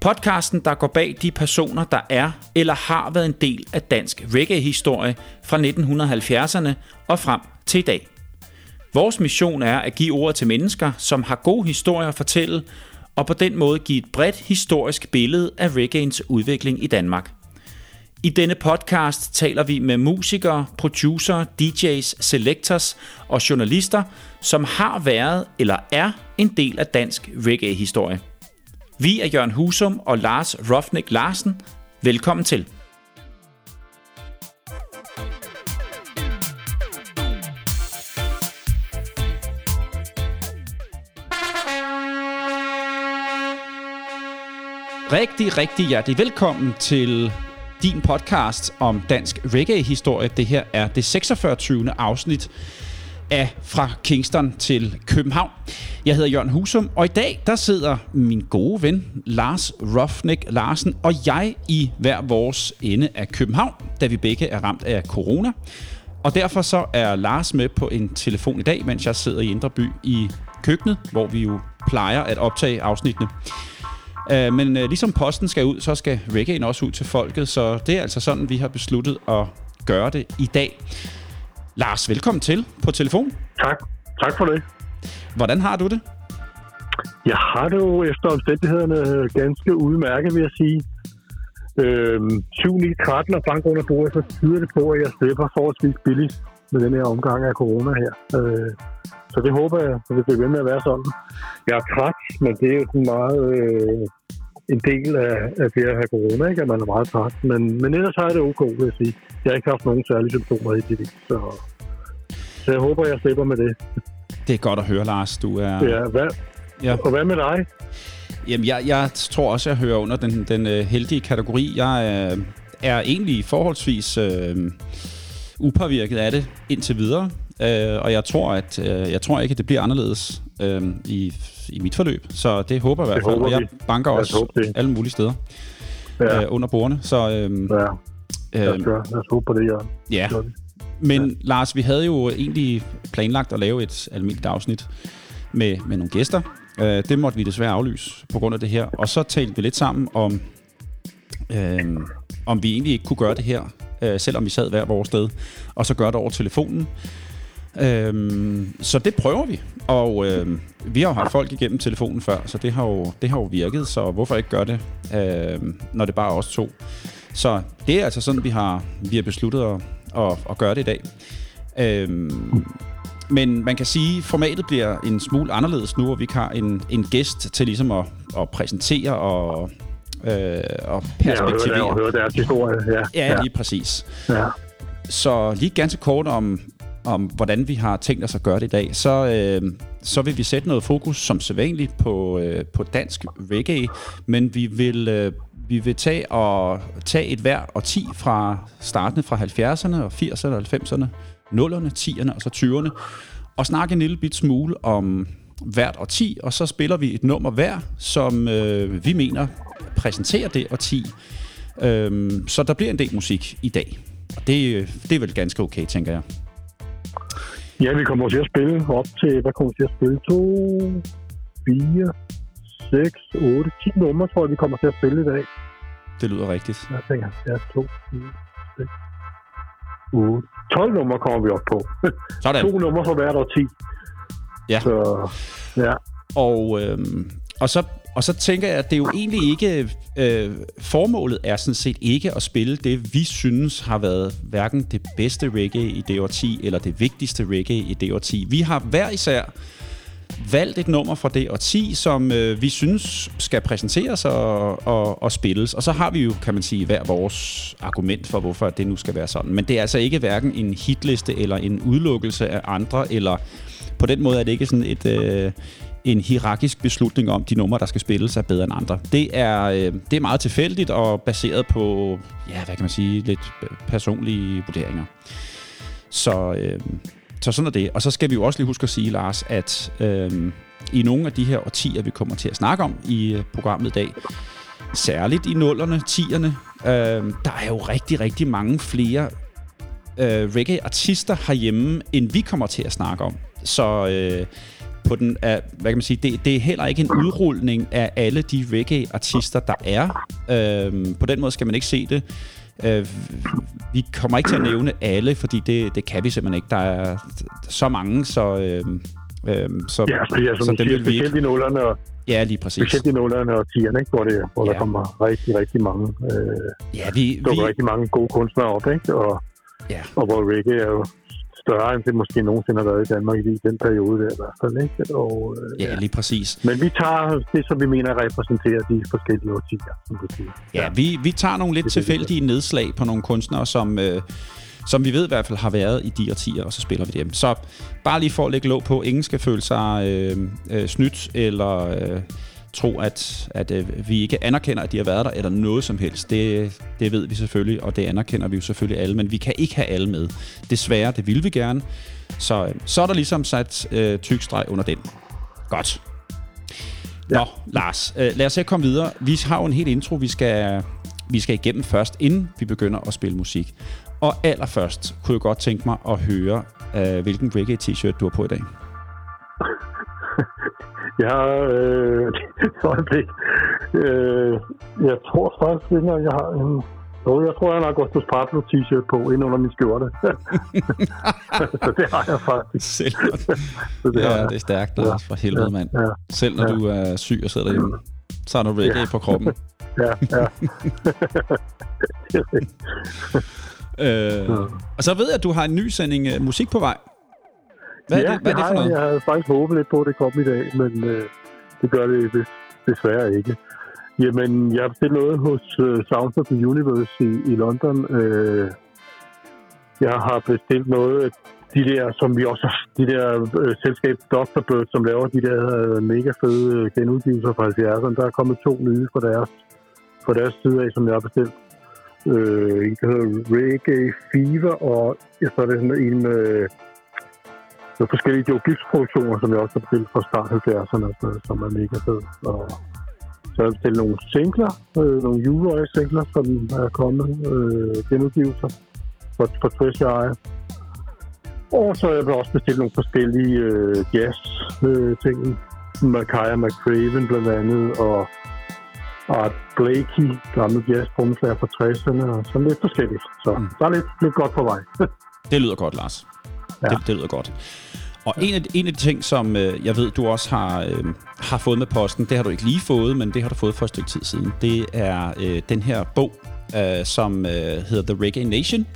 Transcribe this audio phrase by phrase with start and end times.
[0.00, 4.24] Podcasten, der går bag de personer, der er eller har været en del af dansk
[4.34, 6.74] reggae-historie fra 1970'erne
[7.08, 8.08] og frem til i dag.
[8.94, 12.62] Vores mission er at give ord til mennesker, som har gode historier at fortælle,
[13.16, 17.30] og på den måde give et bredt historisk billede af reggaeens udvikling i Danmark.
[18.22, 22.96] I denne podcast taler vi med musikere, producer, DJ's, selectors
[23.28, 24.02] og journalister,
[24.40, 28.20] som har været eller er en del af dansk reggae-historie.
[29.00, 31.60] Vi er Jørgen Husum og Lars Rofnik Larsen.
[32.02, 32.66] Velkommen til.
[45.12, 47.32] Rigtig, rigtig hjertelig velkommen til
[47.82, 50.30] din podcast om dansk reggae-historie.
[50.36, 51.56] Det her er det 46.
[51.98, 52.50] afsnit
[53.30, 55.50] af Fra Kingston til København.
[56.06, 60.94] Jeg hedder Jørgen Husum, og i dag der sidder min gode ven Lars Rofnik Larsen
[61.02, 65.52] og jeg i hver vores ende af København, da vi begge er ramt af corona.
[66.24, 69.46] Og derfor så er Lars med på en telefon i dag, mens jeg sidder i
[69.46, 70.28] Indre By i
[70.62, 73.28] køkkenet, hvor vi jo plejer at optage afsnittene.
[74.30, 77.78] Øh, men øh, ligesom posten skal ud, så skal reggae'en også ud til folket, så
[77.86, 79.44] det er altså sådan, vi har besluttet at
[79.84, 80.78] gøre det i dag.
[81.84, 83.26] Lars, velkommen til på telefon.
[83.64, 83.78] Tak.
[84.22, 84.62] Tak for det.
[85.36, 86.00] Hvordan har du det?
[87.26, 88.98] Jeg har det jo efter omstændighederne
[89.40, 90.78] ganske udmærket, vil jeg sige.
[91.82, 95.96] Øhm, 7-9 13 og bank under bordet, så tyder det på, at jeg slipper forholdsvis
[96.04, 96.34] billigt
[96.72, 98.12] med den her omgang af corona her.
[98.38, 98.70] Øh,
[99.32, 101.08] så det håber jeg, at det bliver ved med at være sådan.
[101.68, 104.04] Jeg er træt, men det er jo sådan meget øh,
[104.72, 106.62] en del af, af det at have corona, ikke?
[106.62, 107.34] at man er meget træt.
[107.42, 109.14] Men, men ellers har jeg det ok, vil jeg sige.
[109.44, 111.38] Jeg har ikke haft nogen særlige symptomer i det, så,
[112.64, 113.76] så jeg håber, jeg slipper med det.
[114.46, 115.38] Det er godt at høre, Lars.
[115.38, 115.84] Du er...
[115.84, 116.28] Ja, hvad,
[116.82, 116.96] ja.
[117.04, 117.66] Og hvad med dig?
[118.48, 121.72] Jamen, jeg, jeg tror også, jeg hører under den, den uh, heldige kategori.
[121.76, 122.44] Jeg uh,
[122.82, 124.24] er egentlig forholdsvis uh,
[125.60, 127.30] upåvirket af det indtil videre.
[127.60, 131.32] Uh, og jeg tror, at uh, jeg tror ikke, at det bliver anderledes uh, i,
[131.68, 132.26] i mit forløb.
[132.30, 133.42] Så det håber jeg i hvert fald.
[133.42, 135.32] Og jeg banker også alle mulige steder
[136.20, 136.46] ja.
[136.46, 136.98] uh, under bordene.
[137.02, 138.64] Så, uh, ja.
[138.64, 139.76] Jeg, uh, jeg håber på det, ja.
[140.10, 140.28] Ja.
[141.00, 141.34] Men ja.
[141.40, 142.82] Lars, vi havde jo egentlig
[143.12, 144.88] planlagt at lave et almindeligt afsnit
[145.52, 146.40] med, med nogle gæster.
[146.80, 148.84] Uh, det måtte vi desværre aflyse på grund af det her.
[148.84, 150.40] Og så talte vi lidt sammen om,
[151.50, 152.02] uh,
[152.46, 153.62] om vi egentlig ikke kunne gøre det her,
[154.02, 155.28] uh, selvom vi sad hver vores sted,
[155.74, 156.88] og så gøre det over telefonen.
[157.74, 159.60] Uh, så det prøver vi.
[159.86, 160.26] Og uh,
[160.86, 163.44] vi har jo haft folk igennem telefonen før, så det har jo, det har jo
[163.44, 166.70] virket, så hvorfor ikke gøre det, uh, når det bare er os to?
[167.34, 169.82] Så det er altså sådan, vi har, vi har besluttet at,
[170.22, 171.00] at, at gøre det i dag.
[171.78, 172.64] Øhm,
[173.30, 176.82] men man kan sige, at formatet bliver en smule anderledes nu, og vi har en,
[176.90, 178.04] en gæst til ligesom at,
[178.38, 179.70] at præsentere og,
[180.24, 181.78] øh, og perspektivere.
[181.78, 182.76] Ja, og høre, deres historie.
[182.92, 183.40] Ja, ja, ja.
[183.42, 184.06] lige præcis.
[184.28, 184.44] Ja.
[185.08, 186.60] Så lige ganske kort om,
[187.08, 190.38] om, hvordan vi har tænkt os at gøre det i dag, så, øh, så vil
[190.38, 193.88] vi sætte noget fokus som sædvanligt på, øh, på dansk reggae,
[194.26, 195.32] men vi vil øh,
[195.68, 200.48] vi vil tage og tage et hver og 10 fra startende fra 70'erne og 80'erne
[200.48, 201.06] og 90'erne,
[201.52, 202.90] 0'erne, 10'erne og så 20'erne,
[203.56, 205.26] og snakke en lille bit smule om
[205.64, 209.46] hvert og 10, og så spiller vi et nummer hver, som øh, vi mener
[209.96, 211.04] præsenterer det og 10.
[211.82, 213.98] Øhm, så der bliver en del musik i dag.
[214.36, 216.22] Og det, øh, det er vel ganske okay, tænker jeg.
[217.82, 220.16] Ja, vi kommer til at spille op til, hvad kommer vi til at spille?
[220.30, 221.02] 2,
[221.68, 222.12] 4,
[222.90, 225.44] 6, 8, 10 numre, tror jeg, vi kommer til at spille i dag.
[226.20, 226.78] Det lyder rigtigt.
[226.90, 228.20] Jeg tænker, ja, 2, 4,
[228.78, 228.90] 6,
[230.12, 230.48] 8.
[230.72, 231.78] 12 numre kommer vi op på.
[232.44, 232.62] Sådan.
[232.70, 233.66] to numre for hvert år 10.
[234.68, 234.80] Ja.
[234.80, 234.94] Så,
[235.76, 235.94] ja.
[236.36, 237.30] Og, øhm,
[237.60, 237.80] og så
[238.18, 239.88] og så tænker jeg, at det er jo egentlig ikke...
[240.16, 245.06] Øh, formålet er sådan set ikke at spille det, vi synes har været hverken det
[245.16, 249.10] bedste reggae i det 10 eller det vigtigste reggae i det 10 Vi har hver
[249.10, 249.52] især
[250.50, 255.32] valgt et nummer fra det 10 som øh, vi synes skal præsenteres og, og, og
[255.32, 255.74] spilles.
[255.74, 258.96] Og så har vi jo, kan man sige, hver vores argument for, hvorfor det nu
[258.96, 259.54] skal være sådan.
[259.54, 263.36] Men det er altså ikke hverken en hitliste eller en udelukkelse af andre, eller
[263.98, 265.52] på den måde er det ikke sådan et, øh,
[266.04, 268.98] en hierarkisk beslutning om, de numre, der skal spilles, er bedre end andre.
[269.12, 272.18] Det er, øh, det er meget tilfældigt og baseret på,
[272.48, 275.04] ja, hvad kan man sige, lidt øh, personlige vurderinger.
[276.10, 276.80] Så, øh,
[277.40, 277.90] så sådan er det.
[277.94, 280.52] Og så skal vi jo også lige huske at sige, Lars, at øh,
[280.92, 283.90] i nogle af de her årtier, vi kommer til at snakke om i øh, programmet
[283.90, 284.08] i dag,
[284.94, 289.30] særligt i nullerne, tierne, øh, der er jo rigtig, rigtig mange flere
[290.18, 293.36] øh, reggae-artister herhjemme, end vi kommer til at snakke om.
[293.64, 294.46] Så øh,
[295.08, 298.12] på den er, hvad kan man sige, det, det er heller ikke en udrulning af
[298.16, 300.26] alle de reggae-artister, der er.
[300.50, 302.22] Øh, på den måde skal man ikke se det.
[302.84, 303.06] Øh,
[303.92, 306.66] vi kommer ikke til at nævne alle, fordi det, det kan vi simpelthen ikke.
[306.70, 307.16] Der er
[307.68, 308.56] så mange, så...
[308.56, 308.84] Øh,
[309.48, 311.38] øh, så, ja, så, ja, som så dem siger, vi ikke...
[311.38, 312.82] i nullerne og Ja, lige præcis.
[312.82, 314.10] Specielt i nullerne og tierne, ikke?
[314.10, 314.72] hvor, det, hvor ja.
[314.72, 317.50] der kommer rigtig, rigtig mange, øh, ja, vi, vi...
[317.50, 319.14] rigtig mange gode kunstnere op, ikke?
[319.14, 319.42] Og,
[319.90, 320.00] ja.
[320.16, 321.04] og hvor reggae er jo
[321.68, 324.56] større, end det måske nogensinde har været i Danmark i den periode der i hvert
[324.62, 324.74] fald.
[324.84, 325.14] Ikke?
[325.22, 326.48] Og, øh, ja, lige præcis.
[326.64, 330.52] Men vi tager det, som vi mener repræsenterer de forskellige årtier, som du siger.
[330.74, 332.46] Ja, ja vi, vi tager nogle lidt det, tilfældige det.
[332.46, 333.98] nedslag på nogle kunstnere, som...
[333.98, 334.20] Øh,
[334.86, 337.10] som vi ved i hvert fald har været i de årtier, og så spiller vi
[337.10, 337.32] dem.
[337.32, 337.54] Så
[338.04, 340.36] bare lige for at lægge låg på, ingen skal føle sig øh,
[340.70, 342.20] øh, snydt eller øh,
[342.72, 345.98] tro, at, at øh, vi ikke anerkender, at de har været der, eller noget som
[345.98, 346.30] helst.
[346.30, 349.52] Det, det ved vi selvfølgelig, og det anerkender vi jo selvfølgelig alle, men vi kan
[349.58, 350.28] ikke have alle med.
[350.70, 351.82] Desværre, det vil vi gerne.
[352.38, 354.98] Så, øh, så er der ligesom sat øh, tykstreg under den.
[355.68, 356.02] Godt.
[357.30, 357.38] Ja.
[357.38, 359.10] Nå, Lars, øh, lad os se komme videre.
[359.20, 360.82] Vi har jo en helt intro, vi skal,
[361.30, 363.74] vi skal igennem først, inden vi begynder at spille musik.
[364.20, 366.62] Og allerførst kunne jeg godt tænke mig at høre,
[366.94, 368.60] øh, hvilken reggae-t-shirt du har på i dag.
[371.18, 371.48] Jeg har
[371.78, 372.32] øh,
[372.92, 373.28] øjeblik.
[373.94, 374.52] Øh,
[375.08, 376.82] jeg tror faktisk ikke, at jeg har en...
[377.26, 380.06] Jo, jeg tror, jeg har Augustus Pablo t-shirt på ind under min skjorte.
[381.82, 382.86] så det har jeg faktisk.
[382.96, 383.12] Selv
[384.02, 385.88] så det ja, det er stærkt, Lars, for helvede, ja, mand.
[385.94, 386.74] Ja, Selv når ja.
[386.74, 387.98] du er syg og sidder derhjemme,
[388.46, 389.06] så har du reggae ja.
[389.10, 389.54] på kroppen.
[389.98, 390.46] ja, ja.
[394.04, 394.58] øh,
[394.98, 396.96] og så ved jeg, at du har en ny sending uh, musik på vej.
[398.08, 398.90] Hvad ja, er det, hvad er det for noget?
[398.90, 401.24] Jeg havde faktisk håbet lidt på, at det kom i dag, men øh,
[401.80, 402.46] det gør det
[402.86, 403.56] desværre ikke.
[404.18, 407.96] Jamen, jeg har bestilt noget hos uh, Sounds of the Universe i, i London.
[408.18, 408.68] Uh,
[410.00, 411.32] jeg har bestilt noget
[411.74, 414.60] de der, som vi også de der uh, selskab Dr.
[414.68, 418.14] Bird, som laver de der uh, mega fede genudgivelser fra 70'erne.
[418.14, 419.50] Der er kommet to nye fra deres,
[420.24, 421.54] fra deres side af, som jeg har bestilt.
[422.26, 426.26] Uh, en, der hedder Reggae Fever, og ja, så er det sådan en...
[426.26, 426.66] Uh,
[428.04, 431.08] er forskellige Joe Gibbs-produktioner, som jeg også har bestilt fra start 70'erne,
[431.48, 432.20] som er mega fed.
[432.52, 432.60] Og
[433.52, 436.46] så har jeg bestilt nogle singler, øh, nogle juleøje-singler, som
[436.82, 438.70] er kommet, øh, genudgivelser
[439.36, 440.34] for, for Treasure Eye.
[441.78, 445.38] Og så har jeg også bestilt nogle forskellige øh, jazz-ting.
[445.48, 445.56] Øh,
[446.02, 448.28] Makaya McCraven blandt andet, og
[449.28, 453.22] Art Blakey, gamle jazz fra 60'erne, og sådan lidt forskelligt.
[453.44, 453.68] Så mm.
[453.78, 454.80] der er lidt, lidt godt på vej.
[455.50, 456.26] det lyder godt, Lars.
[456.82, 456.88] Ja.
[456.88, 457.52] Det, det lyder godt.
[458.24, 461.04] Og en af, en af de ting, som øh, jeg ved, du også har, øh,
[461.38, 463.74] har fået med posten, det har du ikke lige fået, men det har du fået
[463.74, 466.32] for et stykke tid siden, det er øh, den her bog,
[466.76, 467.52] øh, som øh,
[467.82, 468.86] hedder The Reggae Nation.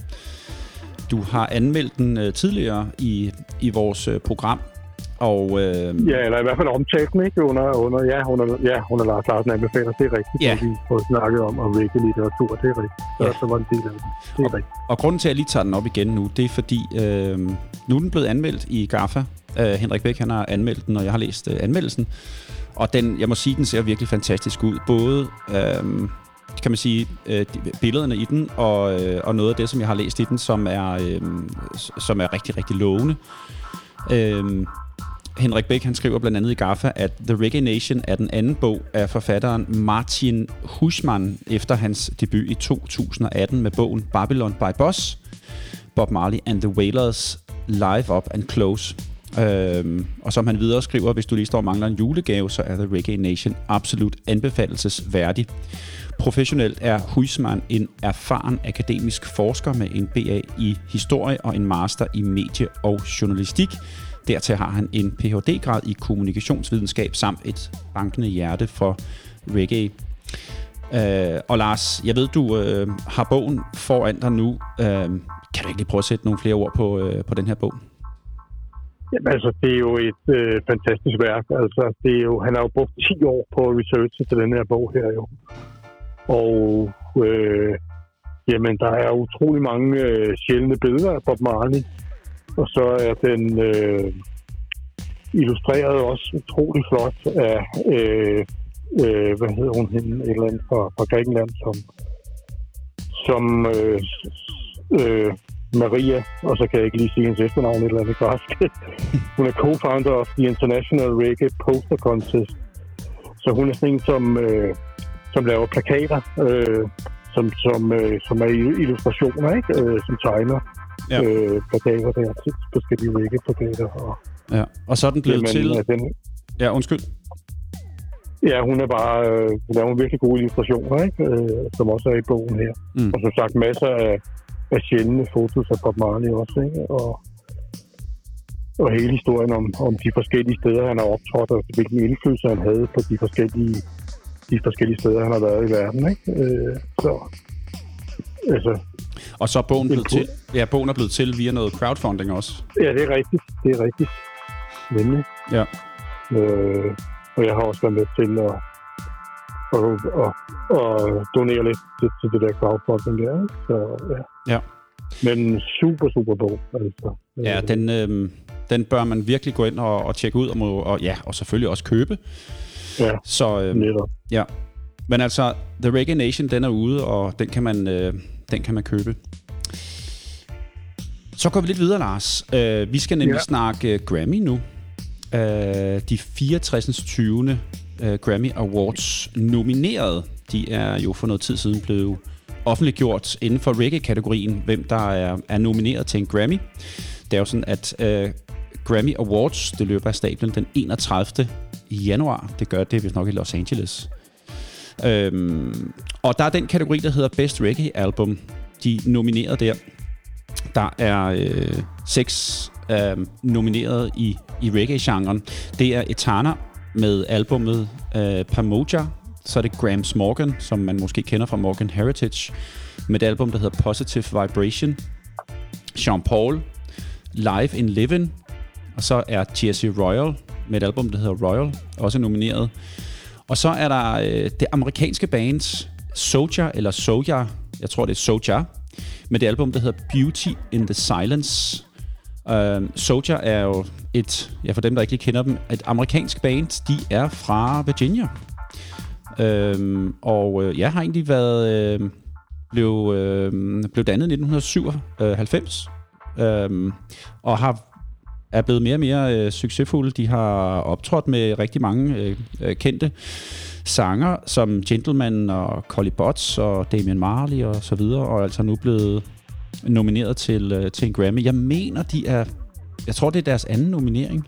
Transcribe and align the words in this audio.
Du 1.10 1.22
har 1.22 1.48
anmeldt 1.52 1.98
den 1.98 2.18
øh, 2.18 2.32
tidligere 2.32 2.88
i, 2.98 3.32
i 3.60 3.70
vores 3.70 4.08
øh, 4.08 4.20
program, 4.20 4.60
og, 5.30 5.44
øh, 5.62 6.08
ja, 6.12 6.18
eller 6.26 6.38
i 6.38 6.44
hvert 6.46 6.58
fald 6.60 6.68
omtalt 6.68 7.12
den, 7.12 7.20
ikke? 7.26 7.44
Under, 7.50 7.66
under, 7.84 8.00
ja, 8.12 8.20
under, 8.32 8.46
ja, 8.70 8.78
under 8.90 9.04
Lars 9.04 9.26
Larsen 9.28 9.50
anbefaler. 9.50 9.92
Det 9.98 10.06
er 10.10 10.12
rigtigt, 10.18 10.40
ja. 10.40 10.54
vi 10.62 10.68
får 10.88 10.98
snakket 11.08 11.40
om, 11.40 11.58
om 11.58 11.70
reggae-litteratur. 11.72 12.50
Det 12.62 12.68
er 12.72 12.76
rigtigt. 12.82 13.02
Så, 13.18 13.24
ja. 13.26 13.32
så 13.40 13.46
var 13.50 13.56
det 13.58 13.66
del 13.70 13.82
af 13.84 13.92
det. 13.94 14.02
Det 14.36 14.42
er 14.42 14.48
og, 14.48 14.54
rigtigt. 14.54 14.74
Og 14.88 14.98
grunden 14.98 15.18
til, 15.18 15.28
at 15.28 15.30
jeg 15.30 15.36
lige 15.36 15.50
tager 15.54 15.64
den 15.64 15.74
op 15.74 15.86
igen 15.86 16.08
nu, 16.08 16.30
det 16.36 16.44
er 16.44 16.48
fordi, 16.48 16.80
øh, 17.02 17.38
nu 17.88 17.96
er 17.96 18.00
den 18.00 18.10
blevet 18.10 18.26
anmeldt 18.26 18.64
i 18.68 18.86
GAFA. 18.86 19.22
Øh, 19.60 19.72
Henrik 19.82 20.02
Bæk, 20.02 20.18
han 20.18 20.30
har 20.30 20.44
anmeldt 20.48 20.86
den, 20.86 20.96
og 20.96 21.04
jeg 21.04 21.12
har 21.12 21.18
læst 21.18 21.48
øh, 21.48 21.56
anmeldelsen. 21.60 22.06
Og 22.76 22.92
den, 22.92 23.20
jeg 23.20 23.28
må 23.28 23.34
sige, 23.34 23.56
den 23.56 23.64
ser 23.64 23.82
virkelig 23.82 24.08
fantastisk 24.08 24.64
ud. 24.64 24.78
Både... 24.86 25.26
Øh, 25.48 26.08
kan 26.62 26.70
man 26.70 26.76
sige, 26.76 27.08
øh, 27.26 27.46
billederne 27.80 28.16
i 28.16 28.24
den, 28.24 28.50
og, 28.56 29.02
øh, 29.02 29.20
og 29.24 29.34
noget 29.34 29.50
af 29.50 29.56
det, 29.56 29.68
som 29.68 29.80
jeg 29.80 29.88
har 29.88 29.94
læst 29.94 30.20
i 30.20 30.24
den, 30.24 30.38
som 30.38 30.66
er, 30.66 30.92
øh, 30.92 31.20
som 31.98 32.20
er 32.20 32.32
rigtig, 32.32 32.56
rigtig 32.56 32.76
lovende. 32.76 33.16
Øh, 34.10 34.66
Henrik 35.38 35.64
Bæk 35.64 35.82
han 35.82 35.94
skriver 35.94 36.18
blandt 36.18 36.36
andet 36.36 36.50
i 36.50 36.54
GAFA, 36.54 36.92
at 36.96 37.12
The 37.26 37.36
Reggae 37.36 37.60
Nation 37.60 38.00
er 38.08 38.16
den 38.16 38.30
anden 38.32 38.54
bog 38.54 38.82
af 38.94 39.10
forfatteren 39.10 39.66
Martin 39.68 40.48
Huschmann 40.62 41.38
efter 41.46 41.74
hans 41.74 42.10
debut 42.20 42.44
i 42.50 42.54
2018 42.54 43.60
med 43.60 43.70
bogen 43.70 44.02
Babylon 44.12 44.52
by 44.52 44.76
Boss, 44.78 45.18
Bob 45.96 46.10
Marley 46.10 46.38
and 46.46 46.60
the 46.60 46.68
Wailers 46.68 47.38
Live 47.66 48.16
Up 48.16 48.28
and 48.30 48.42
Close. 48.50 48.96
Øhm, 49.38 50.06
og 50.22 50.32
som 50.32 50.46
han 50.46 50.58
videre 50.58 50.82
skriver, 50.82 51.12
hvis 51.12 51.26
du 51.26 51.34
lige 51.34 51.46
står 51.46 51.58
og 51.58 51.64
mangler 51.64 51.86
en 51.86 51.94
julegave, 51.94 52.50
så 52.50 52.62
er 52.62 52.76
The 52.76 52.88
Reggae 52.96 53.16
Nation 53.16 53.56
absolut 53.68 54.16
anbefalelsesværdig. 54.26 55.46
Professionelt 56.18 56.78
er 56.80 56.98
Huisman 56.98 57.62
en 57.68 57.88
erfaren 58.02 58.60
akademisk 58.64 59.36
forsker 59.36 59.72
med 59.72 59.88
en 59.94 60.06
BA 60.06 60.40
i 60.58 60.76
historie 60.88 61.44
og 61.44 61.56
en 61.56 61.66
master 61.66 62.06
i 62.14 62.22
medie- 62.22 62.68
og 62.82 63.00
journalistik, 63.20 63.68
Dertil 64.28 64.56
har 64.56 64.70
han 64.70 64.88
en 64.92 65.10
Ph.D.-grad 65.10 65.80
i 65.86 65.92
kommunikationsvidenskab 65.92 67.14
samt 67.14 67.40
et 67.44 67.70
bankende 67.94 68.28
hjerte 68.28 68.66
for 68.66 68.96
reggae. 69.54 69.90
Øh, 70.98 71.40
og 71.48 71.58
Lars, 71.58 72.02
jeg 72.04 72.16
ved, 72.16 72.28
du 72.28 72.42
øh, 72.60 72.86
har 73.16 73.26
bogen 73.30 73.60
foran 73.76 74.20
dig 74.20 74.32
nu. 74.32 74.48
Øh, 74.80 75.08
kan 75.52 75.60
du 75.62 75.68
ikke 75.68 75.80
lige 75.80 75.92
prøve 75.92 76.04
at 76.04 76.10
sætte 76.10 76.24
nogle 76.24 76.38
flere 76.42 76.54
ord 76.54 76.72
på, 76.76 76.86
øh, 76.98 77.24
på 77.24 77.34
den 77.34 77.46
her 77.46 77.54
bog? 77.54 77.74
Jamen, 79.12 79.28
altså, 79.34 79.50
det 79.62 79.70
er 79.74 79.80
jo 79.88 79.94
et 80.10 80.24
øh, 80.36 80.56
fantastisk 80.70 81.16
værk. 81.28 81.46
Altså, 81.62 81.82
det 82.02 82.12
er 82.18 82.24
jo, 82.30 82.34
han 82.40 82.54
har 82.54 82.62
jo 82.62 82.70
brugt 82.76 82.94
10 82.96 83.24
år 83.24 83.42
på 83.56 83.62
research 83.80 84.14
til 84.28 84.36
den 84.42 84.52
her 84.56 84.64
bog 84.72 84.84
her 84.94 85.08
jo. 85.18 85.24
Og 86.40 86.54
øh, 87.26 87.74
jamen, 88.50 88.74
der 88.84 88.92
er 89.04 89.10
utrolig 89.24 89.62
mange 89.62 89.88
øh, 90.06 90.32
sjældne 90.42 90.76
billeder 90.84 91.12
af 91.12 91.22
Bob 91.26 91.40
Marley 91.40 91.82
og 92.56 92.66
så 92.68 92.84
er 93.08 93.14
den, 93.28 93.58
øh, 93.58 94.12
illustreret 95.32 96.00
også 96.12 96.30
utrolig 96.34 96.84
flot 96.90 97.18
af, 97.26 97.58
øh, 97.86 98.44
øh, 99.04 99.32
hvad 99.38 99.56
hedder 99.56 99.72
hun, 99.78 99.88
hende, 99.92 100.24
et 100.24 100.30
eller 100.30 100.48
andet 100.48 100.62
fra, 100.68 100.80
fra 100.96 101.04
Grækenland, 101.10 101.50
som, 101.62 101.74
som 103.26 103.66
øh, 103.66 104.00
øh, 105.00 105.32
Maria, 105.82 106.22
og 106.42 106.56
så 106.56 106.66
kan 106.70 106.78
jeg 106.78 106.84
ikke 106.84 106.96
lige 106.96 107.10
sige 107.14 107.24
hendes 107.26 107.40
efternavn 107.40 107.76
et 107.76 107.84
eller 107.84 108.00
andet 108.00 108.16
græsk. 108.16 108.48
hun 109.36 109.46
er 109.46 109.54
co-founder 109.62 110.14
of 110.22 110.28
the 110.38 110.46
International 110.46 111.10
Reggae 111.22 111.50
Poster 111.64 111.96
Contest. 111.96 112.56
Så 113.42 113.50
hun 113.56 113.68
er 113.70 113.74
sådan 113.74 113.94
en, 113.94 113.98
som, 113.98 114.38
øh, 114.38 114.74
som 115.34 115.44
laver 115.44 115.66
plakater, 115.66 116.20
øh, 116.46 116.88
som, 117.34 117.52
som, 117.64 117.92
øh, 117.92 118.20
som 118.28 118.42
er 118.42 118.46
illustrationer, 118.84 119.54
ikke? 119.56 119.72
Øh, 119.80 120.00
som 120.06 120.18
tegner 120.24 120.60
Ja. 121.10 121.22
øh, 121.22 121.60
plakater 121.70 122.12
der 122.12 122.32
forskellige 122.72 123.12
reggae-plakater. 123.18 123.86
Og, 123.86 124.16
Ja. 124.52 124.64
Og 124.88 124.98
så 124.98 125.06
er 125.06 125.10
den 125.10 125.22
blevet 125.22 125.46
til... 125.46 125.68
den, 125.90 126.00
Ja, 126.60 126.74
undskyld. 126.74 127.00
Ja, 128.50 128.58
hun 128.68 128.80
er 128.80 128.86
bare 128.86 129.16
øh, 129.30 129.50
hun 129.66 129.74
laver 129.78 129.94
virkelig 130.02 130.20
gode 130.20 130.38
illustrationer, 130.40 131.02
ikke? 131.06 131.24
Øh, 131.24 131.64
som 131.76 131.88
også 131.94 132.08
er 132.12 132.16
i 132.22 132.28
bogen 132.28 132.58
her. 132.64 132.72
Mm. 132.96 133.10
Og 133.14 133.18
som 133.24 133.32
sagt, 133.38 133.54
masser 133.54 133.90
af, 134.06 134.14
af 134.70 134.80
sjældne 134.86 135.26
fotos 135.32 135.70
af 135.70 135.78
Bob 135.84 135.96
Marley 135.96 136.30
også, 136.42 136.60
ikke? 136.66 136.80
Og, 136.90 137.20
og 138.78 138.90
hele 138.98 139.12
historien 139.18 139.52
om, 139.52 139.64
om 139.86 139.92
de 140.04 140.10
forskellige 140.14 140.58
steder, 140.62 140.88
han 140.90 140.98
har 140.98 141.06
optrådt, 141.14 141.50
og 141.50 141.60
hvilken 141.74 141.98
indflydelse 142.06 142.48
han 142.48 142.62
havde 142.68 142.86
på 142.94 143.00
de 143.10 143.18
forskellige, 143.18 143.76
de 144.50 144.58
forskellige 144.66 144.98
steder, 145.02 145.20
han 145.26 145.32
har 145.32 145.42
været 145.48 145.68
i 145.68 145.72
verden, 145.78 146.02
ikke? 146.12 146.24
Øh, 146.42 146.76
så, 147.02 147.12
altså, 148.50 148.78
Og 149.38 149.48
så 149.48 149.58
er 149.58 149.62
bogen 149.62 149.88
blevet 149.88 150.06
til, 150.10 150.28
ja, 150.54 150.64
bogen 150.64 150.88
er 150.88 150.92
blevet 150.92 151.10
til 151.10 151.34
via 151.38 151.52
noget 151.52 151.72
crowdfunding 151.72 152.32
også. 152.32 152.62
ja, 152.80 152.92
det 152.92 153.02
er 153.02 153.14
rigtigt. 153.16 153.42
Det 153.64 153.70
er 153.80 153.84
rigtigt. 153.84 154.10
Nemlig. 154.90 155.24
Ja. 155.52 155.64
Øh, 156.32 156.96
og 157.36 157.44
jeg 157.46 157.54
har 157.54 157.62
også 157.62 157.80
været 157.80 157.94
med 157.94 158.06
til 158.18 158.30
at, 158.46 158.54
at, 159.76 159.84
at, 160.24 160.32
at 160.78 161.26
donere 161.34 161.64
lidt 161.64 161.78
til, 162.00 162.08
til 162.20 162.30
det 162.32 162.40
der 162.40 162.52
crowdfunding 162.60 163.18
der. 163.28 163.46
Så 163.66 164.06
ja. 164.14 164.54
Ja. 164.54 164.60
Men 165.22 165.60
super, 165.80 166.08
super 166.14 166.34
bog. 166.34 166.60
Altså. 166.74 167.16
Ja, 167.44 167.56
Øh, 167.62 167.68
den, 167.68 167.88
øh, 167.88 168.30
den 168.70 168.84
bør 168.84 169.04
man 169.04 169.26
virkelig 169.26 169.54
gå 169.54 169.64
ind 169.64 169.78
og, 169.78 170.04
og 170.04 170.16
tjekke 170.16 170.38
ud, 170.38 170.48
og, 170.48 170.56
må, 170.58 170.78
og, 170.78 171.00
ja, 171.00 171.16
og 171.26 171.34
selvfølgelig 171.34 171.68
også 171.68 171.84
købe. 171.84 172.18
Ja, 173.00 173.12
Så, 173.24 173.60
øh, 173.62 173.74
netop. 173.76 174.08
ja. 174.30 174.44
Men 175.08 175.20
altså, 175.20 175.54
The 175.82 175.90
Reggae 175.98 176.14
Nation, 176.14 176.48
den 176.48 176.64
er 176.64 176.68
ude, 176.68 177.04
og 177.04 177.38
den 177.38 177.48
kan 177.48 177.62
man, 177.62 177.88
øh, 177.88 178.14
den 178.52 178.62
kan 178.62 178.74
man 178.74 178.82
købe. 178.82 179.14
Så 181.36 181.50
går 181.50 181.60
vi 181.60 181.66
lidt 181.66 181.78
videre, 181.78 181.98
Lars. 181.98 182.44
Øh, 182.54 182.92
vi 182.92 182.98
skal 182.98 183.18
nemlig 183.18 183.34
ja. 183.34 183.42
Snakke 183.42 183.94
øh, 183.94 184.00
Grammy 184.04 184.38
nu. 184.38 184.60
Øh, 185.34 186.00
de 186.08 186.18
64. 186.18 187.04
20. 187.04 187.58
Øh, 188.02 188.18
Grammy 188.18 188.50
Awards 188.54 189.36
nomineret, 189.36 190.24
de 190.52 190.72
er 190.72 191.00
jo 191.00 191.12
for 191.12 191.26
noget 191.26 191.40
tid 191.40 191.56
siden 191.56 191.80
blevet 191.80 192.18
offentliggjort 192.64 193.36
inden 193.40 193.60
for 193.60 193.80
reggae-kategorien, 193.80 194.62
hvem 194.64 194.84
der 194.84 195.10
er, 195.10 195.36
er 195.48 195.58
nomineret 195.58 196.06
til 196.06 196.20
en 196.20 196.26
Grammy. 196.26 196.58
Det 197.24 197.36
er 197.36 197.38
jo 197.38 197.44
sådan, 197.44 197.64
at 197.66 197.94
øh, 197.98 198.30
Grammy 198.84 199.14
Awards, 199.18 199.70
det 199.70 199.86
løber 199.86 200.06
af 200.06 200.14
stablen 200.14 200.50
den 200.54 200.66
31. 200.74 201.48
januar. 201.90 202.52
Det 202.58 202.68
gør 202.68 202.84
det 202.84 203.04
vist 203.04 203.14
nok 203.14 203.28
i 203.28 203.30
Los 203.30 203.54
Angeles. 203.54 204.08
Øhm, 205.04 205.92
og 206.22 206.38
der 206.38 206.44
er 206.44 206.50
den 206.50 206.66
kategori, 206.66 206.98
der 206.98 207.10
hedder 207.10 207.28
Best 207.36 207.60
Reggae 207.60 207.96
Album. 207.96 208.38
De 208.84 209.00
nominerede 209.06 209.12
nomineret 209.12 209.60
der. 209.60 209.74
Der 210.74 210.90
er 210.98 211.24
øh, 211.26 211.82
seks 212.06 212.72
øh, 212.90 213.26
nomineret 213.42 214.10
i, 214.16 214.36
i 214.62 214.70
reggae-genren. 214.70 215.42
Det 215.78 215.96
er 215.96 216.04
Etana 216.06 216.52
med 216.94 217.24
albumet 217.28 217.88
øh, 218.16 218.44
Pamoja. 218.44 219.06
Så 219.44 219.58
er 219.58 219.62
det 219.62 219.72
Grams 219.72 220.16
Morgan, 220.16 220.54
som 220.58 220.78
man 220.78 221.00
måske 221.00 221.22
kender 221.22 221.46
fra 221.46 221.56
Morgan 221.56 221.90
Heritage, 221.90 222.54
med 223.08 223.22
et 223.22 223.26
album, 223.26 223.50
der 223.50 223.58
hedder 223.58 223.82
Positive 223.82 224.24
Vibration. 224.24 224.96
Sean 225.94 226.22
Paul, 226.22 226.60
Live 227.32 227.68
in 227.74 227.88
Living. 227.88 228.32
Og 228.96 229.02
så 229.02 229.22
er 229.28 229.44
Jesse 229.62 229.94
Royal 229.98 230.34
med 230.68 230.82
et 230.82 230.86
album, 230.86 231.10
der 231.10 231.18
hedder 231.18 231.34
Royal, 231.34 231.74
også 231.98 232.18
nomineret. 232.18 232.70
Og 233.52 233.58
så 233.58 233.68
er 233.68 233.88
der 233.88 234.12
øh, 234.12 234.50
det 234.60 234.66
amerikanske 234.72 235.26
band 235.26 235.86
Soja, 236.14 236.70
eller 236.74 236.90
Soja, 236.90 237.44
jeg 237.80 237.90
tror 237.90 238.06
det 238.06 238.12
er 238.12 238.16
Soja, 238.16 238.62
med 239.30 239.40
det 239.40 239.46
album, 239.46 239.72
der 239.72 239.80
hedder 239.80 239.98
Beauty 240.12 240.48
in 240.70 240.86
the 240.86 240.94
Silence. 240.94 241.84
Øh, 242.50 242.82
Soja 242.96 243.38
er 243.42 243.60
jo 243.60 243.84
et, 244.14 244.56
ja 244.64 244.72
for 244.72 244.80
dem, 244.80 244.94
der 244.94 245.02
ikke 245.02 245.12
lige 245.12 245.20
kender 245.20 245.42
dem, 245.42 245.58
et 245.72 245.82
amerikansk 245.86 246.42
band. 246.42 246.82
De 246.88 247.14
er 247.14 247.28
fra 247.28 247.82
Virginia. 247.82 248.28
Øh, 249.38 250.10
og 250.22 250.64
øh, 250.64 250.78
jeg 250.78 250.92
har 250.92 251.00
egentlig 251.00 251.28
været 251.28 251.68
øh, 251.74 252.10
blev, 252.70 253.12
øh, 253.14 253.82
blev 253.92 254.04
dannet 254.04 254.30
i 254.30 254.34
1997 254.34 255.88
øh, 256.38 256.92
og 257.42 257.58
har 257.58 257.91
er 258.52 258.62
blevet 258.62 258.82
mere 258.82 258.94
og 258.94 259.00
mere 259.00 259.36
øh, 259.36 259.50
succesfulde. 259.50 260.10
De 260.10 260.26
har 260.26 260.80
optrådt 260.80 261.28
med 261.28 261.58
rigtig 261.58 261.80
mange 261.80 262.16
øh, 262.16 262.36
øh, 262.60 262.76
kendte 262.76 263.10
sanger, 263.84 264.36
som 264.46 264.82
Gentleman 264.82 265.50
og 265.50 265.84
Collie 265.88 266.10
Butts 266.10 266.58
og 266.58 266.92
Damian 266.92 267.18
Marley 267.18 267.64
og 267.64 267.74
så 267.74 267.94
videre, 267.94 268.26
og 268.26 268.38
er 268.38 268.42
altså 268.42 268.62
nu 268.62 268.76
blevet 268.76 269.22
nomineret 269.82 270.36
til, 270.36 270.72
øh, 270.72 270.90
til 270.90 271.06
en 271.06 271.12
Grammy. 271.12 271.44
Jeg 271.44 271.54
mener, 271.54 272.02
de 272.02 272.26
er... 272.26 272.44
Jeg 273.06 273.14
tror, 273.14 273.30
det 273.30 273.38
er 273.38 273.42
deres 273.42 273.64
anden 273.64 273.90
nominering. 273.90 274.46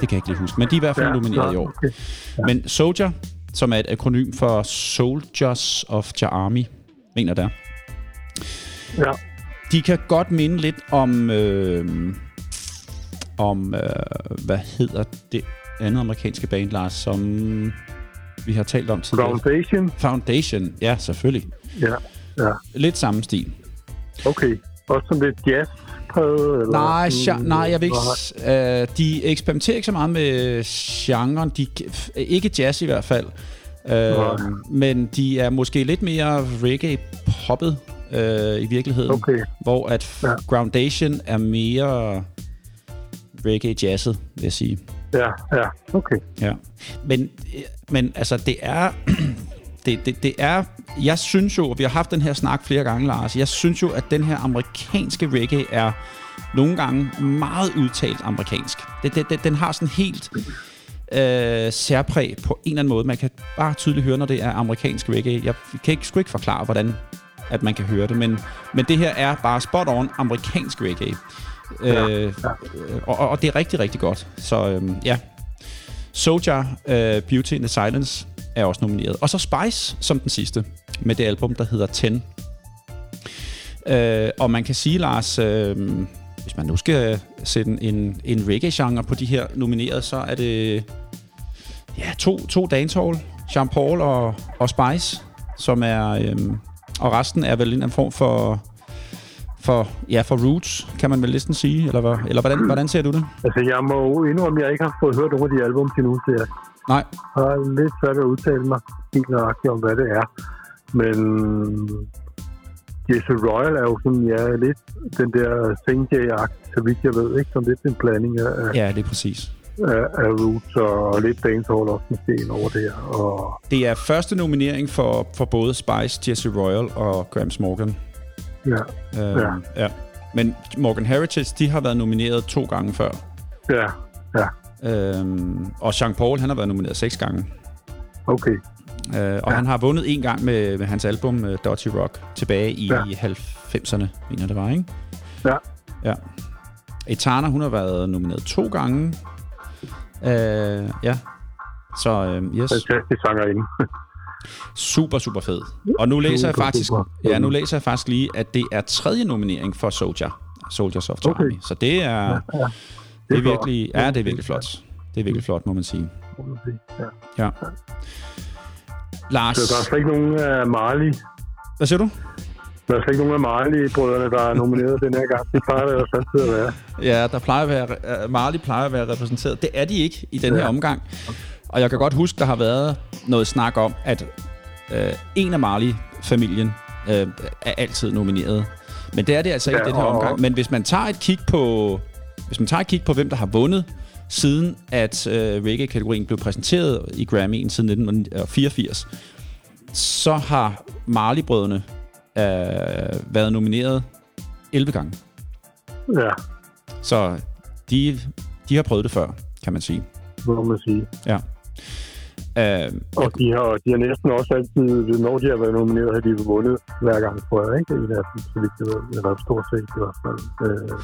Det 0.00 0.08
kan 0.08 0.16
jeg 0.16 0.18
ikke 0.18 0.28
lige 0.28 0.38
huske, 0.38 0.60
men 0.60 0.68
de 0.70 0.76
er 0.76 0.78
i 0.78 0.80
hvert 0.80 0.96
fald 0.96 1.06
ja, 1.06 1.12
nomineret 1.12 1.52
i 1.52 1.56
år. 1.56 1.72
Ja. 1.82 1.88
Men 2.46 2.68
Soldier, 2.68 3.10
som 3.54 3.72
er 3.72 3.76
et 3.76 3.86
akronym 3.88 4.32
for 4.32 4.62
Soldiers 4.62 5.84
of 5.88 6.12
the 6.12 6.26
Army, 6.26 6.64
mener 7.16 7.34
der. 7.34 7.48
Ja. 8.98 9.31
De 9.72 9.82
kan 9.82 9.98
godt 10.08 10.30
minde 10.30 10.56
lidt 10.56 10.76
om, 10.90 11.30
øh, 11.30 12.14
om 13.38 13.74
øh, 13.74 13.80
hvad 14.44 14.58
hedder 14.58 15.04
det 15.32 15.44
andet 15.80 16.00
amerikanske 16.00 16.46
band, 16.46 16.70
Lars, 16.70 16.92
som 16.92 17.72
vi 18.46 18.52
har 18.52 18.62
talt 18.62 18.90
om 18.90 19.00
tidligere. 19.00 19.30
Foundation. 19.30 19.92
Foundation, 19.98 20.74
ja, 20.80 20.96
selvfølgelig. 20.98 21.48
Ja, 21.80 21.94
ja. 22.38 22.52
Lidt 22.74 22.98
samme 22.98 23.22
stil. 23.22 23.52
Okay. 24.26 24.60
Også 24.88 25.06
sådan 25.08 25.22
lidt 25.22 25.38
jazz? 25.46 25.68
Eller 26.16 26.72
Nej, 26.72 27.10
sådan, 27.10 27.42
ja, 27.42 27.48
nej, 27.48 27.70
jeg 27.70 27.80
vil 27.80 27.86
ikke... 27.86 28.80
Øh, 28.82 28.88
de 28.96 29.24
eksperimenterer 29.24 29.76
ikke 29.76 29.86
så 29.86 29.92
meget 29.92 30.10
med 30.10 30.62
genren. 31.06 31.48
De, 31.56 31.66
ikke 32.16 32.50
jazz 32.58 32.82
i 32.82 32.86
hvert 32.86 33.04
fald. 33.04 33.26
Øh, 33.88 33.92
Nej. 33.92 34.36
men 34.70 35.06
de 35.16 35.40
er 35.40 35.50
måske 35.50 35.84
lidt 35.84 36.02
mere 36.02 36.46
reggae-poppet 36.62 37.76
øh, 38.12 38.62
i 38.62 38.66
virkeligheden. 38.66 39.10
Okay. 39.10 39.38
Hvor 39.60 39.88
at 39.88 40.18
Ja. 40.22 40.28
Groundation 40.46 41.20
er 41.26 41.38
mere 41.38 42.24
reggae-jazzet, 43.46 44.18
vil 44.34 44.42
jeg 44.42 44.52
sige. 44.52 44.78
Ja, 45.14 45.28
ja. 45.56 45.68
Okay. 45.92 46.16
Ja. 46.40 46.52
Men, 47.04 47.30
men 47.90 48.12
altså, 48.14 48.36
det 48.36 48.56
er... 48.62 48.92
det, 49.86 50.06
det, 50.06 50.22
det 50.22 50.34
er... 50.38 50.64
Jeg 51.02 51.18
synes 51.18 51.58
jo, 51.58 51.70
og 51.70 51.78
vi 51.78 51.82
har 51.84 51.90
haft 51.90 52.10
den 52.10 52.22
her 52.22 52.32
snak 52.32 52.64
flere 52.64 52.84
gange, 52.84 53.06
Lars, 53.06 53.36
jeg 53.36 53.48
synes 53.48 53.82
jo, 53.82 53.88
at 53.88 54.04
den 54.10 54.24
her 54.24 54.36
amerikanske 54.36 55.28
reggae 55.28 55.64
er 55.72 55.92
nogle 56.54 56.76
gange 56.76 57.22
meget 57.22 57.72
udtalt 57.76 58.18
amerikansk. 58.22 58.78
Det, 59.02 59.14
det, 59.14 59.30
det, 59.30 59.44
den 59.44 59.54
har 59.54 59.72
sådan 59.72 59.88
helt 59.88 60.30
øh, 61.12 61.72
særpræg 61.72 62.36
på 62.44 62.60
en 62.64 62.70
eller 62.72 62.80
anden 62.80 62.88
måde. 62.88 63.06
Man 63.06 63.16
kan 63.16 63.30
bare 63.56 63.74
tydeligt 63.74 64.04
høre, 64.04 64.18
når 64.18 64.26
det 64.26 64.42
er 64.42 64.50
amerikansk 64.50 65.08
reggae. 65.08 65.40
Jeg 65.44 65.54
kan 65.84 65.92
ikke, 65.92 66.06
sgu 66.06 66.18
ikke 66.18 66.30
forklare, 66.30 66.64
hvordan 66.64 66.94
at 67.50 67.62
man 67.62 67.74
kan 67.74 67.84
høre 67.84 68.06
det, 68.06 68.16
men, 68.16 68.38
men 68.74 68.84
det 68.88 68.98
her 68.98 69.08
er 69.14 69.34
bare 69.42 69.60
spot 69.60 69.88
on 69.88 70.10
amerikansk 70.18 70.82
reggae. 70.82 71.14
Ja, 71.84 72.08
Øh, 72.08 72.34
og, 73.06 73.18
og- 73.18 73.28
og 73.28 73.42
det 73.42 73.48
er 73.48 73.54
rigtig, 73.56 73.78
rigtig 73.78 74.00
godt. 74.00 74.26
Så 74.36 74.68
øhm, 74.68 74.96
ja, 75.04 75.18
Soja, 76.12 76.58
uh, 76.60 77.22
Beauty 77.22 77.52
in 77.52 77.58
the 77.60 77.68
Silence 77.68 78.26
er 78.56 78.64
også 78.64 78.78
nomineret. 78.82 79.16
Og 79.20 79.30
så 79.30 79.38
Spice 79.38 79.96
som 80.00 80.20
den 80.20 80.30
sidste, 80.30 80.64
med 81.00 81.14
det 81.14 81.24
album, 81.24 81.54
der 81.54 81.64
hedder 81.64 81.86
10. 81.86 82.14
Uh, 82.14 82.20
og 84.40 84.50
man 84.50 84.64
kan 84.64 84.74
sige, 84.74 84.98
Lars, 84.98 85.38
uh, 85.38 85.44
hvis 86.42 86.56
man 86.56 86.66
nu 86.66 86.76
skal 86.76 87.20
sætte 87.44 87.78
en, 87.82 88.20
en 88.24 88.44
reggae-genre 88.48 89.02
på 89.04 89.14
de 89.14 89.24
her 89.26 89.46
nominerede, 89.54 90.02
så 90.02 90.16
er 90.16 90.34
det 90.34 90.84
ja, 91.98 92.12
to, 92.18 92.46
to 92.46 92.66
dancehall, 92.66 93.18
Jean 93.56 93.68
Paul 93.68 94.00
og, 94.00 94.34
og 94.58 94.68
Spice, 94.68 95.20
som 95.58 95.82
er... 95.82 96.08
Øhm, 96.08 96.56
og 97.04 97.12
resten 97.12 97.44
er 97.44 97.56
vel 97.56 97.68
en 97.68 97.72
eller 97.72 97.84
anden 97.84 97.94
form 97.94 98.12
for, 98.12 98.34
for, 99.66 99.88
ja, 100.08 100.20
for 100.28 100.36
roots, 100.46 100.88
kan 100.98 101.10
man 101.10 101.22
vel 101.22 101.30
næsten 101.32 101.54
sige, 101.54 101.86
eller, 101.88 102.00
hvad, 102.00 102.16
eller 102.28 102.42
hvordan, 102.42 102.64
hvordan 102.66 102.88
ser 102.88 103.02
du 103.02 103.10
det? 103.10 103.24
Altså, 103.44 103.60
jeg 103.72 103.80
må 103.92 104.24
indrømme, 104.24 104.58
at 104.60 104.64
jeg 104.64 104.72
ikke 104.72 104.84
har 104.84 104.96
fået 105.00 105.16
hørt 105.16 105.30
nogle 105.32 105.44
af 105.44 105.50
de 105.56 105.64
album 105.64 105.90
til 105.94 106.04
nu, 106.04 106.14
så 106.24 106.30
jeg 106.38 106.46
Nej, 106.88 107.04
har 107.36 107.80
lidt 107.80 107.94
svært 108.00 108.18
at 108.18 108.24
udtale 108.24 108.64
mig 108.72 108.80
helt 109.14 109.28
nøjagtigt 109.28 109.72
om, 109.72 109.78
hvad 109.78 109.96
det 109.96 110.08
er. 110.20 110.24
Men 111.00 111.16
Jesse 113.08 113.32
Royal 113.46 113.74
er 113.76 113.84
jo 113.90 113.98
sådan, 114.04 114.24
ja, 114.34 114.56
lidt 114.56 114.78
den 115.18 115.28
der 115.32 115.74
Singh-agt, 115.84 116.56
så 116.74 116.82
vidt 116.84 116.98
jeg 117.04 117.14
ved, 117.14 117.38
ikke? 117.38 117.50
Som 117.52 117.64
lidt 117.64 117.80
en 117.84 117.94
blanding 117.94 118.40
af, 118.40 118.74
Ja, 118.74 118.92
det 118.94 119.04
er 119.04 119.08
præcis. 119.08 119.52
Af, 119.78 120.24
af 120.24 120.28
Roots 120.40 120.76
og 120.76 121.22
lidt 121.22 121.42
dancehall 121.44 121.88
også 121.88 122.04
måske 122.10 122.38
over 122.50 122.68
der. 122.68 122.92
Og 122.92 123.60
Det 123.70 123.86
er 123.86 123.94
første 123.94 124.36
nominering 124.36 124.90
for, 124.90 125.26
for 125.36 125.44
både 125.44 125.74
Spice, 125.74 126.20
Jesse 126.28 126.52
Royal 126.56 126.88
og 126.96 127.30
Grams 127.30 127.60
Morgan. 127.60 127.96
ja, 128.66 128.72
Øh, 129.22 129.36
Ja. 129.76 129.82
ja. 129.82 129.88
Men 130.34 130.56
Morgan 130.78 131.06
Heritage, 131.06 131.54
de 131.58 131.68
har 131.68 131.80
været 131.80 131.96
nomineret 131.96 132.44
to 132.44 132.64
gange 132.64 132.92
før. 132.92 133.10
ja, 133.70 133.86
ja, 134.38 134.46
Øhm, 134.84 135.66
og 135.80 135.92
Jean 136.00 136.14
Paul, 136.14 136.38
han 136.40 136.48
har 136.48 136.56
været 136.56 136.68
nomineret 136.68 136.96
seks 136.96 137.16
gange. 137.16 137.46
okay. 138.26 138.50
Øh, 139.16 139.40
og 139.42 139.50
ja. 139.50 139.56
han 139.56 139.66
har 139.66 139.78
vundet 139.78 140.14
en 140.14 140.22
gang 140.22 140.44
med, 140.44 140.78
med 140.78 140.86
hans 140.86 141.04
album 141.04 141.44
uh, 141.44 141.50
Dodgy 141.64 141.88
Rock 141.88 142.20
tilbage 142.34 142.72
i 142.72 142.86
Ja. 142.86 143.02
90'erne, 143.02 144.06
mener 144.30 144.46
det 144.46 144.56
var, 144.56 144.68
ikke? 144.70 144.84
Ja. 145.44 145.56
Ja. 146.04 146.14
Etana, 147.06 147.48
hun 147.48 147.60
har 147.60 147.68
været 147.68 148.08
nomineret 148.08 148.42
to 148.42 148.66
gange. 148.66 149.14
Øh, 150.24 150.90
ja. 151.02 151.18
Så 152.02 152.10
øh, 152.10 152.42
yes, 152.42 152.70
Fantastisk 152.72 153.20
sangerinde. 153.26 153.62
super, 154.74 155.18
super 155.18 155.40
fed. 155.40 155.60
Og 155.98 156.08
nu 156.08 156.20
læser 156.20 156.48
jeg 156.48 156.54
Super, 156.54 156.64
faktisk, 156.64 156.88
super. 156.88 157.04
ja, 157.24 157.38
nu 157.38 157.50
læser 157.50 157.76
jeg 157.76 157.82
faktisk 157.82 158.08
lige, 158.08 158.28
at 158.34 158.54
det 158.54 158.64
er 158.72 158.80
tredje 158.80 159.24
nominering 159.24 159.76
for 159.76 159.90
Soldier. 159.90 160.40
Soldiers 160.70 161.10
of 161.10 161.18
Okay. 161.26 161.44
Army. 161.44 161.58
Så 161.60 161.74
det 161.74 162.02
er, 162.04 162.10
ja, 162.10 162.28
ja. 162.28 162.38
det 163.28 163.38
er 163.38 163.40
flot. 163.40 163.44
virkelig, 163.44 163.90
ja, 163.94 164.06
det 164.06 164.16
er 164.16 164.22
virkelig 164.24 164.44
flot. 164.44 164.64
Det 165.14 165.20
er 165.20 165.24
virkelig 165.24 165.44
flot, 165.44 165.66
må 165.66 165.72
man 165.72 165.82
sige. 165.84 166.10
Ja. 166.98 167.04
Ja. 167.44 167.50
Lars, 169.30 169.56
Så 169.56 169.74
der 169.74 169.80
er 169.80 169.84
slet 169.84 169.98
ikke 169.98 170.10
nogen 170.10 170.38
af 170.38 170.66
Marley. 170.66 171.14
hvad 171.76 171.86
siger 171.86 171.98
du? 171.98 172.10
Der 172.92 172.98
er 172.98 173.02
slet 173.02 173.12
ikke 173.14 173.24
nogen 173.24 173.34
af 173.34 173.40
Marley-brødrene, 173.40 174.30
der 174.30 174.40
er 174.42 174.54
nomineret 174.54 175.00
den 175.02 175.14
her 175.14 175.26
gang. 175.36 175.52
Det 175.52 175.60
plejer 175.68 175.86
det 175.86 175.92
jo 175.92 176.06
altid 176.14 176.48
at 176.48 176.56
være. 176.58 176.72
Ja, 177.02 177.26
der 177.26 177.38
plejer 177.38 177.62
at 177.62 177.68
være, 177.68 177.86
uh, 178.24 178.30
Marley 178.30 178.58
plejer 178.58 178.84
at 178.86 178.92
være 178.92 179.08
repræsenteret. 179.12 179.62
Det 179.62 179.70
er 179.74 179.84
de 179.84 179.94
ikke 179.98 180.26
i 180.32 180.38
den 180.38 180.54
her 180.54 180.62
Ja. 180.62 180.68
omgang. 180.68 181.02
Og 181.68 181.80
jeg 181.80 181.90
kan 181.90 181.98
godt 181.98 182.14
huske, 182.14 182.38
der 182.38 182.44
har 182.44 182.56
været 182.56 182.96
noget 183.26 183.46
snak 183.46 183.76
om, 183.76 183.94
at 184.04 184.26
uh, 184.90 184.96
en 185.34 185.52
af 185.52 185.58
Marley-familien 185.60 186.74
uh, 187.08 187.12
er 187.12 187.72
altid 187.78 188.10
nomineret. 188.12 188.64
Men 189.14 189.24
det 189.24 189.36
er 189.36 189.42
det 189.42 189.50
altså 189.50 189.70
ikke 189.70 189.78
i 189.78 189.82
Ja, 189.82 189.88
den 189.88 189.96
her 189.96 190.02
og- 190.02 190.16
omgang. 190.18 190.40
Men 190.40 190.52
hvis 190.52 190.70
man 190.70 190.82
tager 190.82 191.04
et 191.04 191.20
kig 191.20 191.38
på, 191.48 192.00
hvis 192.46 192.60
man 192.60 192.66
tager 192.66 192.80
et 192.80 192.86
kig 192.86 193.02
på, 193.02 193.12
hvem 193.12 193.28
der 193.28 193.36
har 193.36 193.46
vundet, 193.46 193.84
siden 194.28 194.76
at 194.92 195.26
uh, 195.26 195.32
reggae-kategorien 195.32 196.26
blev 196.26 196.38
præsenteret 196.38 197.02
i 197.14 197.28
Grammy'en 197.32 197.68
siden 197.68 197.90
1984, 197.90 199.08
så 199.92 200.32
har 200.32 200.82
Marley-brødrene 201.06 201.82
uh, 202.36 203.34
været 203.34 203.52
nomineret 203.52 204.02
11 204.72 204.92
gange. 204.92 205.12
Ja, 206.14 206.30
Så 207.02 207.40
de, 207.90 208.18
de 208.68 208.76
har 208.76 208.82
prøvet 208.82 209.04
det 209.04 209.12
før, 209.12 209.28
kan 209.64 209.72
man 209.72 209.82
sige. 209.82 210.02
må 210.46 210.62
man 210.64 210.78
sige. 210.78 211.06
Ja. 211.26 211.36
Uh, 212.62 212.92
Og 213.16 213.38
de 213.38 213.46
har, 213.52 213.78
de 213.84 213.90
har 213.90 213.96
næsten 213.96 214.30
også 214.30 214.54
altid, 214.54 215.18
når 215.18 215.38
de 215.38 215.46
har 215.48 215.56
været 215.56 215.72
nomineret, 215.74 216.10
har 216.14 216.20
de 216.20 216.44
vundet 216.44 216.76
hver 217.02 217.20
gang, 217.20 217.48
tror 217.48 217.70
jeg, 217.70 217.80
ikke? 217.80 217.94
Af 217.94 218.24
dem, 218.34 218.42
så 218.52 218.60
vidt 218.60 218.72
jeg 218.80 218.86
ved. 218.86 219.00
Eller 219.16 219.36
stort 219.44 219.64
set 219.72 219.86
i 219.96 219.98
hvert 220.02 220.16
fald. 220.24 220.40
Øh, 220.66 220.98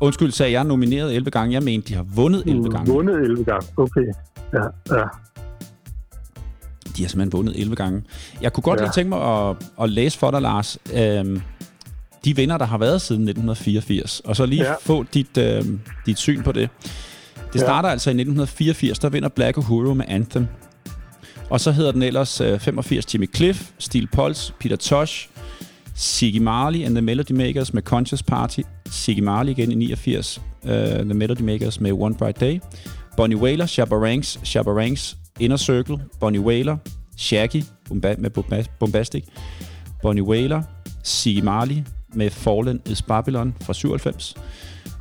undskyld, 0.00 0.30
sagde 0.30 0.52
jeg 0.52 0.64
nomineret 0.64 1.14
11 1.16 1.30
gange. 1.30 1.54
Jeg 1.54 1.62
mente, 1.62 1.88
de 1.88 1.94
har 1.94 2.06
vundet 2.16 2.42
11 2.46 2.70
gange. 2.70 2.92
Vundet 2.92 3.16
11 3.16 3.44
gange, 3.44 3.66
okay. 3.76 4.06
Ja, 4.52 4.64
ja. 4.96 5.04
De 6.96 7.02
har 7.02 7.08
simpelthen 7.08 7.32
vundet 7.32 7.60
11 7.60 7.76
gange. 7.76 8.02
Jeg 8.42 8.52
kunne 8.52 8.62
godt 8.62 8.80
Ja. 8.80 8.84
lige 8.84 8.92
tænke 8.92 9.08
mig 9.08 9.48
at, 9.50 9.56
at 9.82 9.90
læse 9.90 10.18
for 10.18 10.30
dig, 10.30 10.42
Lars, 10.42 10.78
øhm, 10.94 11.40
de 12.24 12.36
vinder, 12.36 12.58
der 12.58 12.66
har 12.66 12.78
været 12.78 13.02
siden 13.02 13.22
1984. 13.22 14.20
Og 14.20 14.36
så 14.36 14.46
lige 14.46 14.62
Ja. 14.64 14.74
få 14.82 15.04
dit, 15.14 15.36
øh, 15.38 15.64
dit 16.06 16.18
syn 16.18 16.42
på 16.42 16.52
det. 16.52 16.68
Det 17.52 17.60
Ja. 17.60 17.64
starter 17.66 17.88
altså 17.88 18.10
i 18.10 18.14
1984, 18.14 18.98
der 18.98 19.08
vinder 19.08 19.28
Black 19.28 19.58
Uhuru 19.58 19.94
med 19.94 20.04
Anthem. 20.08 20.46
Og 21.50 21.60
så 21.60 21.72
hedder 21.72 21.92
den 21.92 22.02
ellers 22.02 22.40
øh, 22.40 22.58
85 22.58 23.14
Jimmy 23.14 23.30
Cliff, 23.36 23.70
Steel 23.78 24.06
Pulse, 24.12 24.52
Peter 24.60 24.76
Tosh, 24.76 25.28
Siggy 25.94 26.38
Marley 26.38 26.84
and 26.84 26.94
the 26.94 27.02
Melody 27.02 27.32
Makers 27.32 27.74
med 27.74 27.82
Conscious 27.82 28.22
Party, 28.22 28.60
Siggy 28.90 29.20
Marley 29.20 29.50
igen 29.52 29.72
i 29.72 29.74
89, 29.74 30.40
uh, 30.62 30.70
The 30.70 31.04
Melody 31.14 31.40
Makers 31.40 31.80
med 31.80 31.92
One 31.92 32.14
Bright 32.14 32.40
Day, 32.40 32.60
Bonnie 33.16 33.36
Whaler, 33.38 33.66
Shabba 33.66 33.96
Ranks, 33.96 34.40
Shabba 34.44 34.70
Ranks, 34.70 35.16
Inner 35.40 35.56
Circle, 35.56 35.98
Bonnie 36.20 36.40
Whaler, 36.40 36.76
Shaggy 37.16 37.62
Bomba- 37.88 38.16
med 38.18 38.30
Bomba- 38.30 38.64
Bombastic, 38.80 39.24
Bonnie 40.02 40.22
Whaler, 40.24 40.62
Siggy 41.04 41.42
Marley 41.42 41.82
med 42.14 42.30
Fallen 42.30 42.80
is 42.86 43.02
Babylon 43.02 43.54
fra 43.60 43.72
97, 43.72 44.34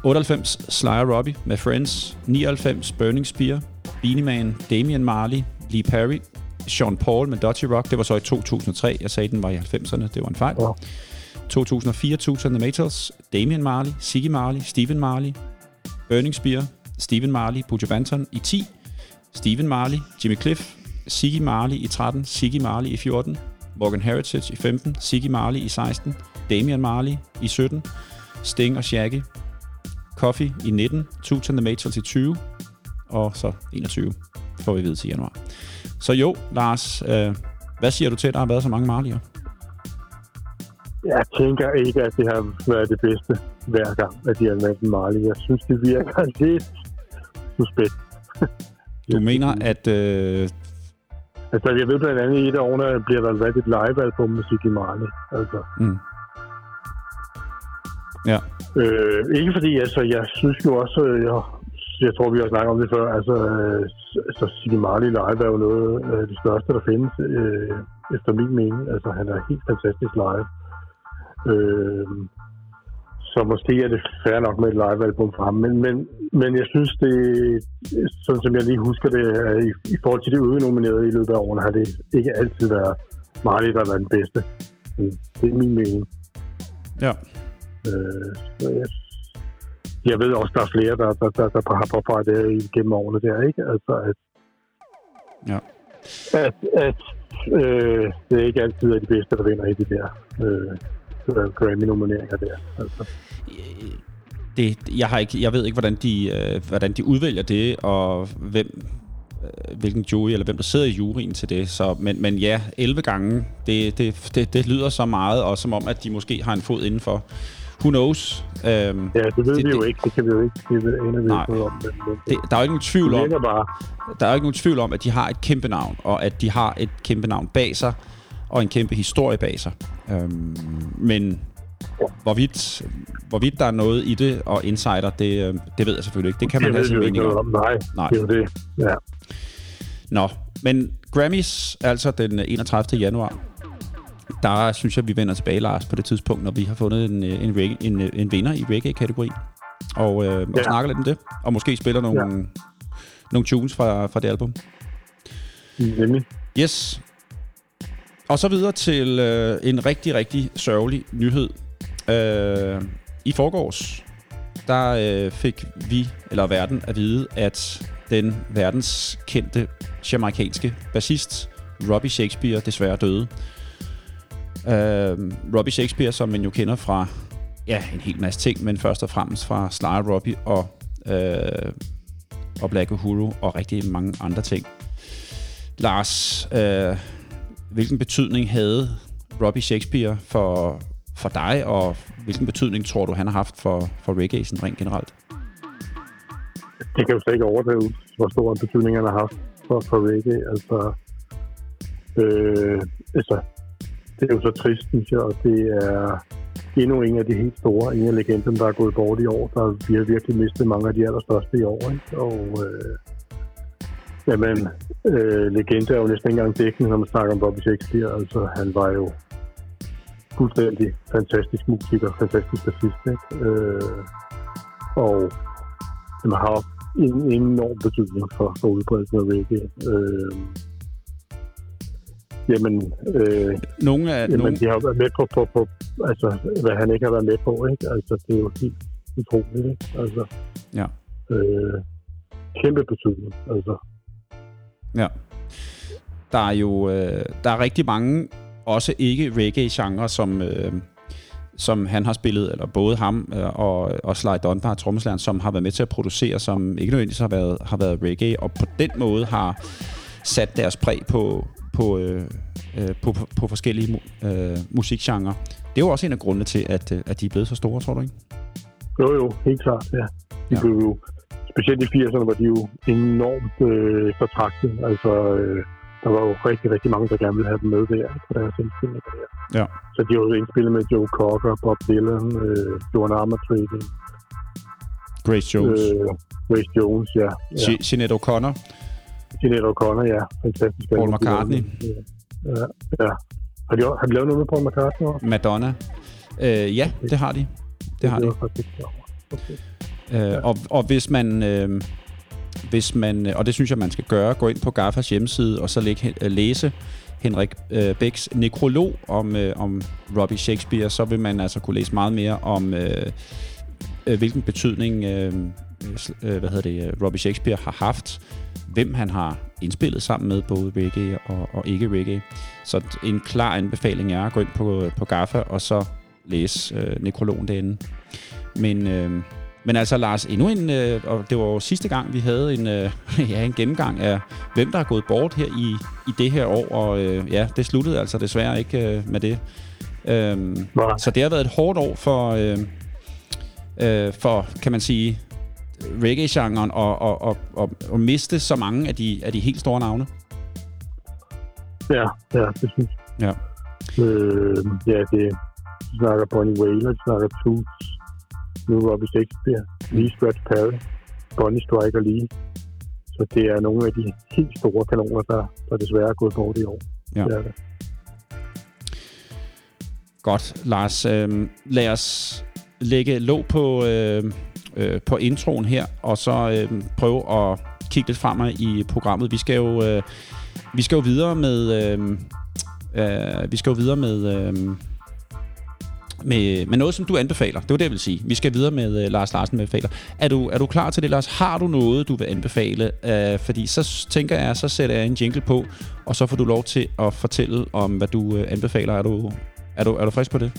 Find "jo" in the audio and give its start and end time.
36.14-36.36, 60.66-60.72, 65.54-65.58, 119.70-119.82, 120.30-120.42, 122.62-122.64, 124.30-124.36, 176.42-176.50, 197.16-197.20, 204.36-204.42, 216.02-216.08, 218.92-219.12, 238.40-238.52, 246.52-246.90, 265.86-265.90, 269.00-269.14, 269.14-269.32, 270.74-270.98, 272.54-272.60, 276.28-276.32, 280.28-280.34, 331.44-331.60, 379.56-379.84, 380.96-381.02, 383.70-383.74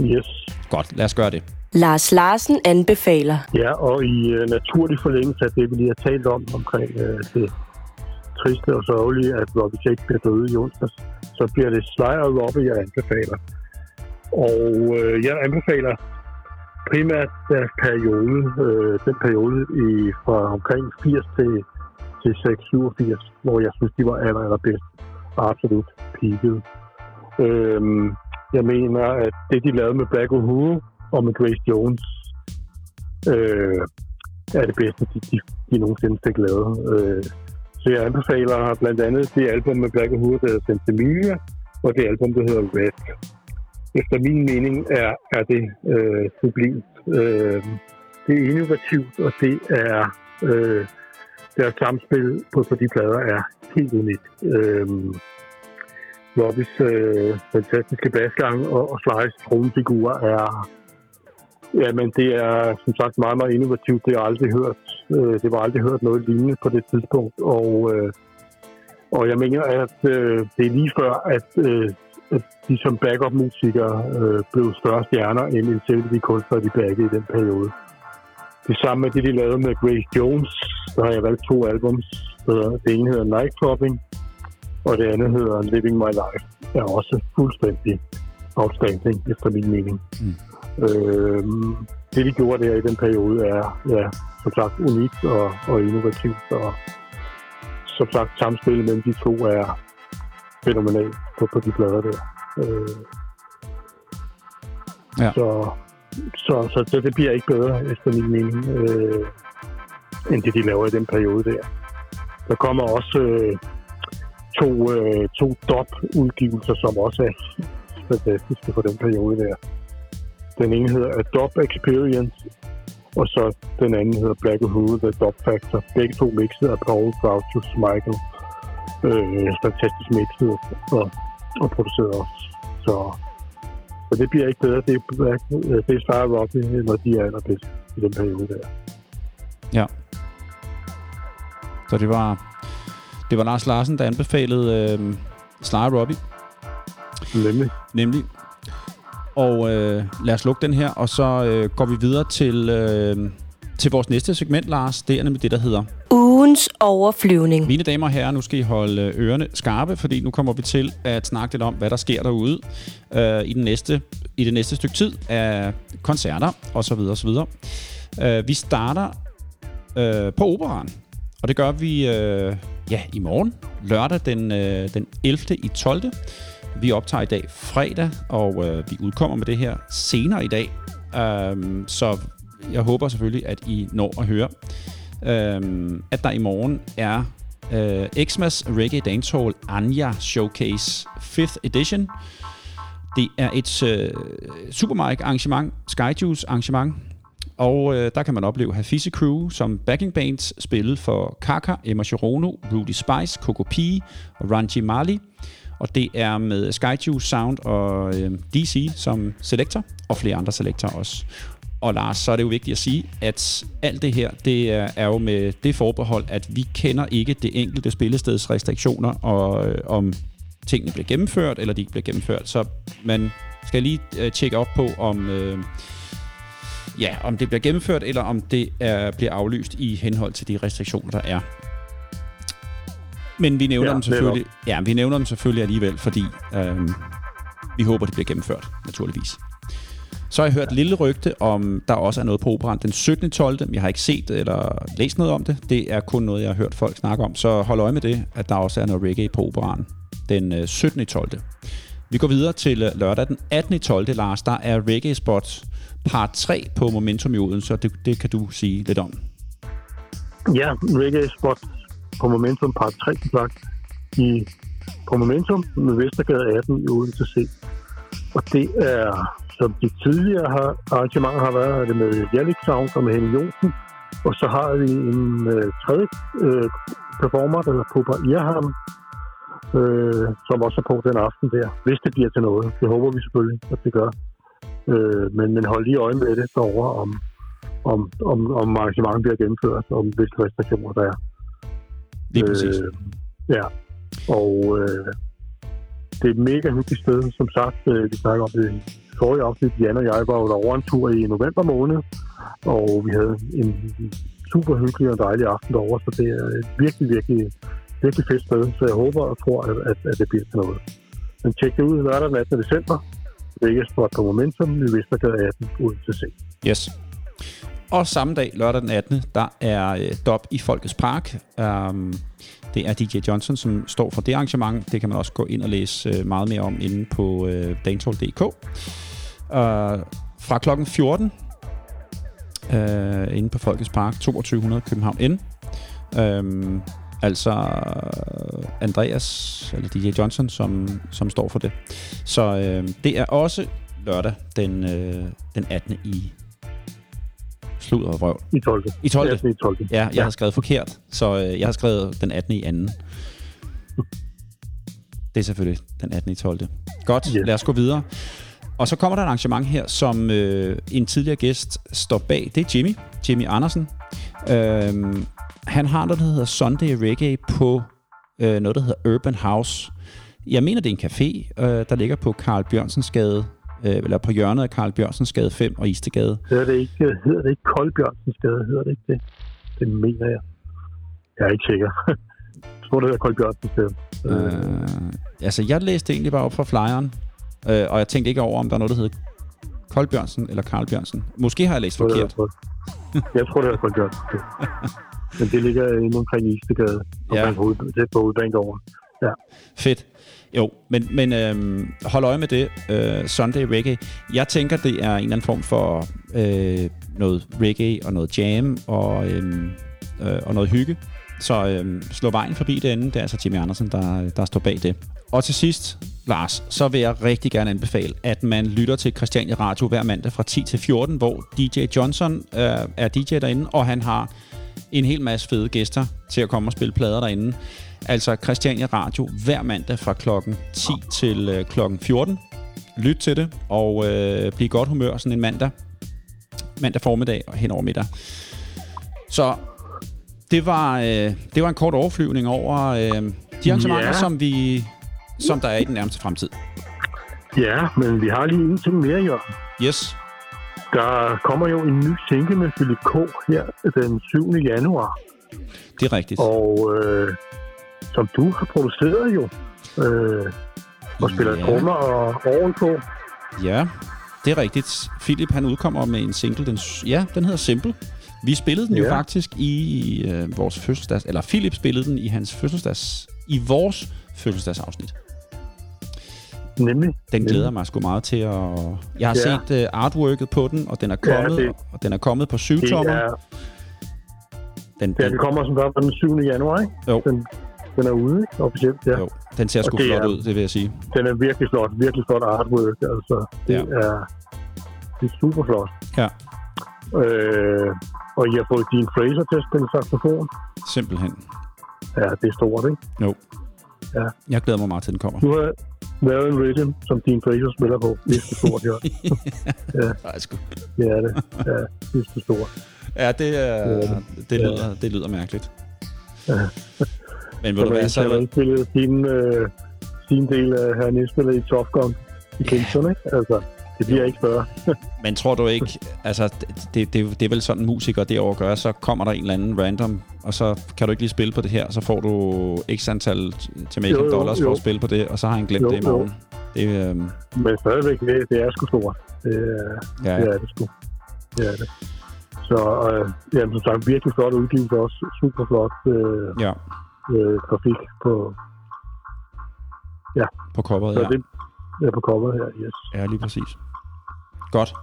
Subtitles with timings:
[0.00, 0.26] Yes.
[0.70, 1.42] Godt, lad os gøre det.
[1.72, 3.38] Lars Larsen anbefaler.
[3.54, 7.18] Ja, og i uh, naturlig forlængelse af det, vi lige har talt om, omkring uh,
[7.34, 7.52] det
[8.40, 10.94] triste og sørgelige, at Robbie Shakespeare døde i onsdags,
[11.38, 13.38] så bliver det Sly og Robbie, jeg anbefaler.
[14.32, 14.60] Og
[14.98, 15.94] øh, jeg anbefaler
[16.90, 21.52] primært deres periode, øh, den periode i, fra omkring 80 til,
[22.22, 24.86] til 687, hvor jeg synes, de var aller, aller bedst
[25.36, 26.56] og absolut peaked.
[27.38, 28.06] Øhm,
[28.56, 30.80] jeg mener, at det, de lavede med Black Uhuru
[31.12, 32.04] og med Grace Jones,
[33.32, 33.82] øh,
[34.54, 35.38] er det bedste, de, de,
[35.70, 36.72] de nogensinde fik lavet.
[36.92, 37.24] Øh,
[37.80, 41.36] så jeg anbefaler blandt andet det album med Black Uhuru, der hedder Sensimilia,
[41.82, 42.96] og det album, der hedder Red.
[44.00, 46.84] Efter min mening er, er det øh, sublimt.
[47.08, 47.62] Øh,
[48.26, 50.86] det er innovativt, og det er øh,
[51.56, 53.42] deres samspil på, på de plader er
[53.76, 54.28] helt unikt.
[54.42, 54.86] Øh,
[56.38, 60.68] Robbys øh, fantastiske basgang og, og Slice tromfigur er
[61.74, 64.06] Ja, men det er som sagt meget, meget innovativt.
[64.06, 64.82] Det har aldrig hørt,
[65.16, 67.34] øh, det var aldrig hørt noget lignende på det tidspunkt.
[67.42, 68.12] Og, øh,
[69.12, 71.90] og jeg mener, at øh, det er lige før, at, øh,
[72.30, 77.06] at de som backup-musikere øh, blev større stjerner end en selv de kunstnere, de backede
[77.06, 77.70] i den periode.
[78.68, 80.52] Det samme med det, de lavede med Grace Jones.
[80.96, 82.06] Der har jeg valgt to albums.
[82.84, 84.00] Det ene hedder Nightclubbing,
[84.84, 86.44] og det andet hedder Living My Life.
[86.72, 88.00] Det er også fuldstændig
[88.56, 90.00] outstanding, efter min mening.
[90.20, 90.34] Mm.
[90.86, 91.42] Øh,
[92.14, 94.04] det, de gjorde der i den periode, er ja,
[94.42, 96.44] som sagt unikt og, og innovativt.
[96.50, 96.74] Og
[97.86, 99.78] som sagt, samspillet mellem de to er
[100.66, 102.18] fænomenalt på, på de plader der.
[102.62, 102.88] Øh,
[105.20, 105.30] ja.
[105.36, 105.70] så,
[106.46, 109.26] så, så, så det bliver ikke bedre, efter min mening, øh,
[110.30, 111.62] end det, de laver i den periode der.
[112.48, 113.56] Der kommer også øh,
[114.60, 117.32] to, øh, to dop-udgivelser, som også er
[118.08, 119.54] fantastiske for den periode der.
[120.58, 122.36] Den ene hedder Adopt Experience,
[123.16, 125.84] og så den anden hedder Black Who, The Dop Factor.
[125.94, 128.18] Begge to mixet af Paul Grouchus Michael.
[129.06, 130.50] Øh, fantastisk mixet
[130.92, 131.10] og,
[131.60, 132.38] og produceret også.
[132.84, 132.94] Så,
[134.08, 134.82] så det bliver ikke bedre.
[134.86, 137.66] Det er, det er Star Rocky, når de er allerbedst
[137.96, 138.68] i den periode der.
[139.72, 139.86] Ja.
[141.90, 142.56] Så det var,
[143.30, 145.14] det var Lars Larsen, der anbefalede øh,
[145.62, 146.16] Sly Robbie.
[147.44, 147.70] Nemlig.
[147.94, 148.24] Nemlig.
[149.36, 153.30] Og øh, lad os lukke den her, og så øh, går vi videre til, øh,
[153.78, 155.02] til vores næste segment, Lars.
[155.02, 155.84] Det er nemlig det, der hedder...
[156.46, 157.66] Ugens overflyvning.
[157.66, 160.62] Mine damer og herrer, nu skal I holde øh, ørerne skarpe, fordi nu kommer vi
[160.62, 162.58] til at snakke lidt om, hvad der sker derude
[163.12, 164.00] øh, i, den næste,
[164.36, 166.98] i det næste stykke tid af koncerter osv.
[166.98, 167.28] osv.
[168.22, 169.08] Øh, vi starter
[169.96, 170.88] øh, på operan,
[171.42, 172.56] og det gør vi øh,
[172.90, 173.54] ja, i morgen,
[173.84, 175.56] lørdag den, øh, den 11.
[175.56, 176.02] i 12.
[176.80, 180.72] Vi optager i dag fredag, og øh, vi udkommer med det her senere i dag.
[181.14, 182.18] Øh, så
[182.72, 184.48] jeg håber selvfølgelig, at I når at høre,
[185.22, 187.24] um, at der i morgen er
[187.72, 192.08] øh, Xmas Reggae Dancehall Anja Showcase 5th Edition.
[193.16, 194.10] Det er et øh,
[194.70, 196.94] supermarked arrangement, Skyjuice arrangement,
[197.56, 202.04] og øh, der kan man opleve Hafizi Crew som backing bands spille for Kaka, Emma
[202.04, 203.78] Chirono, Rudy Spice, Coco P
[204.38, 205.20] og Ranji Mali
[205.78, 210.92] og det er med Skyjuice Sound og øh, DC som selektor, og flere andre selektorer
[210.92, 211.24] også.
[211.80, 215.04] Og Lars, så er det jo vigtigt at sige, at alt det her, det er,
[215.04, 220.12] jo med det forbehold, at vi kender ikke det enkelte spillesteds restriktioner, og øh, om
[220.66, 222.48] tingene bliver gennemført, eller de ikke bliver gennemført.
[222.48, 222.64] Så
[223.04, 223.30] man
[223.66, 225.28] skal lige øh, tjekke op på, om...
[225.28, 225.58] Øh,
[227.00, 230.58] ja, om det bliver gennemført, eller om det er, bliver aflyst i henhold til de
[230.62, 231.40] restriktioner, der er.
[233.38, 234.46] Men vi nævner ja, dem selvfølgelig.
[234.66, 236.94] Ja, vi nævner dem selvfølgelig alligevel, fordi øhm,
[237.76, 239.36] vi håber, det bliver gennemført, naturligvis.
[240.36, 242.92] Så har jeg hørt et lille rygte om, der også er noget på operan den
[242.92, 243.30] 17.
[243.30, 243.58] 12.
[243.72, 245.56] Jeg har ikke set eller læst noget om det.
[245.68, 247.34] Det er kun noget, jeg har hørt folk snakke om.
[247.34, 249.86] Så hold øje med det, at der også er noget reggae på operan
[250.28, 251.06] den øh, 17.
[251.06, 251.30] 12.
[252.10, 253.80] Vi går videre til øh, lørdag den 18.
[253.80, 254.14] 12.
[254.14, 255.62] Lars, der er reggae spot
[256.04, 259.12] part 3 på Momentum i Odense, så det, det kan du sige lidt om.
[260.54, 261.58] Ja, reggae spot
[262.20, 263.64] på Momentum part 3, sagt,
[264.18, 264.46] i,
[265.08, 267.48] på Momentum med Vestergade 18 i Odense C.
[268.34, 272.90] Og det er, som de tidligere har, arrangementer har været, er det med Jallik Sound
[272.96, 273.70] og med Henning Jonsen.
[274.28, 276.06] Og så har vi en uh, tredje
[276.46, 276.68] uh,
[277.20, 278.68] performer, der hedder Pupa Irham,
[279.78, 281.68] uh, som også er på den aften der.
[281.86, 282.66] Hvis det bliver til noget.
[282.80, 284.10] Det håber vi selvfølgelig, at det gør.
[284.92, 287.10] Uh, men, men hold lige øje med det derovre, om,
[287.92, 288.00] om,
[288.32, 291.16] om, om arrangementet bliver gennemført, om hvilke restriktioner der er.
[292.34, 292.76] Lige præcis.
[292.78, 292.92] Øh,
[293.56, 293.64] ja,
[294.40, 295.06] og øh,
[296.18, 297.18] det er et mega hyggeligt sted.
[297.38, 298.66] Som sagt, øh, vi snakker om det
[299.22, 299.72] forrige afsnit.
[299.80, 301.98] Jan og jeg var jo over en tur i november måned,
[302.74, 303.70] og vi havde en
[304.52, 307.40] super hyggelig og dejlig aften derovre, så det er et virkelig, virkelig,
[308.02, 308.62] virkelig fedt sted.
[308.78, 310.78] Så jeg håber og tror, at, at, at det bliver til noget.
[311.42, 312.62] Men tjek det ud lørdag den 18.
[312.62, 312.96] december.
[313.62, 316.26] Vegas på Momentum i Vestergade 18 ud til se.
[316.68, 316.90] Yes.
[317.90, 321.36] Og samme dag, lørdag den 18., der er øh, dop i Folkets Park.
[321.58, 322.12] Um,
[322.76, 324.92] det er DJ Johnson, som står for det arrangement.
[324.92, 327.76] Det kan man også gå ind og læse øh, meget mere om inde på øh,
[327.84, 328.40] dancehall.dk.
[328.40, 329.98] Uh, øh,
[330.40, 331.32] fra klokken 14
[332.70, 335.40] uh, øh, inde på Folkets Park, 2200 København N.
[336.20, 336.82] Um,
[337.22, 337.50] Altså
[338.80, 341.72] Andreas, eller DJ Johnson, som, som står for det.
[342.24, 343.66] Så øh, det er også
[344.06, 345.96] lørdag den, øh, den 18.
[346.04, 346.32] i
[347.86, 348.40] sludder og vrøvl.
[348.52, 348.84] I 12.
[349.02, 349.28] I 12.
[349.28, 349.76] Ja, i 12.
[349.90, 350.22] Ja, jeg ja.
[350.22, 352.52] har skrevet forkert, så øh, jeg har skrevet den 18.
[352.54, 352.88] i anden.
[355.34, 356.32] Det er selvfølgelig den 18.
[356.32, 356.60] i 12.
[357.04, 357.46] Godt, yes.
[357.46, 358.02] lad os gå videre.
[358.78, 362.50] Og så kommer der et arrangement her, som øh, en tidligere gæst står bag.
[362.54, 362.96] Det er Jimmy,
[363.28, 363.88] Jimmy Andersen.
[364.50, 365.24] Øh,
[365.66, 367.82] han har noget, der hedder Sunday Reggae på
[368.40, 369.92] øh, noget, der hedder Urban House.
[370.46, 373.44] Jeg mener, det er en café, øh, der ligger på Karl Bjørnsens gade,
[373.86, 376.38] øh, eller på hjørnet af Karl Bjørnsens gade 5 og Istegade.
[376.50, 376.92] Hedder det ikke,
[377.24, 378.64] hedder det ikke Kold Bjørnsens gade?
[378.68, 379.20] Hedder det ikke det?
[379.78, 380.40] Det mener jeg.
[381.38, 381.90] Jeg er ikke sikker.
[382.08, 382.16] jeg
[382.90, 383.94] tror, det hedder Kold Bjørnsens gade.
[384.24, 384.88] Øh,
[385.42, 387.14] altså, jeg læste egentlig bare op fra flyeren,
[387.70, 389.16] øh, og jeg tænkte ikke over, om der er noget, der hedder
[389.90, 391.24] Kold Bjørnsen eller Karl Bjørnsen.
[391.36, 392.36] Måske har jeg læst forkert.
[393.34, 394.42] Jeg tror, det er Kold Bjørnsens
[395.38, 397.00] Men det ligger inde omkring Istegade,
[397.34, 397.52] ja.
[397.52, 398.80] på, tæt på Udbanegården.
[399.22, 399.32] Ja.
[399.76, 400.06] Fedt.
[400.54, 402.68] Jo, men, men øh, hold øje med det.
[402.88, 403.96] Øh, Sunday Reggae.
[404.34, 408.78] Jeg tænker, det er en eller anden form for øh, noget reggae og noget jam
[408.86, 409.64] og, øh,
[410.20, 410.96] øh, og noget hygge.
[411.40, 413.04] Så øh, slå vejen forbi det ende.
[413.04, 414.96] Det er altså Jimmy Andersen, der, der står bag det.
[415.32, 419.54] Og til sidst, Lars, så vil jeg rigtig gerne anbefale, at man lytter til Christiania
[419.54, 422.60] Radio hver mandag fra 10 til 14, hvor DJ Johnson øh,
[422.96, 424.30] er DJ derinde, og han har
[424.92, 427.56] en hel masse fede gæster til at komme og spille plader derinde.
[428.08, 432.38] Altså Christiania Radio hver mandag fra klokken 10 til øh, klokken 14.
[432.98, 435.70] Lyt til det, og øh, bliv godt humør sådan en mandag.
[436.80, 438.04] Mandag formiddag og hen over middag.
[439.30, 439.54] Så
[440.50, 443.32] det var, øh, det var en kort overflyvning over øh,
[443.64, 444.14] de arrangementer, yeah.
[444.14, 444.84] som, vi,
[445.38, 446.48] som der er i den nærmeste fremtid.
[447.56, 449.54] Ja, men vi har lige en ting mere, Jørgen.
[449.82, 450.16] Yes.
[450.92, 453.12] Der kommer jo en ny single med Philip K.
[453.48, 453.64] her
[453.94, 454.50] den 7.
[454.50, 455.18] januar.
[456.00, 456.40] Det er rigtigt.
[456.40, 457.34] Og øh,
[458.16, 459.42] som du har produceret jo,
[460.04, 460.52] øh,
[461.22, 461.64] og spiller ja.
[461.64, 462.90] trommer og orgel på.
[463.64, 463.86] Ja,
[464.44, 465.10] det er rigtigt.
[465.20, 467.94] Philip han udkommer med en single, den, ja, den hedder Simple.
[468.44, 469.02] Vi spillede den ja.
[469.02, 471.24] jo faktisk i øh, vores fødselsdags...
[471.24, 473.26] Eller Philip spillede den i hans fødselsdags...
[473.48, 475.14] I vores fødselsdagsafsnit.
[476.78, 477.14] Nemlig.
[477.32, 477.72] Den glæder Nemlig.
[477.72, 478.52] mig sgu meget til at...
[479.20, 479.58] Jeg har ja.
[479.68, 482.48] set uh, artworket på den, og den er kommet, ja, det, og den er kommet
[482.48, 483.12] på syvtommer.
[483.12, 483.28] Er,
[485.00, 486.38] den, den, ja, det kommer som der den 7.
[486.38, 486.92] januar, ikke?
[487.08, 487.22] Jo.
[487.24, 487.46] Den,
[487.96, 488.64] den er ude, ikke?
[488.64, 489.18] Officielt, ja.
[489.18, 489.28] Jo,
[489.58, 490.92] den ser sgu flot er, ud, det vil jeg sige.
[491.16, 493.46] Den er virkelig flot, virkelig flot artwork, altså.
[493.66, 493.80] Det ja.
[493.80, 494.12] er,
[495.20, 495.90] det er super flot.
[496.16, 496.28] Ja.
[497.20, 497.90] Øh,
[498.36, 500.48] og I har fået din Fraser til at spille saxofon.
[500.94, 501.32] Simpelthen.
[502.16, 503.02] Ja, det er stort, ikke?
[503.20, 503.34] Jo.
[504.14, 504.26] Ja.
[504.48, 505.40] Jeg glæder mig meget til, den kommer.
[505.40, 505.72] Du har
[506.22, 508.18] lavet en rhythm, som din Fraser spiller på.
[508.24, 508.96] Det er stort, ja.
[510.02, 510.08] ja.
[510.96, 511.32] Det er det.
[511.66, 511.78] Ja,
[512.12, 512.70] det er stort.
[513.16, 515.70] Ja, det, er, det, er lyder, det lyder mærkeligt.
[516.48, 516.60] Ja.
[517.62, 518.22] Men vil du være så...
[518.22, 519.68] Han har spillet sin, øh,
[520.28, 522.14] sin del af, han spillet i Top Gun
[522.60, 523.20] i Kingston, ikke?
[523.32, 523.60] Altså,
[523.98, 524.64] det bliver ikke større.
[525.24, 526.54] Men tror du ikke, altså
[526.94, 529.80] det, det, det er vel sådan musikere derovre gør, så kommer der en eller anden
[529.82, 533.08] random, og så kan du ikke lige spille på det her, så får du x
[533.08, 533.52] antal
[533.96, 534.72] Jamaican jo, jo, dollars for jo.
[534.72, 536.34] at spille på det, og så har han glemt jo, det i morgen.
[536.74, 537.30] Det, øhm...
[537.56, 539.16] Men stadigvæk, det, det er sgu stort.
[539.42, 539.52] Det,
[540.24, 540.36] ja.
[540.40, 540.88] det er det sgu.
[541.56, 541.88] Det er det.
[542.68, 545.18] Så øh, jamen, som sagt, virkelig flot udgivelse også.
[545.40, 546.72] Super flot øh, ja.
[547.34, 548.54] Øh, grafik på...
[550.36, 550.46] Ja.
[550.74, 551.28] På coveret, så ja.
[551.28, 551.42] Det,
[552.02, 552.94] ja, på coveret her, yes.
[553.14, 553.76] Ja, lige præcis.
[554.72, 554.94] Godt.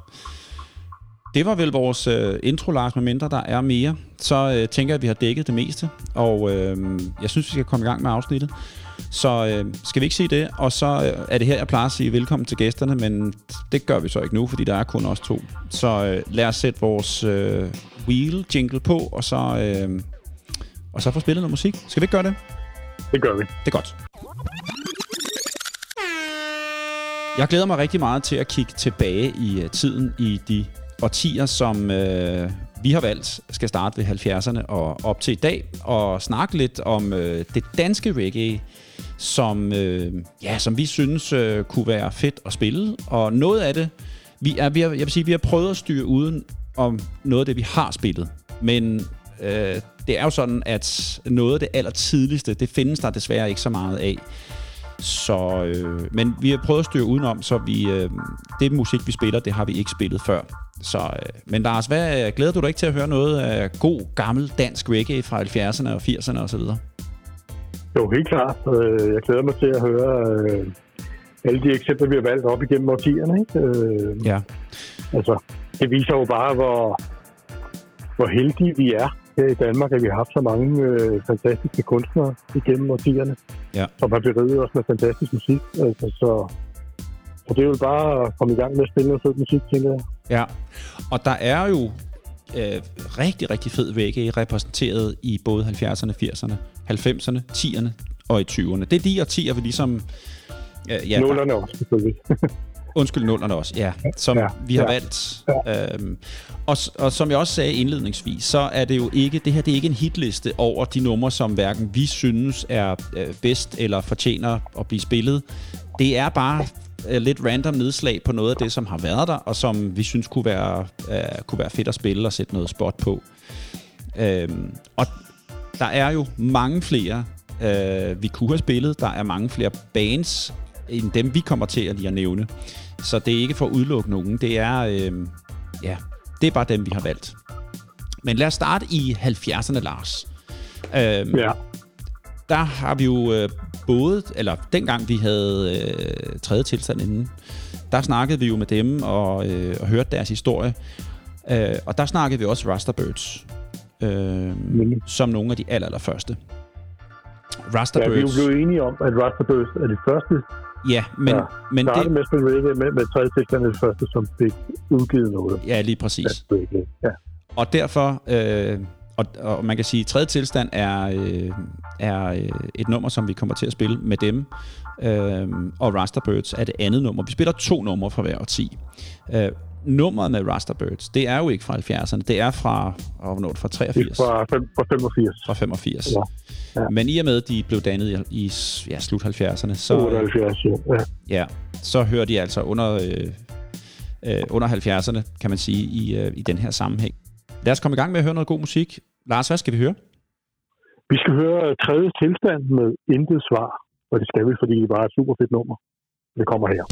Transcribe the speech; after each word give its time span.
Det 1.34 1.46
var 1.46 1.56
vel 1.56 1.72
vores 1.72 2.08
øh, 2.08 2.40
intro, 2.44 2.72
Lars, 2.72 2.96
med 2.96 3.04
mindre 3.04 3.30
der 3.30 3.42
er 3.46 3.62
mere. 3.62 3.96
Så 4.18 4.36
øh, 4.58 4.70
tænker 4.70 4.94
jeg, 4.94 4.96
at 4.96 5.02
vi 5.02 5.08
har 5.08 5.14
dækket 5.14 5.48
det 5.48 5.56
meste, 5.56 5.90
og 6.16 6.52
øh, 6.52 7.00
jeg 7.22 7.30
synes, 7.30 7.48
vi 7.48 7.52
skal 7.52 7.64
komme 7.64 7.86
i 7.86 7.90
gang 7.90 8.02
med 8.02 8.12
afsnittet. 8.12 8.52
Så 9.12 9.30
øh, 9.30 9.74
skal 9.84 10.00
vi 10.00 10.06
ikke 10.06 10.16
sige 10.16 10.28
det, 10.28 10.50
og 10.58 10.72
så 10.72 10.86
øh, 10.86 11.26
er 11.30 11.38
det 11.38 11.48
her, 11.48 11.58
jeg 11.58 11.68
plejer 11.68 11.86
at 11.86 11.92
sige 11.92 12.12
velkommen 12.12 12.46
til 12.46 12.58
gæsterne, 12.58 12.96
men 12.96 13.34
det 13.72 13.86
gør 13.86 14.00
vi 14.00 14.10
så 14.10 14.20
ikke 14.20 14.36
nu, 14.36 14.48
fordi 14.48 14.64
der 14.64 14.76
er 14.76 14.84
kun 14.84 15.06
os 15.06 15.20
to. 15.20 15.40
Så 15.70 16.06
øh, 16.06 16.36
lad 16.36 16.48
os 16.48 16.56
sætte 16.56 16.82
vores 16.82 17.24
øh, 17.24 17.70
wheel 18.08 18.46
jingle 18.56 18.80
på, 18.80 18.98
og 18.98 19.24
så, 19.24 19.38
øh, 19.38 20.02
og 20.94 21.02
så 21.02 21.12
få 21.12 21.20
spillet 21.20 21.42
noget 21.42 21.52
musik. 21.52 21.76
Skal 21.88 22.02
vi 22.02 22.04
ikke 22.04 22.12
gøre 22.12 22.24
det? 22.24 22.36
Det 23.12 23.22
gør 23.22 23.34
vi. 23.34 23.40
Det 23.40 23.68
er 23.68 23.72
godt. 23.72 23.96
Jeg 27.38 27.48
glæder 27.48 27.66
mig 27.66 27.78
rigtig 27.78 28.00
meget 28.00 28.24
til 28.24 28.36
at 28.36 28.48
kigge 28.48 28.74
tilbage 28.78 29.34
i 29.40 29.64
uh, 29.64 29.72
tiden 29.72 30.14
i 30.20 30.42
de 30.48 30.66
årtier, 31.02 31.46
som 31.46 31.78
uh, 31.78 32.52
vi 32.84 32.92
har 32.92 33.02
valgt 33.02 33.40
skal 33.50 33.70
starte 33.70 33.98
ved 33.98 34.06
70'erne 34.06 34.66
og 34.66 35.06
op 35.06 35.20
til 35.20 35.32
i 35.32 35.36
dag, 35.36 35.70
og 35.84 36.22
snakke 36.22 36.58
lidt 36.58 36.80
om 36.80 37.14
uh, 37.14 37.20
det 37.20 37.64
danske 37.78 38.14
reggae, 38.14 38.62
som, 39.18 39.68
uh, 39.68 40.22
ja, 40.44 40.58
som 40.58 40.78
vi 40.78 40.86
synes 40.86 41.34
uh, 41.34 41.64
kunne 41.64 41.88
være 41.88 42.12
fedt 42.12 42.40
at 42.46 42.54
spille. 42.54 42.96
Og 43.08 43.34
noget 43.34 43.62
af 43.62 43.74
det, 43.74 43.90
vi 44.40 44.58
er, 44.58 44.70
vi 44.70 44.82
har, 44.82 44.90
jeg 44.90 45.00
vil 45.00 45.12
sige, 45.12 45.26
vi 45.26 45.32
har 45.32 45.38
prøvet 45.38 45.70
at 45.70 45.78
styre 45.78 46.06
uden 46.06 46.44
om 46.78 47.00
noget 47.24 47.42
af 47.42 47.46
det, 47.46 47.56
vi 47.56 47.62
har 47.62 47.92
spillet. 47.92 48.30
Men 48.62 49.08
uh, 49.40 49.82
det 50.08 50.20
er 50.20 50.24
jo 50.24 50.30
sådan, 50.30 50.64
at 50.66 51.20
noget 51.26 51.54
af 51.54 51.60
det 51.60 51.70
aller 51.74 51.92
tidligste, 51.92 52.54
det 52.54 52.70
findes 52.70 53.00
der 53.00 53.10
desværre 53.10 53.50
ikke 53.50 53.62
så 53.62 53.70
meget 53.70 53.98
af. 53.98 54.18
Så, 55.00 55.64
øh, 55.64 56.08
men 56.12 56.36
vi 56.42 56.50
har 56.50 56.60
prøvet 56.66 56.80
at 56.80 56.86
styre 56.86 57.04
udenom, 57.04 57.42
så 57.42 57.58
vi, 57.58 57.92
øh, 57.92 58.10
det 58.60 58.72
musik, 58.72 59.08
vi 59.08 59.12
spiller, 59.12 59.40
det 59.40 59.54
har 59.54 59.66
vi 59.66 59.74
ikke 59.74 59.92
spillet 59.92 60.22
før. 60.22 60.42
Så, 60.82 60.98
øh, 60.98 61.42
men 61.46 61.62
Lars, 61.62 61.86
hvad, 61.86 62.32
glæder 62.32 62.52
du 62.52 62.60
dig 62.60 62.68
ikke 62.68 62.78
til 62.78 62.86
at 62.86 62.94
høre 62.94 63.08
noget 63.08 63.40
af 63.40 63.72
god, 63.72 64.02
gammel 64.16 64.52
dansk 64.58 64.90
reggae 64.90 65.24
fra 65.24 65.42
70'erne 65.42 65.90
og 65.90 66.02
80'erne 66.02 66.40
osv.? 66.40 66.62
Jo, 67.96 68.10
helt 68.10 68.28
klart. 68.28 68.58
Øh, 68.68 69.14
jeg 69.14 69.22
glæder 69.22 69.44
mig 69.44 69.56
til 69.56 69.72
at 69.76 69.82
høre 69.82 70.12
øh, 70.32 70.68
alle 71.44 71.62
de 71.64 71.70
eksempler, 71.76 72.08
vi 72.10 72.16
har 72.16 72.22
valgt 72.22 72.46
op 72.46 72.64
igennem 72.64 72.90
årtierne. 72.90 73.40
Ikke? 73.40 73.60
Øh, 73.60 74.26
ja. 74.26 74.40
Altså, 75.14 75.44
det 75.80 75.90
viser 75.90 76.14
jo 76.18 76.26
bare, 76.26 76.54
hvor, 76.54 77.00
hvor 78.16 78.28
heldige 78.28 78.74
vi 78.78 78.94
er 78.94 79.23
her 79.38 79.48
i 79.48 79.54
Danmark, 79.54 79.92
at 79.92 80.02
vi 80.04 80.08
har 80.08 80.16
haft 80.16 80.30
så 80.34 80.42
mange 80.42 80.82
øh, 80.84 81.22
fantastiske 81.28 81.82
kunstnere 81.84 82.36
igennem 82.56 82.92
årtierne, 82.92 83.36
Ja. 83.76 83.86
som 84.00 84.12
har 84.12 84.20
beriget 84.20 84.60
os 84.60 84.70
med 84.76 84.84
fantastisk 84.88 85.34
musik. 85.34 85.60
Altså, 85.80 86.12
så, 86.20 86.52
så 87.48 87.54
det 87.54 87.60
er 87.64 87.68
jo 87.68 87.78
bare 87.80 88.26
at 88.26 88.34
komme 88.38 88.54
i 88.54 88.58
gang 88.58 88.76
med 88.76 88.84
at 88.84 88.90
spille 88.90 89.08
noget 89.08 89.22
fed 89.22 89.34
musik, 89.34 89.62
tænker 89.74 89.92
jeg. 89.92 90.00
Ja, 90.30 90.44
og 91.12 91.26
der 91.26 91.32
er 91.32 91.68
jo 91.68 91.82
øh, 92.58 92.82
rigtig, 93.20 93.50
rigtig 93.52 93.72
fed 93.72 93.94
vægge 93.94 94.32
repræsenteret 94.32 95.16
i 95.22 95.40
både 95.46 95.64
70'erne, 95.66 96.12
80'erne, 96.24 96.54
90'erne, 96.92 97.40
10'erne 97.52 97.88
og 98.30 98.42
i 98.42 98.46
20'erne. 98.52 98.86
Det 98.86 98.94
er 98.94 99.00
de 99.00 99.22
årtier, 99.22 99.54
vi 99.54 99.62
ligesom... 99.62 100.02
Øh, 100.92 101.12
ja, 101.12 101.20
Nullerne 101.20 101.54
også, 101.56 101.78
selvfølgelig. 101.78 102.16
undskyld, 102.96 103.24
nullerne 103.24 103.56
også, 103.56 103.74
ja, 103.76 103.92
som 104.18 104.38
Ja, 104.38 104.48
vi 104.68 104.76
har 104.76 104.84
ja. 104.84 104.92
valgt. 104.92 105.44
Øhm, 105.68 106.18
og, 106.66 106.78
og 107.00 107.12
som 107.12 107.30
jeg 107.30 107.38
også 107.38 107.54
sagde 107.54 107.74
indledningsvis, 107.74 108.44
så 108.44 108.60
er 108.60 108.86
det 108.86 108.98
jo 108.98 109.10
ikke, 109.14 109.42
det 109.46 109.54
her 109.54 109.62
det 109.62 109.72
er 109.72 109.76
ikke 109.76 109.88
en 109.88 109.94
hitliste 109.94 110.54
over 110.58 110.86
de 110.86 111.00
numre, 111.00 111.32
som 111.32 111.54
hverken 111.54 111.90
vi 111.94 112.06
synes 112.06 112.66
er 112.70 112.96
øh, 113.18 113.34
bedst 113.42 113.76
eller 113.80 114.02
fortjener 114.02 114.60
at 114.80 114.88
blive 114.88 115.00
spillet. 115.00 115.42
Det 116.00 116.18
er 116.18 116.30
bare 116.30 116.66
øh, 117.10 117.22
lidt 117.22 117.40
random 117.46 117.74
nedslag 117.74 118.22
på 118.26 118.32
noget 118.32 118.52
af 118.52 118.58
det, 118.58 118.72
som 118.72 118.86
har 118.86 118.98
været 118.98 119.28
der, 119.28 119.36
og 119.36 119.56
som 119.56 119.98
vi 119.98 120.04
synes 120.04 120.28
kunne 120.28 120.46
være, 120.46 120.88
øh, 121.12 121.42
kunne 121.48 121.60
være 121.60 121.70
fedt 121.70 121.88
at 121.88 121.96
spille 121.96 122.28
og 122.28 122.34
sætte 122.34 122.54
noget 122.54 122.70
spot 122.70 122.98
på. 122.98 123.24
Øhm, 124.20 124.76
og 124.98 125.06
der 125.80 125.86
er 125.86 126.12
jo 126.12 126.26
mange 126.38 126.82
flere, 126.82 127.26
øh, 127.62 128.22
vi 128.24 128.28
kunne 128.28 128.50
have 128.50 128.58
spillet. 128.58 129.00
Der 129.00 129.10
er 129.10 129.24
mange 129.24 129.50
flere 129.50 129.70
bands, 129.94 130.54
end 130.90 131.12
dem 131.12 131.34
vi 131.36 131.40
kommer 131.40 131.66
til 131.66 131.82
at 131.82 131.96
lige 131.96 132.08
at 132.08 132.14
nævne. 132.14 132.48
Så 133.04 133.20
det 133.20 133.34
er 133.34 133.40
ikke 133.42 133.54
for 133.54 133.66
at 133.66 133.72
udelukke 133.72 134.10
nogen. 134.10 134.38
Det 134.38 134.60
er, 134.60 134.80
øh, 134.80 135.28
ja, 135.84 135.98
det 136.42 136.48
er 136.48 136.52
bare 136.52 136.66
dem, 136.70 136.86
vi 136.86 136.92
har 136.94 137.02
valgt. 137.02 137.34
Men 138.24 138.36
lad 138.36 138.48
os 138.48 138.54
starte 138.54 138.86
i 138.90 139.16
70'erne, 139.20 139.80
Lars. 139.80 140.28
Øhm, 140.96 141.36
Ja. 141.38 141.52
der 142.50 142.56
har 142.64 142.96
vi 142.96 143.04
jo 143.06 143.34
øh, 143.34 143.50
både, 143.88 144.24
eller 144.36 144.56
dengang 144.74 145.10
vi 145.10 145.16
havde 145.18 145.82
øh, 145.82 146.40
tredje 146.40 146.64
tilstand 146.64 147.02
inden, 147.02 147.30
der 147.92 148.02
snakkede 148.02 148.40
vi 148.40 148.48
jo 148.48 148.56
med 148.58 148.66
dem 148.66 149.04
og, 149.04 149.48
øh, 149.50 149.76
og 149.82 149.88
hørte 149.88 150.10
deres 150.12 150.30
historie. 150.30 150.74
Øh, 151.52 151.76
og 151.86 151.98
der 151.98 152.06
snakkede 152.06 152.40
vi 152.40 152.46
også 152.46 152.70
Rasterbirds, 152.72 153.46
øh, 154.04 154.10
Mm. 154.74 155.02
som 155.06 155.30
nogle 155.30 155.52
af 155.52 155.58
de 155.58 155.64
aller, 155.68 155.86
aller 155.86 156.00
første. 156.00 156.38
Ja, 156.40 157.66
vi 157.66 157.66
er 157.68 157.72
jo 157.72 157.80
Rasterbirds, 157.80 158.34
blevet 158.36 158.62
enige 158.62 158.84
om, 158.84 158.94
at 158.94 159.14
Rasterbirds 159.24 159.68
er 159.84 159.88
det 159.88 159.98
første, 160.10 160.36
ja, 160.90 161.04
men, 161.18 161.28
Ja. 161.36 161.42
men 161.72 161.86
det, 161.88 162.12
med 162.12 162.22
reggae, 162.34 162.76
med, 162.76 162.92
med 162.92 163.14
tredje 163.14 163.30
tilstand 163.38 163.64
er 163.66 163.68
det 163.72 163.80
første, 163.80 164.06
som 164.12 164.28
fik 164.40 164.54
udgivet 164.90 165.32
noget. 165.32 165.60
ja, 165.68 165.82
lige 165.82 165.96
præcis. 165.96 166.46
Ja. 167.04 167.10
Og 167.56 167.74
derfor, 167.74 168.24
øh, 168.28 168.80
og, 169.18 169.26
og 169.40 169.66
man 169.66 169.76
kan 169.76 169.86
sige, 169.86 170.02
at 170.02 170.08
tredje 170.08 170.26
tilstand 170.26 170.70
er, 170.72 171.02
øh, 171.16 171.52
er 172.00 172.28
øh, 172.28 172.50
et 172.76 172.88
nummer, 172.90 173.10
som 173.10 173.28
vi 173.28 173.34
kommer 173.34 173.56
til 173.56 173.66
at 173.66 173.72
spille 173.72 173.98
med 173.98 174.18
dem. 174.18 174.46
Øh, 175.02 175.48
og 175.80 175.94
Rasterbirds 175.96 176.54
er 176.54 176.64
det 176.64 176.76
andet 176.80 177.04
nummer. 177.04 177.24
Vi 177.24 177.32
spiller 177.32 177.52
to 177.52 177.84
numre 177.84 178.12
fra 178.12 178.22
hver 178.22 178.40
årti. 178.40 178.78
Øh, 179.34 179.50
nummeret 179.86 180.32
med 180.32 180.48
Rasterbirds, 180.48 181.10
det 181.10 181.28
er 181.28 181.38
jo 181.38 181.50
ikke 181.50 181.64
fra 181.64 181.76
70'erne. 181.76 182.22
Det 182.28 182.40
er 182.40 182.52
fra, 182.52 182.94
oh, 183.20 183.32
hvornår, 183.32 183.54
fra 183.54 183.68
Det 183.68 183.82
er 183.82 183.94
83, 183.94 184.18
fra, 184.18 184.46
fem- 184.54 184.70
fra 184.76 184.84
85. 184.92 185.36
fra 185.46 185.54
85. 185.54 186.12
Ja. 186.16 186.22
Ja. 186.82 186.90
Men 186.90 187.10
i 187.10 187.18
og 187.18 187.26
med, 187.26 187.38
at 187.38 187.48
de 187.48 187.64
blev 187.68 187.80
dannet 187.80 188.08
i, 188.32 188.44
i 188.44 188.52
ja, 188.90 189.00
slut 189.00 189.24
70'erne, 189.26 189.74
så, 189.74 189.94
78, 190.06 190.66
ja. 190.66 191.04
ja. 191.38 191.46
så 191.74 192.04
hører 192.04 192.26
de 192.26 192.42
altså 192.42 192.62
under, 192.62 192.94
øh, 192.94 193.28
øh, 194.28 194.44
under 194.50 194.68
70'erne, 194.68 195.38
kan 195.42 195.50
man 195.50 195.58
sige, 195.58 195.84
i, 196.02 196.18
øh, 196.20 196.32
i 196.36 196.42
den 196.42 196.58
her 196.58 196.72
sammenhæng. 196.72 197.16
Lad 197.66 197.72
os 197.72 197.80
komme 197.80 197.96
i 197.96 198.00
gang 198.02 198.12
med 198.12 198.20
at 198.20 198.24
høre 198.24 198.34
noget 198.34 198.48
god 198.48 198.60
musik. 198.60 199.00
Lars, 199.26 199.48
hvad 199.48 199.58
skal 199.58 199.74
vi 199.74 199.78
høre? 199.78 199.96
Vi 201.10 201.18
skal 201.18 201.34
høre 201.34 201.76
tredje 201.86 202.10
tilstand 202.22 202.62
med 202.80 202.90
intet 203.16 203.42
svar, 203.50 203.70
og 204.12 204.20
det 204.20 204.28
skal 204.32 204.44
vi, 204.48 204.54
fordi 204.62 204.76
det 204.82 204.92
er 205.00 205.06
et 205.10 205.14
super 205.18 205.34
fedt 205.40 205.52
nummer. 205.52 205.76
Det 206.38 206.46
kommer 206.52 206.68
her. 206.76 206.84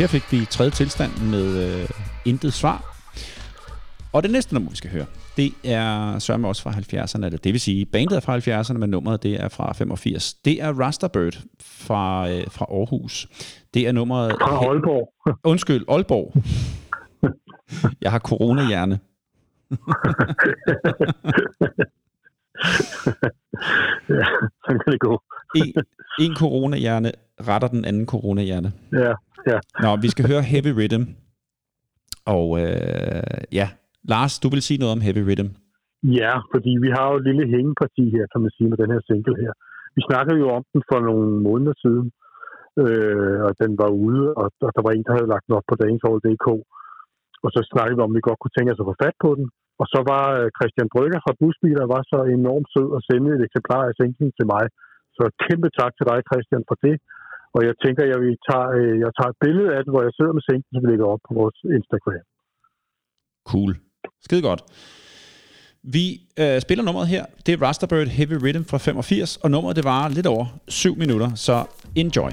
Her 0.00 0.06
fik 0.06 0.32
vi 0.32 0.44
tredje 0.44 0.70
tilstand 0.70 1.10
med 1.30 1.80
øh, 1.82 1.88
intet 2.24 2.52
svar. 2.52 2.96
Og 4.12 4.22
det 4.22 4.30
næste 4.30 4.54
nummer, 4.54 4.70
vi 4.70 4.76
skal 4.76 4.90
høre, 4.90 5.06
det 5.36 5.52
er 5.64 6.18
sørme 6.18 6.48
også 6.48 6.62
fra 6.62 6.70
70'erne, 6.70 7.24
eller 7.24 7.38
det 7.38 7.52
vil 7.52 7.60
sige, 7.60 7.86
bandet 7.86 8.16
er 8.16 8.20
fra 8.20 8.38
70'erne, 8.38 8.78
men 8.78 8.90
nummeret 8.90 9.22
det 9.22 9.40
er 9.40 9.48
fra 9.48 9.72
85. 9.72 10.34
Det 10.34 10.62
er 10.62 10.72
Rasterbird 10.72 11.42
fra, 11.60 12.30
øh, 12.30 12.44
fra 12.50 12.66
Aarhus. 12.70 13.28
Det 13.74 13.88
er 13.88 13.92
nummeret... 13.92 14.32
Fra 14.32 14.66
Aalborg. 14.66 15.12
Undskyld, 15.50 15.84
Aalborg. 15.88 16.32
Jeg 18.02 18.10
har 18.10 18.18
coronahjerne. 18.18 18.98
ja, 24.18 24.24
sådan 24.64 24.80
kan 24.84 24.92
det 24.92 25.00
gå. 25.00 25.22
en, 25.56 25.74
en 26.20 26.36
coronahjerne 26.36 27.12
retter 27.48 27.68
den 27.68 27.84
anden 27.84 28.06
coronahjerne. 28.06 28.72
Ja, 28.92 29.14
ja. 29.50 29.58
Nå, 29.84 29.90
vi 30.04 30.08
skal 30.14 30.24
høre 30.30 30.42
Heavy 30.52 30.72
Rhythm. 30.78 31.04
Og 32.36 32.46
øh, 32.62 33.38
ja, 33.58 33.66
Lars, 34.12 34.34
du 34.42 34.48
vil 34.52 34.62
sige 34.68 34.80
noget 34.82 34.96
om 34.96 35.04
Heavy 35.06 35.22
Rhythm. 35.28 35.50
Ja, 36.20 36.32
fordi 36.52 36.72
vi 36.84 36.90
har 36.96 37.06
jo 37.10 37.16
et 37.20 37.26
lille 37.28 37.44
hængeparti 37.54 38.04
her, 38.16 38.24
kan 38.32 38.40
man 38.44 38.52
sige, 38.56 38.68
med 38.70 38.78
den 38.82 38.90
her 38.94 39.02
single 39.08 39.36
her. 39.42 39.52
Vi 39.96 40.02
snakkede 40.08 40.38
jo 40.42 40.48
om 40.56 40.64
den 40.72 40.82
for 40.90 40.98
nogle 41.08 41.28
måneder 41.48 41.74
siden, 41.84 42.06
øh, 42.82 43.38
og 43.46 43.52
den 43.62 43.72
var 43.82 43.90
ude, 44.06 44.24
og, 44.40 44.46
og 44.66 44.70
der 44.76 44.82
var 44.86 44.92
en, 44.92 45.04
der 45.06 45.16
havde 45.16 45.32
lagt 45.32 45.46
den 45.46 45.56
op 45.58 45.66
på 45.70 45.76
dagenshall.dk. 45.80 46.48
Og 47.44 47.50
så 47.54 47.60
snakkede 47.72 47.96
vi 47.96 48.04
om, 48.04 48.12
at 48.12 48.18
vi 48.18 48.28
godt 48.28 48.40
kunne 48.40 48.56
tænke 48.56 48.72
os 48.72 48.82
at 48.82 48.88
få 48.90 48.96
fat 49.04 49.16
på 49.24 49.30
den. 49.38 49.46
Og 49.80 49.86
så 49.92 50.00
var 50.12 50.24
øh, 50.38 50.46
Christian 50.58 50.92
Brygger 50.94 51.20
fra 51.24 51.38
Busbiler 51.40 51.86
var 51.94 52.02
så 52.12 52.18
enormt 52.38 52.68
sød 52.74 52.88
at 52.96 53.04
sende 53.08 53.28
et 53.36 53.42
eksemplar 53.48 53.84
af 53.88 53.94
singlen 53.98 54.32
til 54.38 54.46
mig. 54.54 54.64
Så 55.16 55.24
kæmpe 55.44 55.68
tak 55.80 55.92
til 55.94 56.08
dig, 56.10 56.18
Christian, 56.28 56.64
for 56.70 56.76
det. 56.84 56.96
Og 57.56 57.60
jeg 57.68 57.74
tænker, 57.84 58.02
jeg, 58.12 58.20
vil 58.24 58.34
tage, 58.48 58.68
øh, 58.78 58.94
jeg 59.04 59.10
tager 59.16 59.30
et 59.34 59.40
billede 59.44 59.70
af 59.76 59.80
den, 59.84 59.90
hvor 59.92 60.02
jeg 60.06 60.12
sidder 60.18 60.32
med 60.36 60.44
sænken, 60.48 60.70
som 60.72 60.80
vi 60.82 60.88
lægger 60.90 61.06
op 61.14 61.22
på 61.28 61.32
vores 61.40 61.58
Instagram. 61.78 62.24
Cool. 63.50 63.72
Skide 64.26 64.42
godt. 64.50 64.62
Vi 65.96 66.04
øh, 66.42 66.60
spiller 66.60 66.84
nummeret 66.84 67.08
her. 67.14 67.24
Det 67.44 67.52
er 67.52 67.62
Rasterbird 67.66 68.08
Heavy 68.18 68.36
Rhythm 68.44 68.64
fra 68.70 68.78
85, 68.78 69.36
og 69.36 69.50
nummeret 69.50 69.76
det 69.76 69.84
var 69.84 70.08
lidt 70.08 70.26
over 70.26 70.46
7 70.68 70.96
minutter, 70.96 71.30
så 71.34 71.56
enjoy. 71.96 72.32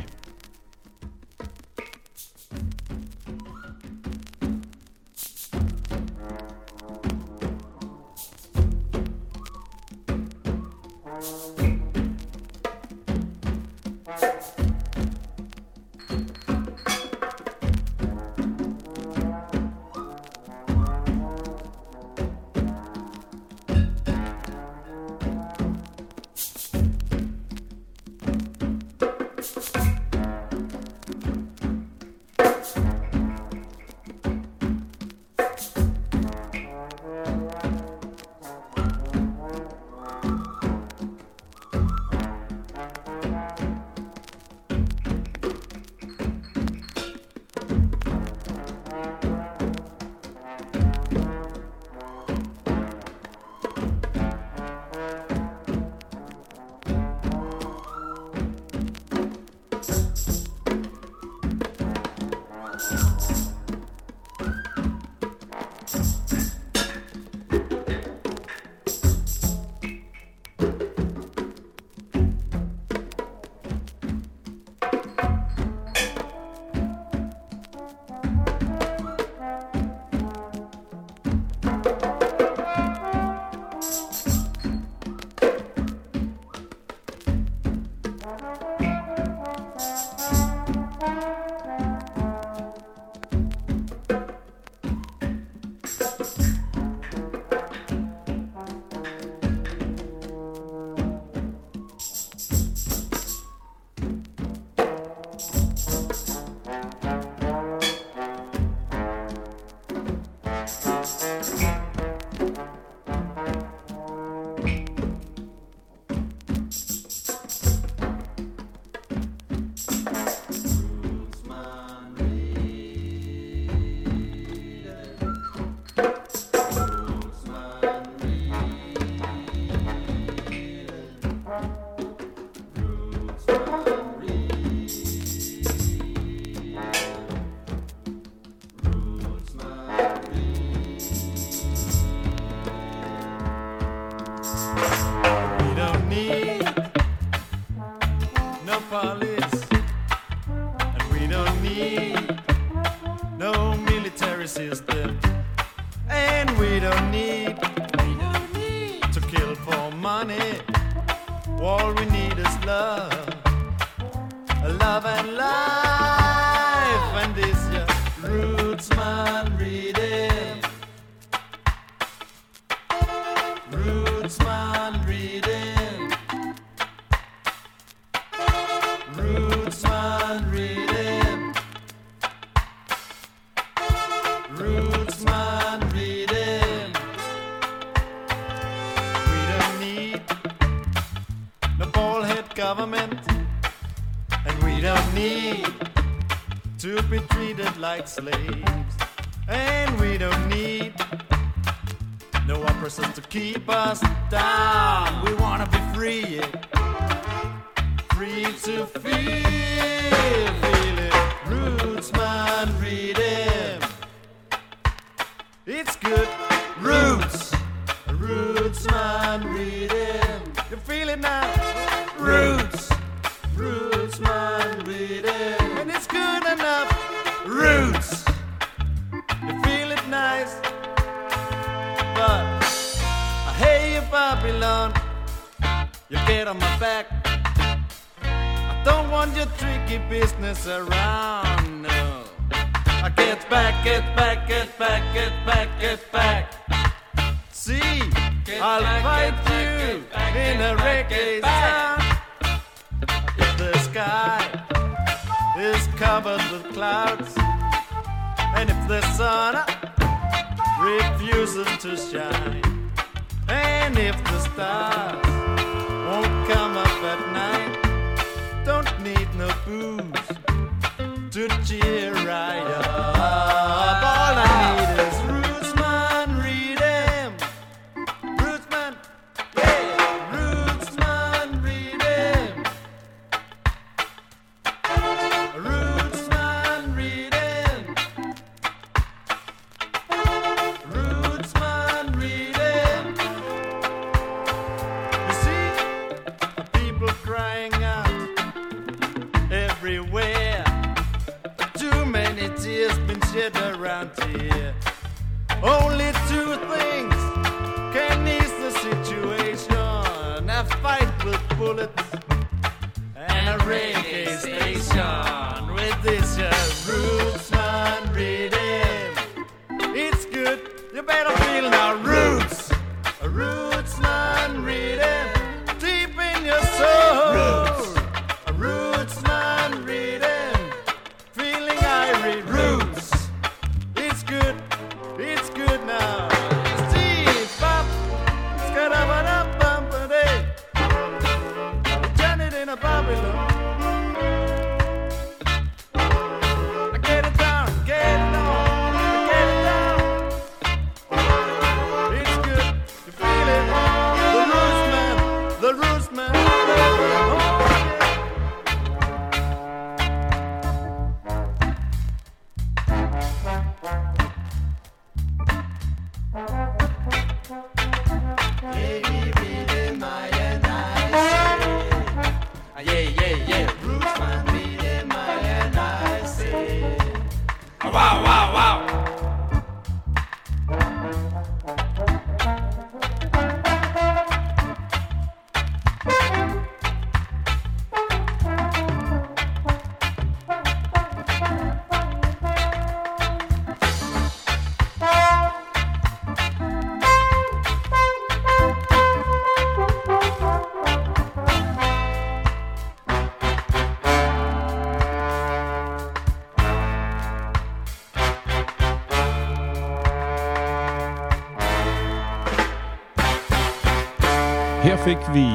Fik 415.08 415.22
vi 415.38 415.48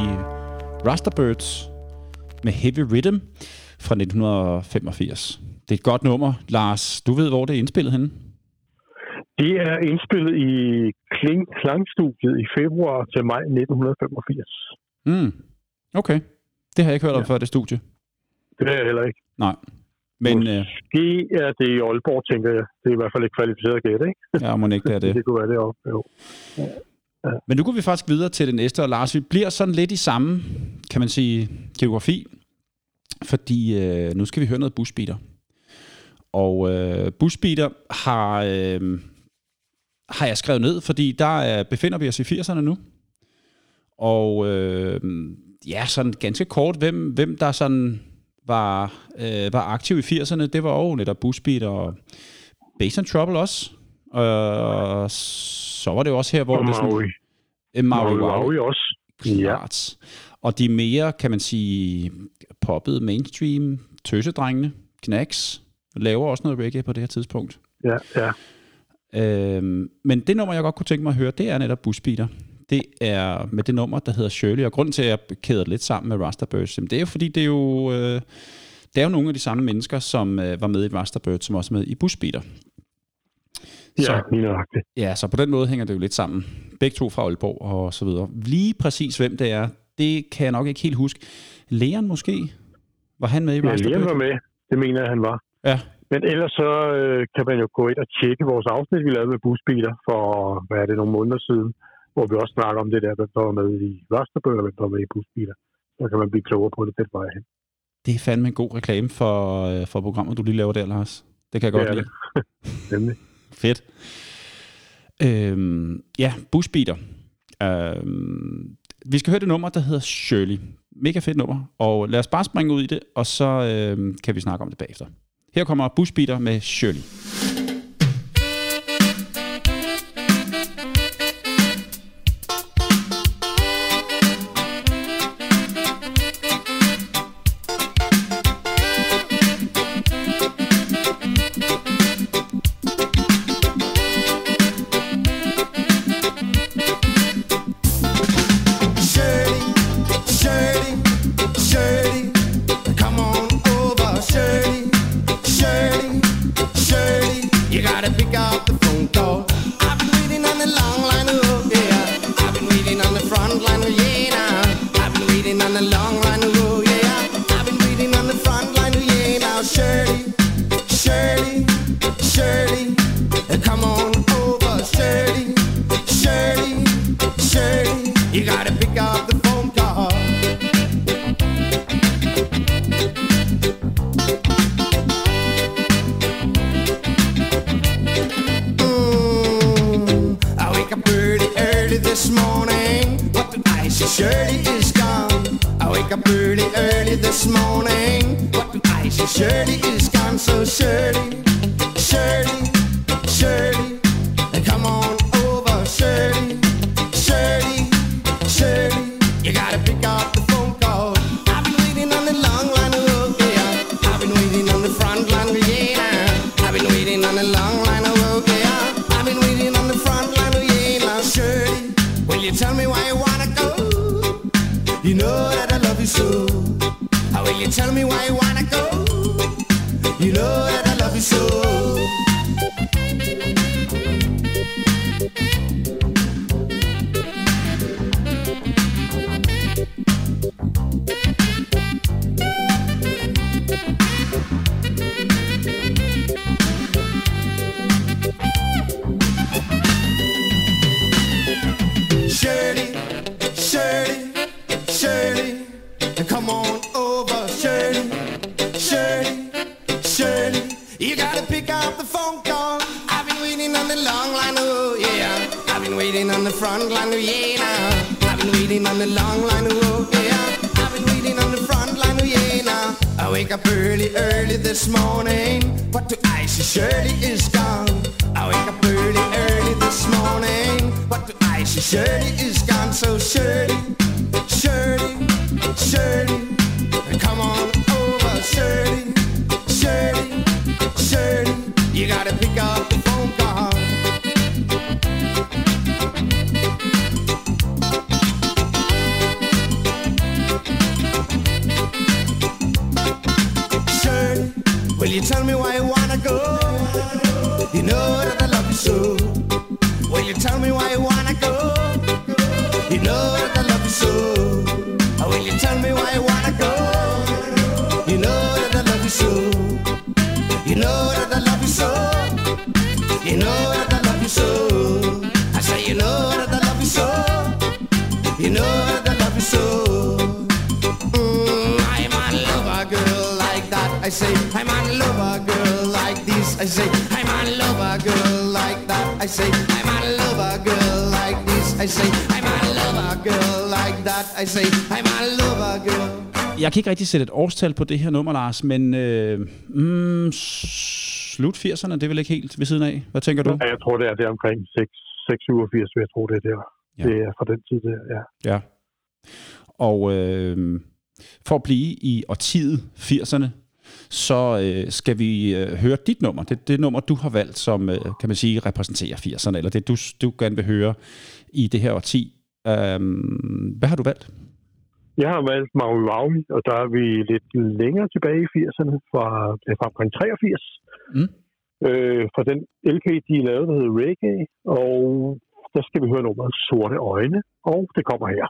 Rasterbirds 0.89 1.49
med 2.45 2.53
Heavy 2.63 2.83
Rhythm 2.93 3.17
fra 3.87 3.95
1985. 3.95 5.41
Det 5.67 5.71
er 5.75 5.79
et 5.83 5.89
godt 5.93 6.03
nummer. 6.11 6.31
Lars, 6.57 6.85
du 7.07 7.13
ved, 7.19 7.29
hvor 7.33 7.45
det 7.45 7.53
er 7.55 7.59
indspillet 7.63 7.93
henne? 7.97 8.09
Det 9.41 9.53
er 9.69 9.77
indspillet 9.91 10.35
i 10.51 10.53
Kling 11.17 11.43
Klangstudiet 11.61 12.35
i 12.45 12.47
februar 12.59 12.99
til 13.13 13.23
maj 13.33 13.41
1985. 13.41 14.51
Mm. 15.11 15.31
Okay. 16.01 16.19
Det 16.75 16.81
har 16.85 16.89
jeg 16.91 16.95
ikke 16.97 17.07
hørt 17.07 17.17
om 17.21 17.25
Ja. 17.27 17.29
før, 17.31 17.39
det 17.39 17.49
studie. 17.55 17.79
Det 18.59 18.65
er 18.73 18.77
jeg 18.81 18.87
heller 18.91 19.05
ikke. 19.11 19.21
Nej. 19.45 19.57
Men 20.27 20.37
øh, 20.53 20.59
Måske 20.65 21.05
er 21.43 21.51
det 21.61 21.69
i 21.77 21.79
Aalborg, 21.87 22.21
tænker 22.31 22.51
jeg. 22.59 22.65
Det 22.83 22.87
er 22.91 22.95
i 22.97 23.01
hvert 23.01 23.13
fald 23.15 23.25
et 23.29 23.35
kvalificeret 23.39 23.79
gæt, 23.87 24.03
ikke? 24.11 24.21
ja, 24.47 24.57
må 24.57 24.67
ikke 24.77 24.89
det 24.89 24.95
er 24.99 25.03
det. 25.07 25.15
Det 25.17 25.25
kunne 25.25 25.39
være 25.41 25.51
det 25.53 25.59
også. 25.67 25.81
Jo. 25.93 25.99
Men 27.49 27.57
nu 27.57 27.65
går 27.65 27.73
vi 27.73 27.83
faktisk 27.83 28.09
videre 28.09 28.29
til 28.29 28.47
det 28.47 28.55
næste, 28.55 28.83
og 28.83 28.89
Lars, 28.89 29.15
vi 29.15 29.21
bliver 29.21 29.51
sådan 29.51 29.75
lidt 29.75 29.93
i 29.93 29.97
samme, 29.97 30.43
kan 30.91 31.01
man 31.01 31.09
sige, 31.09 31.49
geografi, 31.79 32.27
fordi 33.23 33.79
øh, 33.79 34.15
nu 34.15 34.25
skal 34.25 34.41
vi 34.41 34.47
høre 34.47 34.59
noget 34.59 34.75
busbeater. 34.75 35.17
Og 36.33 36.71
øh, 36.71 37.13
busbeater 37.13 37.69
har, 37.91 38.43
øh, 38.43 39.01
har 40.09 40.27
jeg 40.27 40.39
skrevet 40.39 40.61
ned, 40.61 40.81
fordi 40.81 41.13
der 41.13 41.59
øh, 41.59 41.65
befinder 41.65 41.99
vi 41.99 42.09
os 42.09 42.21
i 42.21 42.23
80'erne 42.23 42.61
nu. 42.61 42.79
Og 43.99 44.47
øh, 44.47 45.01
ja, 45.67 45.87
sådan 45.87 46.13
ganske 46.13 46.45
kort, 46.45 46.77
hvem, 46.77 47.11
hvem 47.11 47.37
der 47.37 47.53
sådan 47.53 48.01
var, 48.47 48.95
øh, 49.19 49.53
var 49.53 49.63
aktiv 49.63 49.99
i 49.99 50.01
80'erne, 50.01 50.47
det 50.47 50.63
var 50.63 50.79
jo 50.79 50.95
netop 50.95 51.21
busbeater 51.21 51.69
og 51.69 51.95
Bass 52.79 52.99
and 52.99 53.07
Trouble 53.07 53.39
også. 53.39 53.71
Og 54.13 55.11
så 55.11 55.91
var 55.91 56.03
det 56.03 56.11
jo 56.11 56.19
også 56.19 56.37
her, 56.37 56.45
hvor 56.45 56.59
Og 56.59 56.67
det 56.67 56.75
sådan... 56.75 56.91
Maui. 56.91 57.05
Øh, 57.77 57.85
Maui 57.85 58.15
Maui 58.15 58.31
Waui 58.31 58.59
også. 58.59 58.97
Ja. 59.27 59.33
klart. 59.33 59.97
Og 60.43 60.59
de 60.59 60.69
mere, 60.69 61.13
kan 61.13 61.31
man 61.31 61.41
sige, 61.41 62.13
poppet 62.61 63.03
mainstream, 63.03 63.79
tøsedrengene, 64.05 64.73
Knacks, 65.03 65.63
laver 65.97 66.27
også 66.27 66.43
noget 66.45 66.59
reggae 66.59 66.83
på 66.83 66.93
det 66.93 67.01
her 67.01 67.07
tidspunkt. 67.07 67.61
Ja, 67.85 67.97
ja. 68.17 68.33
Øhm, 69.15 69.91
men 70.05 70.21
det 70.21 70.37
nummer, 70.37 70.55
jeg 70.55 70.63
godt 70.63 70.75
kunne 70.75 70.85
tænke 70.85 71.03
mig 71.03 71.11
at 71.11 71.17
høre, 71.17 71.31
det 71.31 71.51
er 71.51 71.59
netop 71.59 71.83
Busbeater. 71.83 72.27
Det 72.71 72.83
er 73.01 73.49
med 73.53 73.65
det 73.65 73.75
nummer, 73.75 73.99
der 73.99 74.13
hedder 74.13 74.29
Shirley. 74.29 74.65
Og 74.65 74.73
grunden 74.73 74.93
til, 74.93 75.03
at 75.03 75.09
jeg 75.09 75.19
kæder 75.43 75.61
det 75.61 75.69
lidt 75.69 75.83
sammen 75.83 76.09
med 76.09 76.27
Rasterbirds, 76.27 76.75
det 76.75 76.93
er 76.93 77.01
jo 77.01 77.07
fordi, 77.07 77.29
det 77.29 77.41
er 77.41 77.47
jo, 77.47 77.93
øh, 77.93 78.21
det 78.95 79.01
er 79.01 79.03
jo 79.03 79.09
nogle 79.09 79.29
af 79.29 79.35
de 79.35 79.41
samme 79.41 79.65
mennesker, 79.65 79.99
som 79.99 80.39
øh, 80.39 80.61
var 80.61 80.67
med 80.67 80.85
i 80.85 80.89
Rasterbirds, 80.89 81.45
som 81.45 81.55
også 81.55 81.75
er 81.75 81.79
med 81.79 81.87
i 81.87 81.95
Busbeater. 81.95 82.41
Ja, 83.99 84.03
Så- 84.05 84.23
lige 84.33 84.43
nøjagtigt. 84.43 84.85
Ja, 84.97 85.15
så 85.15 85.29
på 85.29 85.37
den 85.43 85.51
måde 85.51 85.67
hænger 85.71 85.85
det 85.87 85.95
jo 85.95 85.99
lidt 85.99 86.15
sammen. 86.21 86.45
Begge 86.81 86.95
to 87.01 87.07
fra 87.11 87.23
Aalborg 87.23 87.59
og 87.63 87.95
så 87.95 88.05
videre. 88.05 88.29
Lige 88.55 88.75
præcis 88.83 89.17
hvem 89.21 89.37
det 89.37 89.49
er, 89.53 89.69
det 89.99 90.13
kan 90.33 90.45
jeg 90.45 90.53
nok 90.59 90.67
ikke 90.67 90.81
helt 90.87 90.97
huske. 90.97 91.21
Leon 91.69 92.07
måske? 92.09 92.35
Var 93.23 93.29
han 93.35 93.43
med 93.47 93.55
i 93.55 93.61
Ja, 93.65 93.71
Raster 93.73 93.89
Liam 93.89 94.01
Bird? 94.01 94.11
var 94.13 94.19
med. 94.25 94.33
Det 94.71 94.79
mener 94.85 95.01
jeg, 95.03 95.09
han 95.15 95.23
var. 95.29 95.37
Ja, 95.71 95.77
Men 96.13 96.21
ellers 96.33 96.53
så 96.63 96.71
øh, 96.99 97.21
kan 97.37 97.45
man 97.49 97.57
jo 97.63 97.67
gå 97.79 97.83
ind 97.91 97.99
og 98.05 98.09
tjekke 98.19 98.45
vores 98.53 98.67
afsnit, 98.77 99.05
vi 99.07 99.11
lavede 99.17 99.31
med 99.35 99.41
busbiler 99.47 99.93
for, 100.09 100.21
hvad 100.69 100.79
er 100.83 100.87
det, 100.91 100.97
nogle 101.01 101.13
måneder 101.19 101.39
siden, 101.49 101.69
hvor 102.15 102.25
vi 102.31 102.35
også 102.43 102.55
snakker 102.59 102.81
om 102.85 102.91
det 102.95 103.01
der, 103.07 103.13
hvem 103.19 103.31
der 103.35 103.43
var 103.49 103.55
med 103.61 103.69
i 103.89 103.91
Rasterbøger, 104.15 104.59
og 104.61 104.65
hvem 104.67 104.75
der 104.79 104.85
var 104.87 104.93
med 104.97 105.03
i 105.07 105.11
busbiler. 105.15 105.55
Så 105.99 106.05
kan 106.11 106.19
man 106.23 106.31
blive 106.33 106.45
klogere 106.51 106.71
på 106.77 106.81
det 106.87 106.95
den 107.01 107.09
vej 107.19 107.27
hen. 107.35 107.43
det 108.07 108.13
er 108.15 108.23
fandme 108.29 108.47
en 108.49 108.55
god 108.63 108.71
reklame 108.79 109.09
for, 109.21 109.35
øh, 109.71 109.83
for 109.93 109.99
programmet, 110.07 110.33
du 110.39 110.43
lige 110.43 110.57
laver 110.63 110.73
der, 110.79 110.87
Lars. 110.95 111.13
Det 111.53 111.57
kan 111.61 111.67
jeg 111.69 111.75
godt 111.79 111.89
er 111.89 111.95
lide. 111.99 112.09
Nemlig. 112.95 113.17
Fedt. 113.53 113.83
Øhm, 115.23 116.03
ja, 116.19 116.33
busbeater. 116.53 116.97
Øhm, 117.63 118.77
vi 119.07 119.19
skal 119.19 119.31
høre 119.31 119.41
det 119.41 119.49
nummer, 119.49 119.69
der 119.69 119.81
hedder 119.81 120.01
Shirley. 120.01 120.59
Mega 120.97 121.19
fedt 121.19 121.37
nummer, 121.37 121.65
og 121.79 122.09
lad 122.09 122.19
os 122.19 122.27
bare 122.27 122.45
springe 122.45 122.75
ud 122.75 122.83
i 122.83 122.87
det, 122.87 123.01
og 123.17 123.27
så 123.27 123.45
øhm, 123.45 124.17
kan 124.25 124.35
vi 124.35 124.41
snakke 124.41 124.63
om 124.63 124.69
det 124.69 124.79
bagefter. 124.79 125.07
Her 125.55 125.65
kommer 125.65 125.89
busbeater 125.97 126.39
med 126.39 126.61
Shirley. 126.61 127.01
jeg 346.63 346.73
kan 346.73 346.81
ikke 346.81 346.91
rigtig 346.91 347.09
sætte 347.13 347.25
et 347.25 347.31
årstal 347.33 347.75
på 347.75 347.85
det 347.85 347.99
her 347.99 348.11
nummer, 348.11 348.33
Lars, 348.33 348.65
men 348.65 348.95
øh, 348.95 349.39
mm, 349.69 350.33
slut 351.35 351.57
80'erne, 351.65 351.95
det 351.99 352.03
er 352.03 352.09
vel 352.09 352.19
ikke 352.19 352.35
helt 352.37 352.59
ved 352.59 352.67
siden 352.67 352.83
af? 352.83 353.03
Hvad 353.11 353.21
tænker 353.21 353.43
du? 353.43 353.51
Ja, 353.51 353.69
jeg 353.75 353.81
tror, 353.83 353.97
det 353.97 354.07
er 354.11 354.15
der 354.15 354.29
omkring 354.29 354.59
6, 354.79 354.91
6 355.31 355.45
vil 355.73 356.01
jeg 356.05 356.11
tro, 356.15 356.27
det 356.27 356.37
er 356.37 356.45
der. 356.51 356.61
Ja. 356.99 357.03
Det 357.09 357.17
er 357.27 357.31
fra 357.39 357.45
den 357.53 357.61
tid 357.69 357.81
der, 357.89 357.99
ja. 358.15 358.21
Ja. 358.51 358.59
Og 359.79 359.99
øh, 360.17 360.81
for 361.47 361.55
at 361.55 361.63
blive 361.63 361.89
i 362.13 362.25
årtiet 362.29 362.79
80'erne, 362.97 363.47
så 364.11 364.61
øh, 364.65 364.91
skal 364.91 365.19
vi 365.19 365.57
øh, 365.57 365.75
høre 365.75 365.97
dit 366.07 366.23
nummer. 366.23 366.43
Det, 366.43 366.69
det 366.69 366.81
nummer, 366.81 367.01
du 367.01 367.15
har 367.15 367.31
valgt, 367.31 367.59
som 367.59 367.89
øh, 367.89 367.99
kan 368.21 368.29
man 368.29 368.37
sige 368.37 368.61
repræsenterer 368.61 369.17
80'erne, 369.17 369.57
eller 369.57 369.71
det, 369.71 369.89
du, 369.89 369.97
du 370.23 370.33
gerne 370.39 370.57
vil 370.57 370.65
høre 370.65 370.95
i 371.53 371.69
det 371.69 371.81
her 371.81 371.93
årti. 371.93 372.35
Øh, 372.67 373.01
hvad 373.79 373.89
har 373.89 373.97
du 373.97 374.03
valgt? 374.03 374.31
Jeg 375.17 375.31
har 375.35 375.43
valgt 375.53 375.71
Maui 375.81 376.01
Maui, 376.11 376.39
og 376.55 376.61
der 376.69 376.77
er 376.83 376.89
vi 376.97 377.05
lidt 377.33 377.49
længere 377.83 378.09
tilbage 378.15 378.41
i 378.45 378.53
80'erne, 378.55 378.95
fra, 379.11 379.27
fra 379.79 379.87
omkring 379.91 380.13
83. 380.13 380.63
Mm. 381.15 381.29
Øh, 381.89 382.25
fra 382.35 382.43
den 382.51 382.59
LP, 382.95 383.07
de 383.29 383.37
lavede, 383.49 383.67
der 383.69 383.77
hedder 383.79 383.97
Reggae, 384.03 384.45
og 384.81 384.97
der 385.75 385.83
skal 385.89 386.03
vi 386.03 386.09
høre 386.13 386.23
nummeret 386.23 386.55
Sorte 386.67 386.97
Øjne, 387.15 387.41
og 387.73 387.81
det 387.97 388.05
kommer 388.11 388.27
her. 388.37 388.47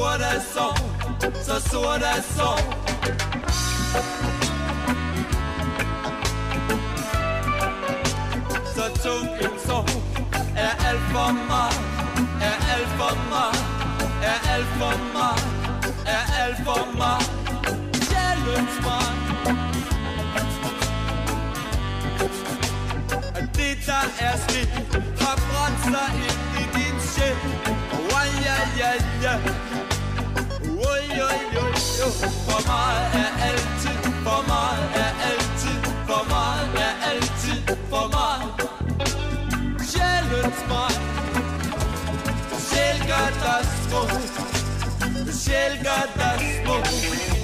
Sort 0.00 0.20
af 0.20 0.42
sorg, 0.54 0.78
så 1.44 1.68
sort 1.70 2.02
af 2.02 2.22
sorg. 2.36 2.60
så 8.74 8.84
tung 9.02 9.28
en 9.44 9.58
sorg 9.66 9.88
Er 10.56 10.72
alt 10.88 11.00
for 11.12 11.32
meget, 11.48 11.80
er 12.48 12.56
alt 12.74 12.90
for 12.98 13.14
meget. 13.32 13.60
Er 14.22 14.52
alt 14.54 14.66
for 14.78 14.94
meget, 15.12 15.42
er 16.06 16.24
alt 16.42 16.56
for 16.64 16.96
meget. 16.98 17.30
Sjælens 17.94 18.76
mig 18.84 19.30
det 23.56 23.78
der 23.86 24.04
er 24.20 24.36
sket 24.48 24.68
Har 25.20 25.36
brændt 25.48 25.80
sig 25.84 26.08
ind 26.26 26.40
i 26.60 26.64
din 26.76 27.00
sjæl. 27.00 27.36
Oh 28.14 28.26
ja 28.44 28.56
ja 28.78 28.90
ja. 29.22 29.69
For 32.00 32.66
meget 32.66 33.14
er 33.14 33.30
altid, 33.48 33.96
for 34.24 34.44
meget 34.48 34.84
er 34.94 35.12
altid, 35.28 35.82
for 36.08 36.28
meget 36.28 36.68
er 36.86 36.94
altid, 37.10 37.76
for 37.90 38.06
meget. 38.16 38.70
Sjælens 39.90 40.60
mig, 40.68 40.92
sjæl 42.68 42.98
gør 43.10 43.28
dig 43.42 43.62
smuk, 43.82 44.10
sjæl 45.32 45.84
gør 45.84 46.04
dig 46.16 46.62
smuk. 46.64 47.39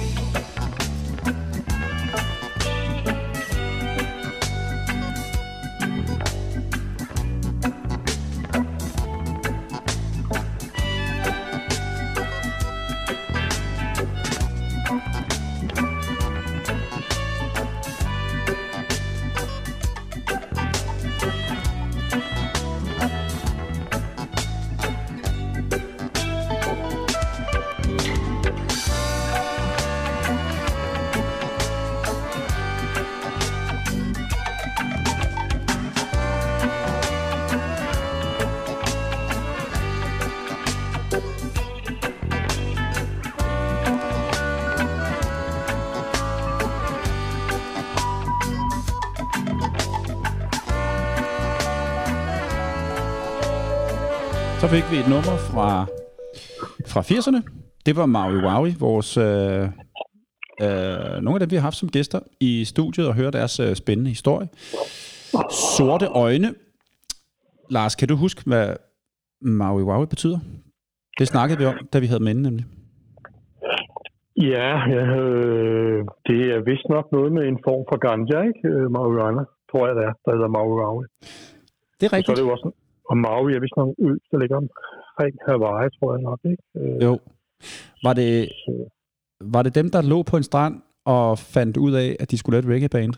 Så 54.67 54.73
fik 54.73 54.91
vi 54.91 54.97
et 54.97 55.09
nummer 55.15 55.37
fra, 55.51 55.67
fra 56.91 57.01
80'erne. 57.01 57.39
Det 57.85 57.95
var 57.95 58.05
Maui 58.05 58.37
Wowie, 58.47 58.75
vores, 58.79 59.17
øh, 59.17 59.63
øh, 60.65 61.21
nogle 61.25 61.33
af 61.35 61.39
dem, 61.39 61.51
vi 61.51 61.55
har 61.55 61.61
haft 61.61 61.75
som 61.75 61.89
gæster 61.89 62.19
i 62.39 62.65
studiet 62.65 63.07
og 63.07 63.15
høre 63.15 63.31
deres 63.31 63.59
øh, 63.59 63.75
spændende 63.75 64.09
historie. 64.09 64.47
Sorte 65.77 66.05
øjne. 66.05 66.49
Lars, 67.69 67.95
kan 67.95 68.07
du 68.07 68.15
huske, 68.15 68.41
hvad 68.45 68.75
Maui 69.41 69.83
Wowie 69.83 70.07
betyder? 70.07 70.39
Det 71.19 71.27
snakkede 71.27 71.59
vi 71.59 71.65
om, 71.65 71.75
da 71.93 71.99
vi 71.99 72.07
havde 72.07 72.23
med 72.23 72.33
nemlig. 72.33 72.65
Ja, 74.37 74.69
jeg 74.97 75.05
havde, 75.13 76.05
det 76.27 76.39
er 76.55 76.59
vist 76.71 76.87
nok 76.89 77.05
noget 77.11 77.31
med 77.33 77.43
en 77.47 77.59
form 77.67 77.83
for 77.89 77.97
ganja, 78.07 78.39
ikke? 78.49 78.67
Øh, 78.67 78.91
Marihuana, 78.91 79.43
tror 79.71 79.87
jeg 79.87 79.95
det 79.95 80.03
er, 80.03 80.13
der 80.25 80.31
hedder 80.35 80.47
Marihuana. 80.57 81.07
Det 81.99 82.05
er 82.05 82.05
Og 82.05 82.09
så 82.09 82.15
er 82.15 82.17
rigtigt. 82.17 82.37
det 82.37 82.43
jo 82.43 82.51
også, 82.51 82.71
og 83.09 83.17
Maui 83.17 83.51
er 83.53 83.59
vist 83.59 83.77
en 83.77 83.95
ø, 84.07 84.09
der 84.31 84.37
ligger 84.41 84.57
omkring 84.63 85.33
Hawaii, 85.47 85.89
tror 85.99 86.09
jeg 86.15 86.21
nok, 86.29 86.39
ikke? 86.51 86.63
Øh, 86.77 87.03
Jo. 87.03 87.19
Var 88.03 88.13
det, 88.13 88.49
så 88.49 88.89
var 89.41 89.61
det 89.63 89.75
dem, 89.75 89.89
der 89.91 90.01
lå 90.01 90.23
på 90.23 90.37
en 90.37 90.43
strand 90.43 90.75
og 91.05 91.39
fandt 91.39 91.77
ud 91.77 91.93
af, 91.93 92.15
at 92.19 92.31
de 92.31 92.37
skulle 92.37 92.53
lave 92.55 92.63
et 92.69 92.73
reggae-band 92.75 93.13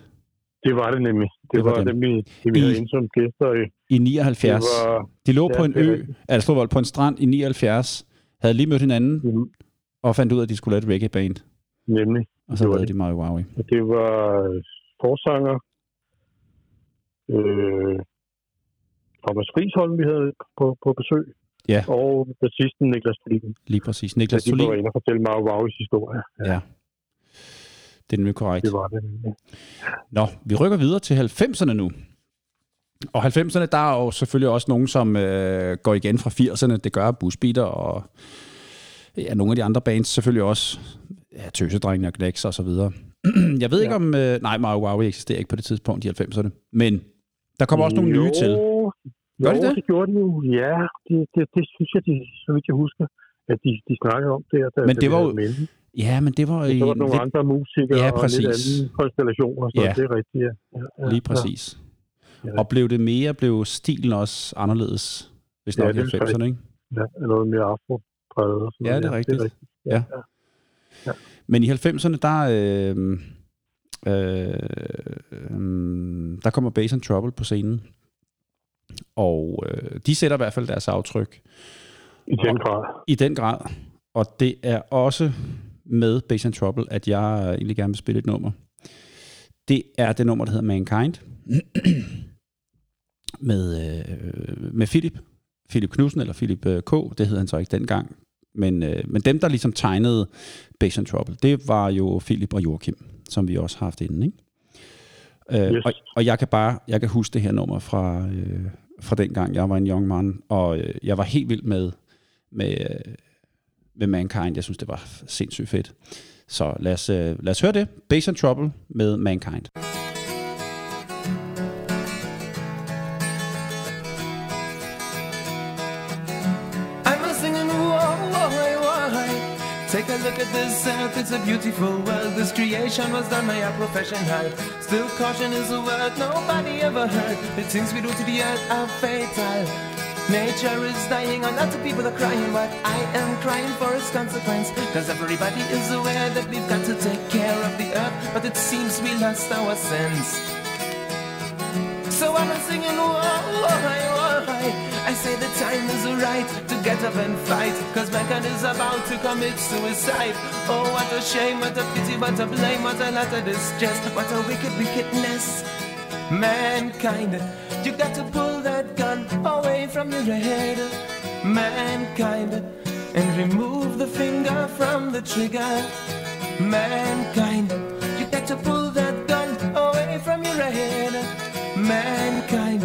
det 0.64 0.76
var 0.76 0.92
det 0.92 1.02
nemlig. 1.02 1.30
Det, 1.42 1.52
Det 1.54 1.66
var 1.66 1.72
var, 1.76 1.84
dem. 1.84 2.02
vi, 2.02 2.12
det, 2.44 2.54
vi 2.54 2.60
I- 2.60 2.62
havde 2.62 2.78
inde 2.78 2.90
som 2.90 3.08
gæster 3.08 3.50
i. 3.62 3.96
i 3.96 3.98
79? 3.98 4.64
Det 4.64 4.90
var, 4.90 5.10
De 5.26 5.32
lå 5.32 5.50
Ja, 5.54 5.58
på 5.58 5.64
en 5.64 5.74
ø, 5.78 6.04
altså 6.30 6.68
på 6.74 6.80
en 6.80 6.86
strand 6.86 7.20
i 7.20 7.26
79, 7.26 8.06
havde 8.42 8.54
lige 8.54 8.68
mødt 8.70 8.82
hinanden 8.82 9.22
mm, 9.24 9.46
og 10.04 10.16
fandt 10.16 10.32
ud 10.34 10.40
af, 10.40 10.44
at 10.44 10.50
de 10.50 10.56
skulle 10.58 10.74
lave 10.80 10.84
et 10.84 10.90
reggae-band. 10.94 11.36
nemlig. 11.88 12.28
Og 12.50 12.58
så 12.58 12.64
lavede 12.64 12.80
det. 12.82 12.88
de 12.88 12.94
Maui 12.94 13.14
Wowie. 13.14 13.46
Det 13.70 13.82
var 13.88 14.44
øh, 14.50 14.64
forsanger 15.02 15.56
øh, 17.36 18.00
Thomas 19.26 19.48
Friisholm, 19.54 19.94
vi 20.02 20.06
havde 20.12 20.28
på, 20.60 20.66
på 20.84 20.90
besøg. 21.00 21.26
Ja. 21.74 21.82
Og 21.88 22.28
bassisten 22.42 22.86
Niklas 22.94 23.20
Flikken. 23.26 23.56
Lige 23.68 23.82
præcis. 23.82 24.16
Ja, 24.16 24.20
Niklas 24.20 24.44
de 24.44 24.52
var 24.52 24.74
inde 24.74 24.88
og 24.88 24.96
fortælle 25.00 25.22
mig 25.28 25.36
Wauis 25.48 25.76
historie. 25.84 26.22
Ja. 26.46 26.60
Det 28.06 28.16
er 28.16 28.18
nemlig 28.18 28.36
korrekt. 28.36 28.66
Det 28.66 28.74
var 28.74 28.88
det. 28.88 29.04
nemlig. 29.04 29.34
Nå, 30.12 30.26
vi 30.46 30.56
rykker 30.56 30.78
videre 30.78 31.00
til 31.00 31.14
90'erne 31.14 31.74
nu. 31.74 31.92
Og 33.14 33.26
90'erne, 33.26 33.66
der 33.66 33.78
er 33.78 34.04
jo 34.04 34.12
selvfølgelig 34.12 34.50
også 34.50 34.66
nogen, 34.70 34.88
som 34.88 35.16
øh, 35.16 35.78
går 35.84 35.94
igen 35.94 36.18
fra 36.18 36.30
80'erne. 36.30 36.78
Det 36.78 36.94
gør 36.94 37.12
Busbeater 37.12 37.64
og 37.64 38.04
ja, 39.18 39.34
nogle 39.34 39.52
af 39.52 39.56
de 39.56 39.64
andre 39.64 39.82
bands 39.82 40.08
selvfølgelig 40.08 40.44
også. 40.44 40.80
Ja, 41.34 41.50
Tøsedrengene 41.50 42.08
og 42.08 42.14
Glex 42.14 42.46
og 42.46 42.54
så 42.54 42.64
videre. 42.64 42.92
Jeg 43.62 43.72
ved 43.72 43.80
ja. 43.80 43.84
ikke 43.84 43.96
om... 43.96 44.16
Øh, 44.16 44.42
nej, 44.42 44.58
Mario 44.58 44.88
Wow 44.88 45.02
eksisterer 45.02 45.38
ikke 45.38 45.50
på 45.50 45.56
det 45.56 45.64
tidspunkt 45.64 46.06
i 46.06 46.10
90'erne. 46.10 46.70
Men 46.74 47.02
der 47.60 47.66
kommer 47.66 47.86
også 47.86 47.96
nogle 47.96 48.16
jo, 48.16 48.24
nye 48.24 48.32
til. 48.32 48.69
Gør 49.44 49.52
de 49.54 49.62
det? 49.66 49.76
det 49.80 49.86
gjorde 49.90 50.08
de 50.12 50.18
jo. 50.26 50.28
Ja, 50.60 50.74
det, 51.08 51.18
det, 51.36 51.44
det 51.56 51.64
synes 51.76 51.90
jeg, 51.96 52.02
de, 52.10 52.14
så 52.44 52.50
vidt 52.54 52.66
jeg 52.72 52.78
husker, 52.84 53.06
at 53.52 53.58
de, 53.66 53.72
de 53.88 53.94
snakkede 54.04 54.32
om 54.38 54.44
det. 54.52 54.60
Da, 54.76 54.80
Men 54.90 54.96
det 55.04 55.10
var 55.14 55.22
jo. 55.26 55.30
Ja, 56.06 56.16
men 56.26 56.32
det 56.40 56.46
var 56.52 56.60
i 56.66 56.80
Så 56.80 56.86
var 56.86 56.94
der 56.94 57.00
nogle 57.04 57.14
lidt, 57.14 57.22
andre 57.26 57.42
musikere 57.56 58.00
Ja, 58.04 58.12
og 58.12 58.20
præcis. 58.20 58.40
lidt 58.40 58.56
anden 58.56 58.96
konstellationer, 59.00 59.66
så 59.76 59.82
Ja. 59.86 59.94
det 59.98 60.04
er 60.08 60.12
rigtigt, 60.20 60.42
ja. 60.48 60.52
ja, 60.80 60.84
ja 61.00 61.10
lige 61.14 61.22
præcis. 61.30 61.62
Ja. 62.46 62.52
Og 62.60 62.66
blev 62.74 62.86
det 62.94 63.00
mere, 63.12 63.34
blev 63.34 63.66
stilen 63.66 64.14
også 64.14 64.54
anderledes, 64.58 65.34
hvis 65.64 65.78
Ja, 65.78 65.84
nok 65.84 65.96
i 65.96 66.00
det 66.00 66.14
er 66.14 66.20
90'erne, 66.26 66.44
ikke? 66.50 66.58
Ja, 66.98 67.06
ja 67.22 67.26
noget 67.34 67.48
mere 67.54 67.66
afropræget. 67.74 68.62
og 68.66 68.72
sådan 68.74 68.88
Ja, 68.88 68.98
det 68.98 69.06
er 69.06 69.12
rigtigt. 69.20 69.40
Det 69.40 69.42
er 69.42 69.44
rigtigt. 69.44 69.72
Ja. 69.86 70.04
ja. 71.08 71.12
Men 71.48 71.64
i 71.64 71.68
90'erne, 71.70 72.18
der, 72.28 72.38
øh, 72.58 72.96
øh, 74.08 74.54
øh, 75.32 76.38
der 76.44 76.50
kommer 76.54 76.70
Bass 76.70 76.94
and 76.94 77.02
Trouble 77.02 77.32
på 77.32 77.44
scenen. 77.44 77.82
Og 79.20 79.64
øh, 79.68 80.00
de 80.06 80.16
sætter 80.16 80.38
i 80.38 80.42
hvert 80.44 80.54
fald 80.54 80.68
deres 80.68 80.88
aftryk 80.88 81.42
I 82.28 82.36
den 82.46 82.58
grad. 82.58 83.04
i 83.08 83.16
den 83.16 83.36
grad. 83.36 83.58
Og 84.16 84.26
det 84.40 84.56
er 84.64 84.82
også 84.92 85.32
med 85.86 86.22
Bass 86.22 86.46
and 86.46 86.54
Trouble, 86.54 86.86
at 86.94 87.08
jeg 87.08 87.50
egentlig 87.54 87.76
gerne 87.76 87.90
vil 87.92 87.98
spille 87.98 88.20
et 88.20 88.26
nummer. 88.26 88.52
Det 89.68 89.84
er 89.98 90.14
det 90.14 90.26
nummer, 90.26 90.46
der 90.46 90.52
hedder 90.52 90.66
Mankind. 90.68 91.14
med, 93.50 93.98
øh, 94.00 94.74
med 94.74 94.88
Philip. 94.88 95.18
Philip 95.70 95.90
Knudsen, 95.90 96.22
eller 96.22 96.34
Philip 96.34 96.66
øh, 96.66 96.82
K. 96.82 96.92
Det 97.18 97.28
hed 97.28 97.38
han 97.38 97.48
så 97.48 97.58
ikke 97.58 97.78
dengang. 97.78 98.16
Men, 98.56 98.84
øh, 98.84 99.04
men 99.08 99.22
dem, 99.22 99.40
der 99.40 99.48
ligesom 99.48 99.74
tegnede 99.74 100.28
Bass 100.80 100.98
and 100.98 101.06
Trouble, 101.06 101.36
det 101.44 101.68
var 101.68 101.90
jo 101.90 102.22
Philip 102.26 102.54
og 102.54 102.64
Joachim, 102.64 102.96
som 103.30 103.48
vi 103.48 103.58
også 103.58 103.78
har 103.80 103.86
haft 103.86 104.02
inden, 104.02 104.24
ikke? 104.24 104.38
Øh, 105.52 105.74
Yes. 105.76 105.86
og, 105.86 105.94
og 106.16 106.26
jeg 106.26 106.40
kan 106.40 106.48
bare, 106.48 106.80
jeg 106.88 107.00
kan 107.00 107.10
huske 107.10 107.34
det 107.34 107.42
her 107.42 107.52
nummer 107.52 107.80
fra, 107.80 108.28
øh, 108.28 108.66
fra 109.02 109.16
dengang, 109.16 109.56
jeg 109.56 109.70
var 109.70 109.78
en 109.78 109.88
young 109.88 110.08
man, 110.08 110.40
og 110.50 110.78
øh, 110.78 110.94
jeg 111.04 111.18
var 111.18 111.24
helt 111.24 111.50
vild 111.50 111.64
med, 111.64 111.92
med, 112.52 112.78
med 113.96 114.08
Mankind. 114.08 114.56
Jeg 114.56 114.64
synes, 114.64 114.78
det 114.78 114.88
var 114.88 115.10
sindssygt 115.28 115.70
fedt. 115.70 115.94
Så 116.48 116.74
lad 116.80 116.94
os, 116.94 117.10
øh, 117.10 117.44
lad 117.44 117.52
os 117.52 117.62
høre 117.62 117.72
det. 117.72 117.88
Bass 118.10 118.28
and 118.28 118.36
Trouble 118.36 118.72
med 118.90 119.18
Mankind. 119.18 119.54
Mankind. 119.54 120.09
It's 130.88 131.32
a 131.32 131.40
beautiful 131.40 132.00
world. 132.04 132.34
This 132.36 132.52
creation 132.52 133.12
was 133.12 133.28
done 133.30 133.48
by 133.48 133.56
a 133.56 133.72
professional. 133.78 134.50
Still, 134.80 135.08
caution 135.18 135.52
is 135.52 135.72
a 135.72 135.82
word 135.82 136.14
nobody 136.18 136.82
ever 136.82 137.08
heard. 137.08 137.38
The 137.56 137.64
things 137.64 137.94
we 137.94 138.02
do 138.02 138.10
to 138.10 138.24
the 138.24 138.42
earth 138.42 138.72
are 138.72 138.88
fatal. 138.88 139.64
Nature 140.30 140.86
is 140.86 141.08
dying, 141.08 141.44
and 141.44 141.58
of 141.60 141.84
people 141.84 142.06
are 142.08 142.18
crying, 142.18 142.54
but 142.54 142.70
I 142.86 142.98
am 143.14 143.42
crying 143.42 143.74
for 143.74 143.94
its 143.96 144.10
consequence. 144.12 144.72
Cause 144.94 145.10
everybody 145.10 145.62
is 145.62 145.92
aware 145.92 146.30
that 146.30 146.48
we've 146.50 146.70
got 146.70 146.86
to 146.86 146.96
take 147.02 147.30
care 147.30 147.60
of 147.64 147.78
the 147.78 147.90
earth, 147.96 148.34
but 148.34 148.46
it 148.46 148.56
seems 148.56 149.02
we 149.02 149.16
lost 149.16 149.52
our 149.52 149.76
sense. 149.76 150.28
So 152.14 152.36
I'm 152.36 152.60
singing, 152.62 152.96
why, 152.96 153.42
why, 153.64 154.09
right 156.20 156.48
to 156.68 156.76
get 156.84 157.04
up 157.04 157.16
and 157.16 157.38
fight. 157.48 157.76
Cause 157.94 158.12
mankind 158.12 158.46
is 158.46 158.64
about 158.64 159.06
to 159.08 159.18
commit 159.20 159.58
suicide. 159.58 160.36
Oh, 160.68 160.90
what 160.94 161.12
a 161.14 161.22
shame, 161.22 161.60
what 161.60 161.78
a 161.78 161.84
pity, 161.94 162.18
what 162.18 162.40
a 162.40 162.46
blame, 162.46 162.84
what 162.84 163.00
a 163.02 163.12
lot 163.12 163.34
of 163.34 163.46
distress, 163.46 163.98
what 164.16 164.32
a 164.32 164.42
wicked 164.48 164.78
wickedness. 164.78 165.64
Mankind, 166.32 167.42
you 167.84 167.92
got 167.94 168.14
to 168.16 168.24
pull 168.24 168.62
that 168.62 168.96
gun 168.96 169.26
away 169.46 169.88
from 169.88 170.12
your 170.12 170.24
head. 170.24 170.78
Mankind, 171.44 172.54
and 173.16 173.38
remove 173.38 173.98
the 173.98 174.08
finger 174.08 174.68
from 174.78 175.12
the 175.12 175.22
trigger. 175.22 175.74
Mankind, 176.60 177.72
you 178.20 178.26
got 178.26 178.46
to 178.48 178.56
pull 178.58 178.92
that 178.92 179.28
gun 179.28 179.50
away 179.76 180.20
from 180.24 180.44
your 180.44 180.54
head. 180.54 181.14
Mankind, 181.78 182.84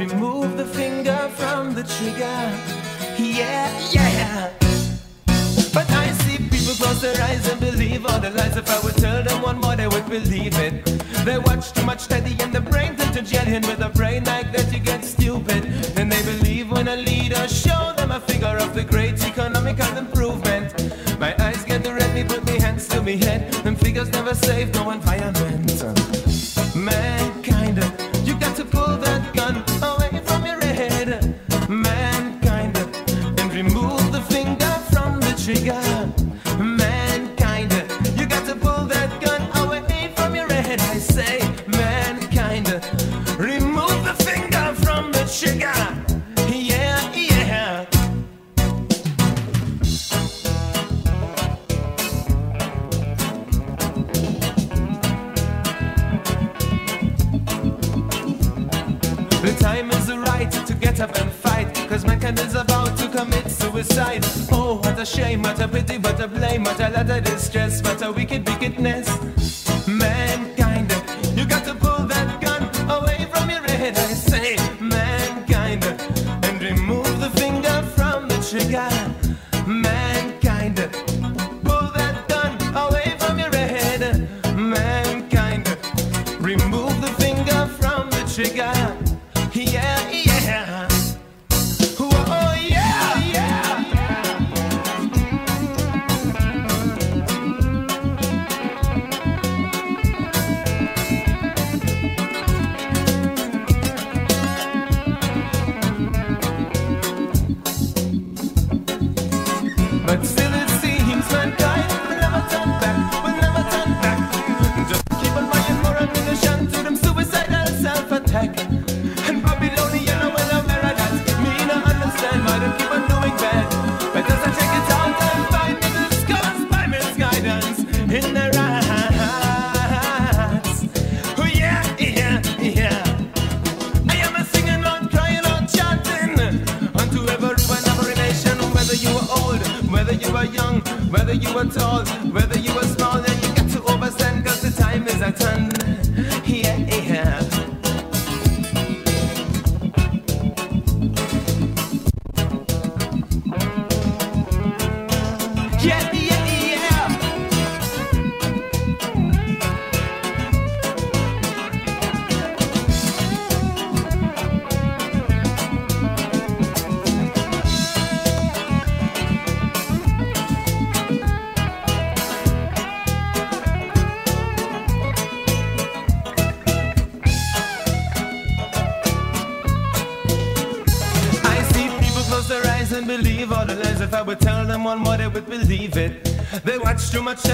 remove 0.00 0.56
the 0.56 0.64
finger 0.64 1.28
from 1.36 1.74
the 1.74 1.82
trigger. 1.82 2.40
Yeah, 3.18 3.68
yeah. 3.92 4.50
But 5.74 5.90
I 5.90 6.10
see 6.22 6.38
people 6.38 6.74
close 6.80 7.02
their 7.02 7.20
eyes 7.22 7.46
and 7.50 7.60
believe 7.60 8.06
all 8.06 8.18
the 8.18 8.30
lies. 8.30 8.56
If 8.56 8.70
I 8.70 8.80
would 8.82 8.96
tell 8.96 9.22
them 9.22 9.42
one 9.42 9.60
more, 9.60 9.76
they 9.76 9.88
would 9.88 10.08
believe 10.08 10.58
it. 10.58 10.86
They 11.26 11.36
watch 11.38 11.72
too 11.72 11.84
much 11.84 12.00
study 12.00 12.34
and 12.40 12.50
the 12.50 12.62
brain 12.62 12.96
turns 12.96 13.14
to 13.16 13.22
jelly. 13.22 13.56
And 13.56 13.66
with 13.66 13.80
a 13.80 13.90
brain 13.90 14.24
like 14.24 14.52
that, 14.52 14.72
you 14.72 14.78
get 14.78 15.04
stupid. 15.04 15.64
Then 15.94 16.08
they 16.08 16.22
believe 16.22 16.70
when 16.70 16.88
a 16.88 16.96
leader 16.96 17.46
show 17.46 17.92
them 17.98 18.10
a 18.10 18.20
figure 18.20 18.56
of 18.64 18.74
the 18.74 18.84
great 18.84 19.22
economical 19.22 19.92
improvement. 19.98 20.72
My 21.20 21.34
eyes 21.38 21.62
get 21.64 21.86
red, 21.86 22.14
me 22.14 22.24
put 22.24 22.42
me 22.46 22.58
hands 22.58 22.88
to 22.88 23.02
me 23.02 23.18
head. 23.18 23.52
Them 23.64 23.76
figures 23.76 24.08
never 24.10 24.34
save 24.34 24.72
no 24.72 24.90
environment. 24.90 25.84
Mankind, 26.74 27.19
what 64.90 64.98
a 64.98 65.06
shame, 65.06 65.42
what 65.42 65.58
a 65.60 65.68
pity, 65.68 65.96
what 65.96 66.20
a 66.20 66.28
blame, 66.28 66.64
what 66.64 66.78
a 66.80 66.90
lot 66.90 67.08
of 67.08 67.24
distress, 67.24 67.82
what 67.82 68.02
a 68.02 68.12
wicked 68.12 68.46
wickedness. 68.46 69.08
Mankind, 69.86 70.59
she 78.50 78.58
you 78.58 78.72
got. 78.72 79.09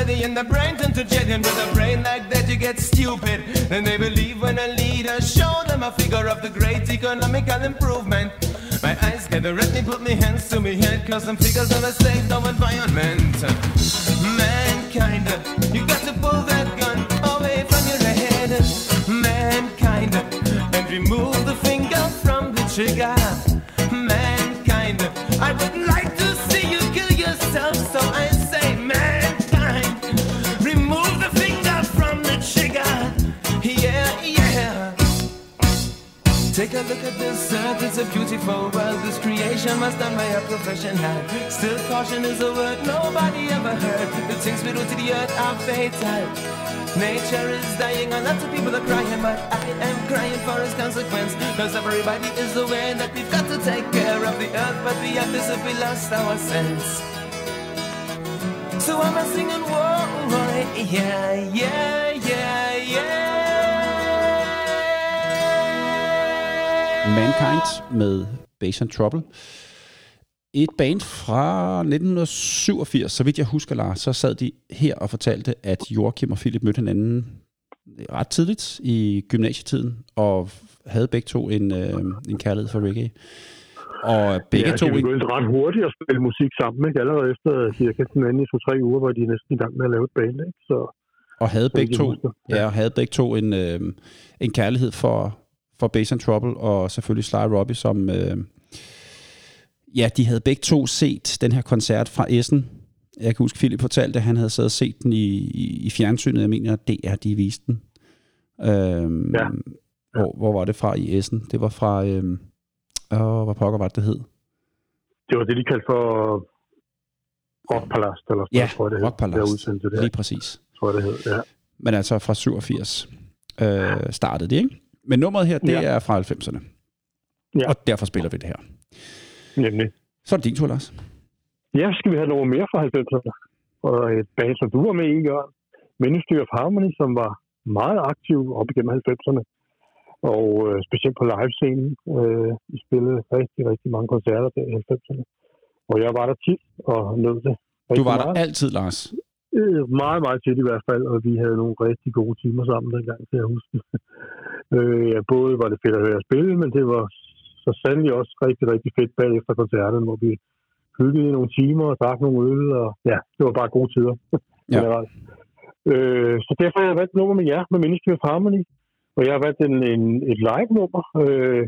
Too 0.06 0.22
and 0.22 0.36
the 0.36 0.44
brain 0.44 0.76
turn 0.76 0.92
to 0.92 1.04
jelly, 1.04 1.32
and 1.32 1.44
with 1.44 1.70
a 1.70 1.74
brain 1.74 2.02
like 2.02 2.28
that, 2.30 2.48
you 2.48 2.56
get 2.56 2.78
stupid. 2.78 3.42
And 3.70 3.86
they 3.86 3.96
believe 3.96 4.40
when 4.40 4.58
a 4.58 4.68
leader 4.68 5.20
show 5.20 5.62
them 5.66 5.82
a 5.82 5.92
figure 5.92 6.28
of 6.28 6.42
the 6.42 6.50
great 6.50 6.88
economical 6.90 7.62
improvement. 7.62 8.32
My 8.82 8.96
eyes 9.02 9.26
get 9.26 9.42
red, 9.54 9.72
me 9.72 9.82
put 9.82 10.00
me 10.02 10.12
hands 10.12 10.48
to 10.50 10.60
me 10.60 10.76
head, 10.76 11.06
cause 11.06 11.24
some 11.24 11.36
figures 11.36 11.72
on 11.72 11.84
a 11.84 11.92
of 12.32 12.46
environment. 12.46 13.75
Still, 41.50 41.78
caution 41.88 42.24
is 42.24 42.40
a 42.40 42.52
word 42.52 42.78
nobody 42.86 43.48
ever 43.48 43.74
heard. 43.74 44.08
The 44.28 44.34
things 44.34 44.64
we 44.64 44.72
do 44.72 44.78
to 44.78 44.94
the 44.96 45.12
earth 45.12 45.32
are 45.38 45.58
fatal. 45.60 46.26
Nature 46.96 47.50
is 47.50 47.78
dying, 47.78 48.12
and 48.12 48.24
lots 48.24 48.42
of 48.42 48.50
people 48.50 48.74
are 48.74 48.80
crying, 48.80 49.20
but 49.20 49.38
I 49.52 49.66
am 49.88 50.08
crying 50.08 50.40
for 50.46 50.62
its 50.62 50.74
consequence. 50.74 51.34
Cause 51.56 51.74
everybody 51.76 52.28
is 52.40 52.56
aware 52.56 52.94
that 52.94 53.12
we've 53.14 53.30
got 53.30 53.46
to 53.48 53.58
take 53.58 53.90
care 53.92 54.24
of 54.24 54.38
the 54.38 54.48
earth, 54.56 54.80
but 54.84 54.96
we 55.02 55.10
have 55.20 55.30
this 55.32 55.50
if 55.50 55.62
we 55.66 55.74
lost 55.74 56.10
our 56.12 56.38
sense. 56.38 57.02
So 58.82 59.00
I'm 59.00 59.16
a 59.16 59.24
singing, 59.34 59.64
whoa, 59.68 59.96
yeah, 60.76 61.34
yeah, 61.52 62.10
yeah, 62.12 62.76
yeah. 62.76 63.36
Mankind 67.14 67.82
med 67.90 68.26
Bass 68.58 68.80
and 68.80 68.90
Trouble. 68.90 69.22
Et 70.62 70.72
band 70.78 71.00
fra 71.00 71.44
1987, 71.80 73.12
så 73.12 73.24
vidt 73.24 73.38
jeg 73.38 73.46
husker, 73.46 73.74
Lars, 73.74 74.00
så 74.00 74.12
sad 74.12 74.34
de 74.34 74.50
her 74.70 74.94
og 74.94 75.10
fortalte, 75.10 75.54
at 75.72 75.80
Joachim 75.90 76.30
og 76.30 76.38
Philip 76.42 76.62
mødte 76.62 76.80
hinanden 76.80 77.26
ret 78.18 78.28
tidligt 78.28 78.80
i 78.82 79.24
gymnasietiden, 79.30 79.90
og 80.16 80.48
havde 80.86 81.08
begge 81.08 81.26
to 81.34 81.40
en, 81.56 81.66
øh, 81.80 82.00
en 82.32 82.38
kærlighed 82.44 82.68
for 82.72 82.80
reggae. 82.80 83.10
Og 84.04 84.40
begge 84.50 84.70
ja, 84.70 84.76
to... 84.76 84.86
de 84.86 84.92
begyndte 84.92 85.26
ret 85.34 85.46
hurtigt 85.46 85.84
at 85.84 85.92
spille 85.96 86.20
musik 86.28 86.50
sammen, 86.60 86.88
ikke? 86.88 87.00
Allerede 87.00 87.30
efter 87.34 87.52
cirka 87.78 88.02
den 88.14 88.22
anden 88.28 88.42
i 88.42 88.46
to-tre 88.52 88.74
uger, 88.88 89.00
var 89.00 89.12
de 89.12 89.20
næsten 89.32 89.50
i 89.56 89.58
gang 89.62 89.76
med 89.76 89.84
at 89.84 89.90
lave 89.90 90.04
et 90.04 90.14
band, 90.18 90.36
ikke? 90.46 90.58
Så, 90.68 90.76
og 91.40 91.48
havde 91.48 91.70
begge 91.78 91.94
to, 92.00 92.14
ja, 92.50 92.64
og 92.66 92.72
havde 92.72 92.92
begge 92.98 93.12
to 93.18 93.26
en, 93.40 93.52
øh, 93.52 93.80
en 94.40 94.52
kærlighed 94.58 94.92
for, 95.02 95.38
for 95.80 95.88
Bass 95.88 96.12
and 96.12 96.20
Trouble, 96.20 96.54
og 96.70 96.90
selvfølgelig 96.90 97.24
Sly 97.24 97.44
Robbie, 97.56 97.76
som... 97.76 98.10
Øh, 98.10 98.36
ja, 99.96 100.08
de 100.16 100.26
havde 100.26 100.40
begge 100.40 100.60
to 100.60 100.86
set 100.86 101.38
den 101.40 101.52
her 101.52 101.62
koncert 101.62 102.08
fra 102.08 102.26
Essen. 102.28 102.70
Jeg 103.20 103.36
kan 103.36 103.44
huske, 103.44 103.58
Philip 103.58 103.80
fortalte, 103.80 104.16
at 104.18 104.22
han 104.22 104.36
havde 104.36 104.50
siddet 104.50 104.66
og 104.68 104.70
set 104.72 105.02
den 105.02 105.12
i, 105.12 105.26
i, 105.38 105.86
i 105.86 105.90
fjernsynet. 105.90 106.40
Jeg 106.40 106.50
mener, 106.50 106.76
det 106.76 107.00
er 107.04 107.16
de 107.16 107.34
viste 107.34 107.64
den. 107.66 107.82
Øhm, 108.60 109.34
Ja. 109.34 109.46
Hvor, 110.14 110.36
hvor 110.36 110.52
var 110.52 110.64
det 110.64 110.76
fra 110.76 110.94
i 110.94 111.16
Essen? 111.18 111.46
Det 111.50 111.60
var 111.60 111.68
fra... 111.68 112.06
Øhm, 112.06 112.38
åh, 113.12 113.44
hvad 113.44 113.54
pokker 113.54 113.78
var 113.78 113.88
det, 113.88 113.96
det 113.96 114.04
hed? 114.04 114.20
Det 115.28 115.38
var 115.38 115.44
det, 115.44 115.56
de 115.56 115.64
kaldte 115.64 115.84
for 115.86 116.02
Rockpalast, 117.74 118.22
eller 118.30 118.44
sådan 118.44 118.48
Ja, 118.52 118.58
noget, 118.58 118.70
tror 118.70 118.84
jeg, 118.86 118.90
det 118.90 118.98
hed. 118.98 119.06
Rockpalast. 119.06 119.66
Der 119.66 119.72
det, 119.90 120.00
Lige 120.00 120.10
præcis. 120.10 120.60
tror 120.78 120.90
jeg, 120.90 120.96
det 120.96 121.04
hed. 121.04 121.32
Ja. 121.36 121.40
Men 121.78 121.94
altså 121.94 122.18
fra 122.18 122.34
87 122.34 123.08
øh, 123.62 124.12
startede 124.12 124.50
det, 124.50 124.56
ikke? 124.56 124.80
Men 125.08 125.18
nummeret 125.20 125.46
her, 125.46 125.58
det 125.58 125.68
Ja. 125.72 125.82
er 125.82 125.98
fra 125.98 126.20
90'erne. 126.20 126.58
Ja. 127.58 127.68
Og 127.68 127.86
derfor 127.86 128.06
spiller 128.06 128.28
vi 128.30 128.36
det 128.36 128.46
her. 128.48 128.56
Nemlig. 129.64 129.88
Så 130.26 130.30
er 130.34 130.36
det 130.38 130.48
din 130.48 130.58
tur, 130.58 130.68
Lars. 130.72 130.86
Ja, 131.80 131.88
skal 131.98 132.12
vi 132.12 132.16
have 132.20 132.32
noget 132.34 132.48
mere 132.54 132.66
fra 132.72 132.78
90'erne. 132.86 133.30
Og 133.88 133.98
et 134.20 134.28
band, 134.36 134.54
som 134.60 134.68
du 134.74 134.78
var 134.88 134.94
med 135.00 135.08
i, 135.16 135.18
Jørgen. 135.28 135.52
Ministry 136.06 136.36
of 136.44 136.50
Harmony, 136.56 136.90
som 137.00 137.10
var 137.22 137.32
meget 137.80 138.00
aktiv 138.12 138.40
op 138.60 138.68
igennem 138.70 138.92
90'erne. 139.00 139.42
Og 140.34 140.46
øh, 140.66 140.76
specielt 140.88 141.16
på 141.20 141.24
livescenen. 141.30 141.88
Øh, 142.18 142.52
vi 142.72 142.78
spillede 142.86 143.18
rigtig, 143.38 143.62
rigtig 143.70 143.88
mange 143.94 144.08
koncerter 144.14 144.48
der 144.56 144.64
i 144.70 144.72
90'erne. 144.80 145.24
Og 145.92 145.96
jeg 146.04 146.12
var 146.18 146.24
der 146.30 146.36
tit 146.46 146.62
og 146.92 147.00
nød 147.24 147.38
det. 147.46 147.56
Du 148.00 148.04
var 148.10 148.16
der 148.20 148.28
meget. 148.28 148.42
altid, 148.44 148.68
Lars. 148.78 148.98
Øh, 149.58 149.82
meget, 150.02 150.20
meget 150.26 150.40
tit 150.44 150.58
i 150.62 150.66
hvert 150.68 150.84
fald, 150.90 151.02
og 151.12 151.16
vi 151.26 151.32
havde 151.42 151.56
nogle 151.62 151.76
rigtig 151.88 152.10
gode 152.20 152.34
timer 152.42 152.64
sammen 152.70 152.90
dengang, 152.96 153.20
kan 153.28 153.38
jeg 153.42 153.48
huske. 153.54 153.74
øh, 154.76 155.04
ja, 155.12 155.20
både 155.34 155.52
var 155.62 155.68
det 155.70 155.78
fedt 155.84 155.98
at 155.98 156.04
høre 156.06 156.20
at 156.20 156.26
spille, 156.28 156.52
men 156.62 156.70
det 156.76 156.84
var 156.94 157.04
så 157.66 157.70
sandelig 157.82 158.12
også 158.20 158.32
rigtig, 158.46 158.66
rigtig 158.72 158.90
fedt 158.98 159.12
bagefter 159.20 159.52
koncerten, 159.62 160.02
hvor 160.06 160.18
vi 160.24 160.30
hyggede 161.00 161.30
nogle 161.36 161.50
timer 161.58 161.86
og 161.92 161.96
drak 162.02 162.18
nogle 162.20 162.40
øl, 162.52 162.64
og 162.82 162.88
ja, 163.10 163.18
det 163.36 163.42
var 163.46 163.54
bare 163.60 163.74
gode 163.76 163.90
tider. 163.94 164.16
Ja. 164.72 164.76
generelt. 164.76 165.10
øh, 165.92 166.36
så 166.46 166.52
derfor 166.62 166.78
har 166.80 166.88
jeg 166.88 167.00
valgt 167.00 167.14
nummer 167.14 167.34
med 167.40 167.46
jer, 167.52 167.62
med 167.72 167.78
Ministry 167.86 168.10
of 168.16 168.24
Harmony, 168.28 168.62
og 169.16 169.20
jeg 169.26 169.32
har 169.36 169.42
valgt 169.46 169.60
en, 169.68 169.76
en, 169.92 170.04
et 170.32 170.38
live-nummer. 170.48 171.02
Øh, 171.22 171.62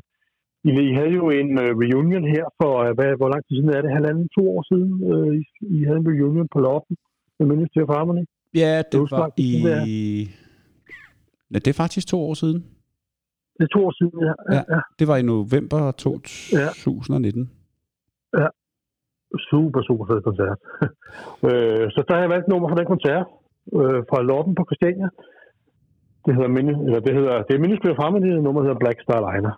I, 0.69 0.71
I 0.91 0.93
havde 0.99 1.15
jo 1.21 1.25
en 1.41 1.51
uh, 1.65 1.71
reunion 1.85 2.25
her 2.35 2.47
for, 2.61 2.73
uh, 2.85 2.91
hvad, 2.97 3.11
hvor 3.21 3.29
lang 3.33 3.43
tid 3.45 3.55
siden 3.57 3.75
er 3.77 3.83
det? 3.83 3.91
Halvanden, 3.99 4.27
to 4.37 4.43
år 4.55 4.63
siden? 4.71 4.91
Uh, 5.11 5.31
I, 5.41 5.43
I 5.77 5.79
havde 5.87 6.01
en 6.03 6.09
reunion 6.13 6.49
på 6.55 6.59
Loppen 6.67 6.97
med 7.39 7.47
Ministry 7.53 7.81
of 7.85 7.91
Harmony. 7.97 8.25
Ja, 8.63 8.73
det 8.79 8.93
Det 8.93 9.01
var 9.01 9.19
var 9.19 9.31
i... 9.37 9.51
Ja, 11.53 11.59
det 11.65 11.69
er 11.69 11.79
faktisk 11.85 12.07
to 12.09 12.19
år 12.29 12.35
siden. 12.35 12.59
Det 13.59 13.65
er 13.65 13.73
to 13.77 13.81
år 13.87 13.93
siden, 14.01 14.19
ja. 14.29 14.35
ja, 14.55 14.57
Ja. 14.57 14.63
ja. 14.75 14.81
Det 14.99 15.07
var 15.09 15.17
i 15.17 15.23
november 15.23 15.81
2019. 15.91 17.51
Super, 19.51 19.81
super 19.89 20.05
fed 20.11 20.21
koncert. 20.29 20.59
øh, 21.49 21.85
så 21.95 21.99
der 22.09 22.15
har 22.15 22.21
jeg 22.21 22.31
valgt 22.35 22.49
nummer 22.49 22.69
fra 22.69 22.79
den 22.81 22.89
koncert 22.95 23.27
øh, 23.79 24.01
fra 24.11 24.19
Loppen 24.31 24.55
på 24.59 24.65
Christiania. 24.69 25.09
Det 26.25 26.33
hedder, 26.37 26.53
Mini, 26.57 26.73
eller 26.87 27.01
det 27.07 27.15
hedder, 27.19 27.35
det 27.47 27.55
er 27.55 28.01
Harmony, 28.03 28.31
det 28.35 28.43
nummer 28.43 28.63
hedder 28.63 28.79
Black 28.85 28.99
Star 29.03 29.21
Liner. 29.27 29.55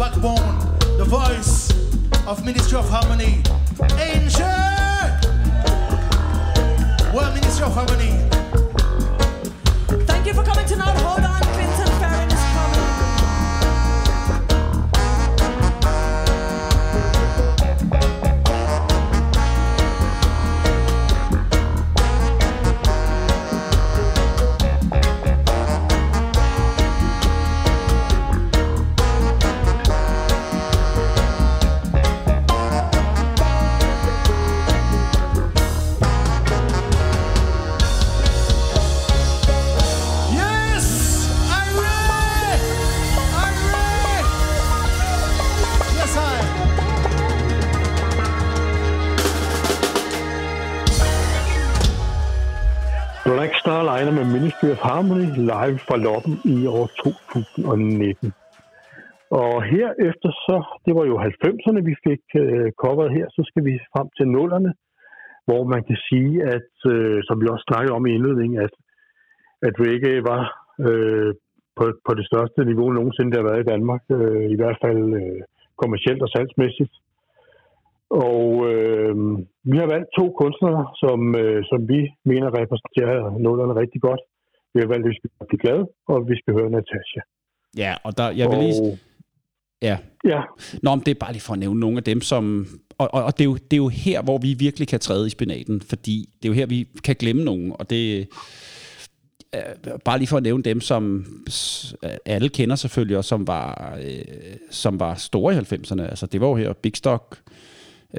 Backbone, 0.00 0.58
the 0.96 1.04
voice 1.04 1.70
of 2.26 2.42
Ministry 2.42 2.78
of 2.78 2.88
Harmony, 2.88 3.42
Angel! 3.98 4.46
Well, 7.12 7.30
Ministry 7.34 7.66
of 7.66 7.74
Harmony, 7.74 8.16
Thank 10.06 10.26
you 10.26 10.32
for 10.32 10.42
coming 10.42 10.64
tonight. 10.64 10.96
Hold 11.00 11.20
on, 11.20 11.29
live 55.60 55.78
fra 55.86 55.96
Loppen 56.06 56.34
i 56.56 56.58
år 56.66 56.86
2019. 56.86 58.32
Og 59.30 59.52
herefter 59.72 60.30
så, 60.46 60.56
det 60.84 60.92
var 60.98 61.04
jo 61.10 61.16
90'erne, 61.18 61.80
vi 61.90 61.94
fik 62.06 62.24
øh, 62.42 62.68
coveret 62.82 63.10
her, 63.16 63.26
så 63.36 63.42
skal 63.48 63.64
vi 63.68 63.74
frem 63.92 64.08
til 64.16 64.26
nullerne, 64.28 64.72
hvor 65.48 65.62
man 65.72 65.82
kan 65.88 65.98
sige, 66.08 66.32
at 66.56 66.72
øh, 66.92 67.18
som 67.26 67.36
vi 67.40 67.46
også 67.52 67.64
snakkede 67.68 67.96
om 67.98 68.06
i 68.06 68.14
indledningen, 68.16 68.58
at, 68.66 68.74
at 69.68 69.74
reggae 69.84 70.22
var 70.32 70.42
øh, 70.86 71.34
på, 71.76 71.84
på 72.06 72.12
det 72.18 72.26
største 72.30 72.64
niveau 72.64 72.88
nogensinde, 72.92 73.32
der 73.32 73.40
har 73.40 73.48
været 73.50 73.64
i 73.64 73.70
Danmark, 73.72 74.02
øh, 74.16 74.44
i 74.54 74.56
hvert 74.60 74.78
fald 74.84 75.02
øh, 75.20 75.40
kommercielt 75.82 76.22
og 76.22 76.28
salgsmæssigt. 76.28 76.94
Og 78.10 78.44
øh, 78.70 79.14
vi 79.70 79.76
har 79.82 79.88
valgt 79.94 80.10
to 80.18 80.24
kunstnere, 80.40 80.82
som, 81.02 81.18
øh, 81.42 81.60
som 81.70 81.80
vi 81.92 82.00
mener 82.30 82.48
repræsenterer 82.60 83.38
nullerne 83.46 83.80
rigtig 83.82 84.00
godt. 84.08 84.22
Vi 84.74 84.78
har 84.82 84.88
valgt, 84.92 85.04
at 85.06 85.10
vi 85.10 85.16
skal 85.18 85.30
blive 85.48 85.62
glade, 85.64 85.84
og 86.08 86.16
vi 86.30 86.34
skal 86.40 86.52
høre 86.58 86.70
Natasha. 86.70 87.20
Ja, 87.76 87.92
og 88.04 88.18
der, 88.18 88.30
jeg 88.30 88.46
vil 88.50 88.58
lige... 88.58 88.82
Og, 88.82 88.98
Ja. 89.82 89.98
ja, 90.24 90.40
Nå, 90.82 90.94
men 90.94 91.04
det 91.06 91.10
er 91.10 91.18
bare 91.20 91.32
lige 91.32 91.42
for 91.42 91.52
at 91.52 91.58
nævne 91.58 91.80
nogle 91.80 91.96
af 91.96 92.04
dem, 92.04 92.20
som... 92.20 92.66
Og, 92.98 93.14
og, 93.14 93.24
og 93.24 93.38
det, 93.38 93.44
er 93.44 93.44
jo, 93.44 93.54
det 93.54 93.72
er 93.72 93.76
jo 93.76 93.88
her, 93.88 94.22
hvor 94.22 94.38
vi 94.38 94.54
virkelig 94.54 94.88
kan 94.88 95.00
træde 95.00 95.26
i 95.26 95.30
spinaten, 95.30 95.80
fordi 95.80 96.28
det 96.42 96.48
er 96.48 96.52
jo 96.52 96.54
her, 96.54 96.66
vi 96.66 96.88
kan 97.04 97.16
glemme 97.18 97.44
nogen, 97.44 97.72
og 97.78 97.90
det... 97.90 98.28
Øh, 99.54 99.62
bare 100.04 100.18
lige 100.18 100.28
for 100.28 100.36
at 100.36 100.42
nævne 100.42 100.62
dem, 100.62 100.80
som 100.80 101.26
alle 102.26 102.48
kender 102.48 102.76
selvfølgelig, 102.76 103.16
og 103.18 103.24
som 103.24 103.46
var, 103.46 103.98
øh, 104.02 104.24
som 104.70 105.00
var 105.00 105.14
store 105.14 105.54
i 105.54 105.56
90'erne. 105.56 106.02
Altså, 106.02 106.26
det 106.26 106.40
var 106.40 106.48
jo 106.48 106.54
her 106.54 106.72
Big 106.72 106.96
Stock, 106.96 107.42
øh, 107.50 107.69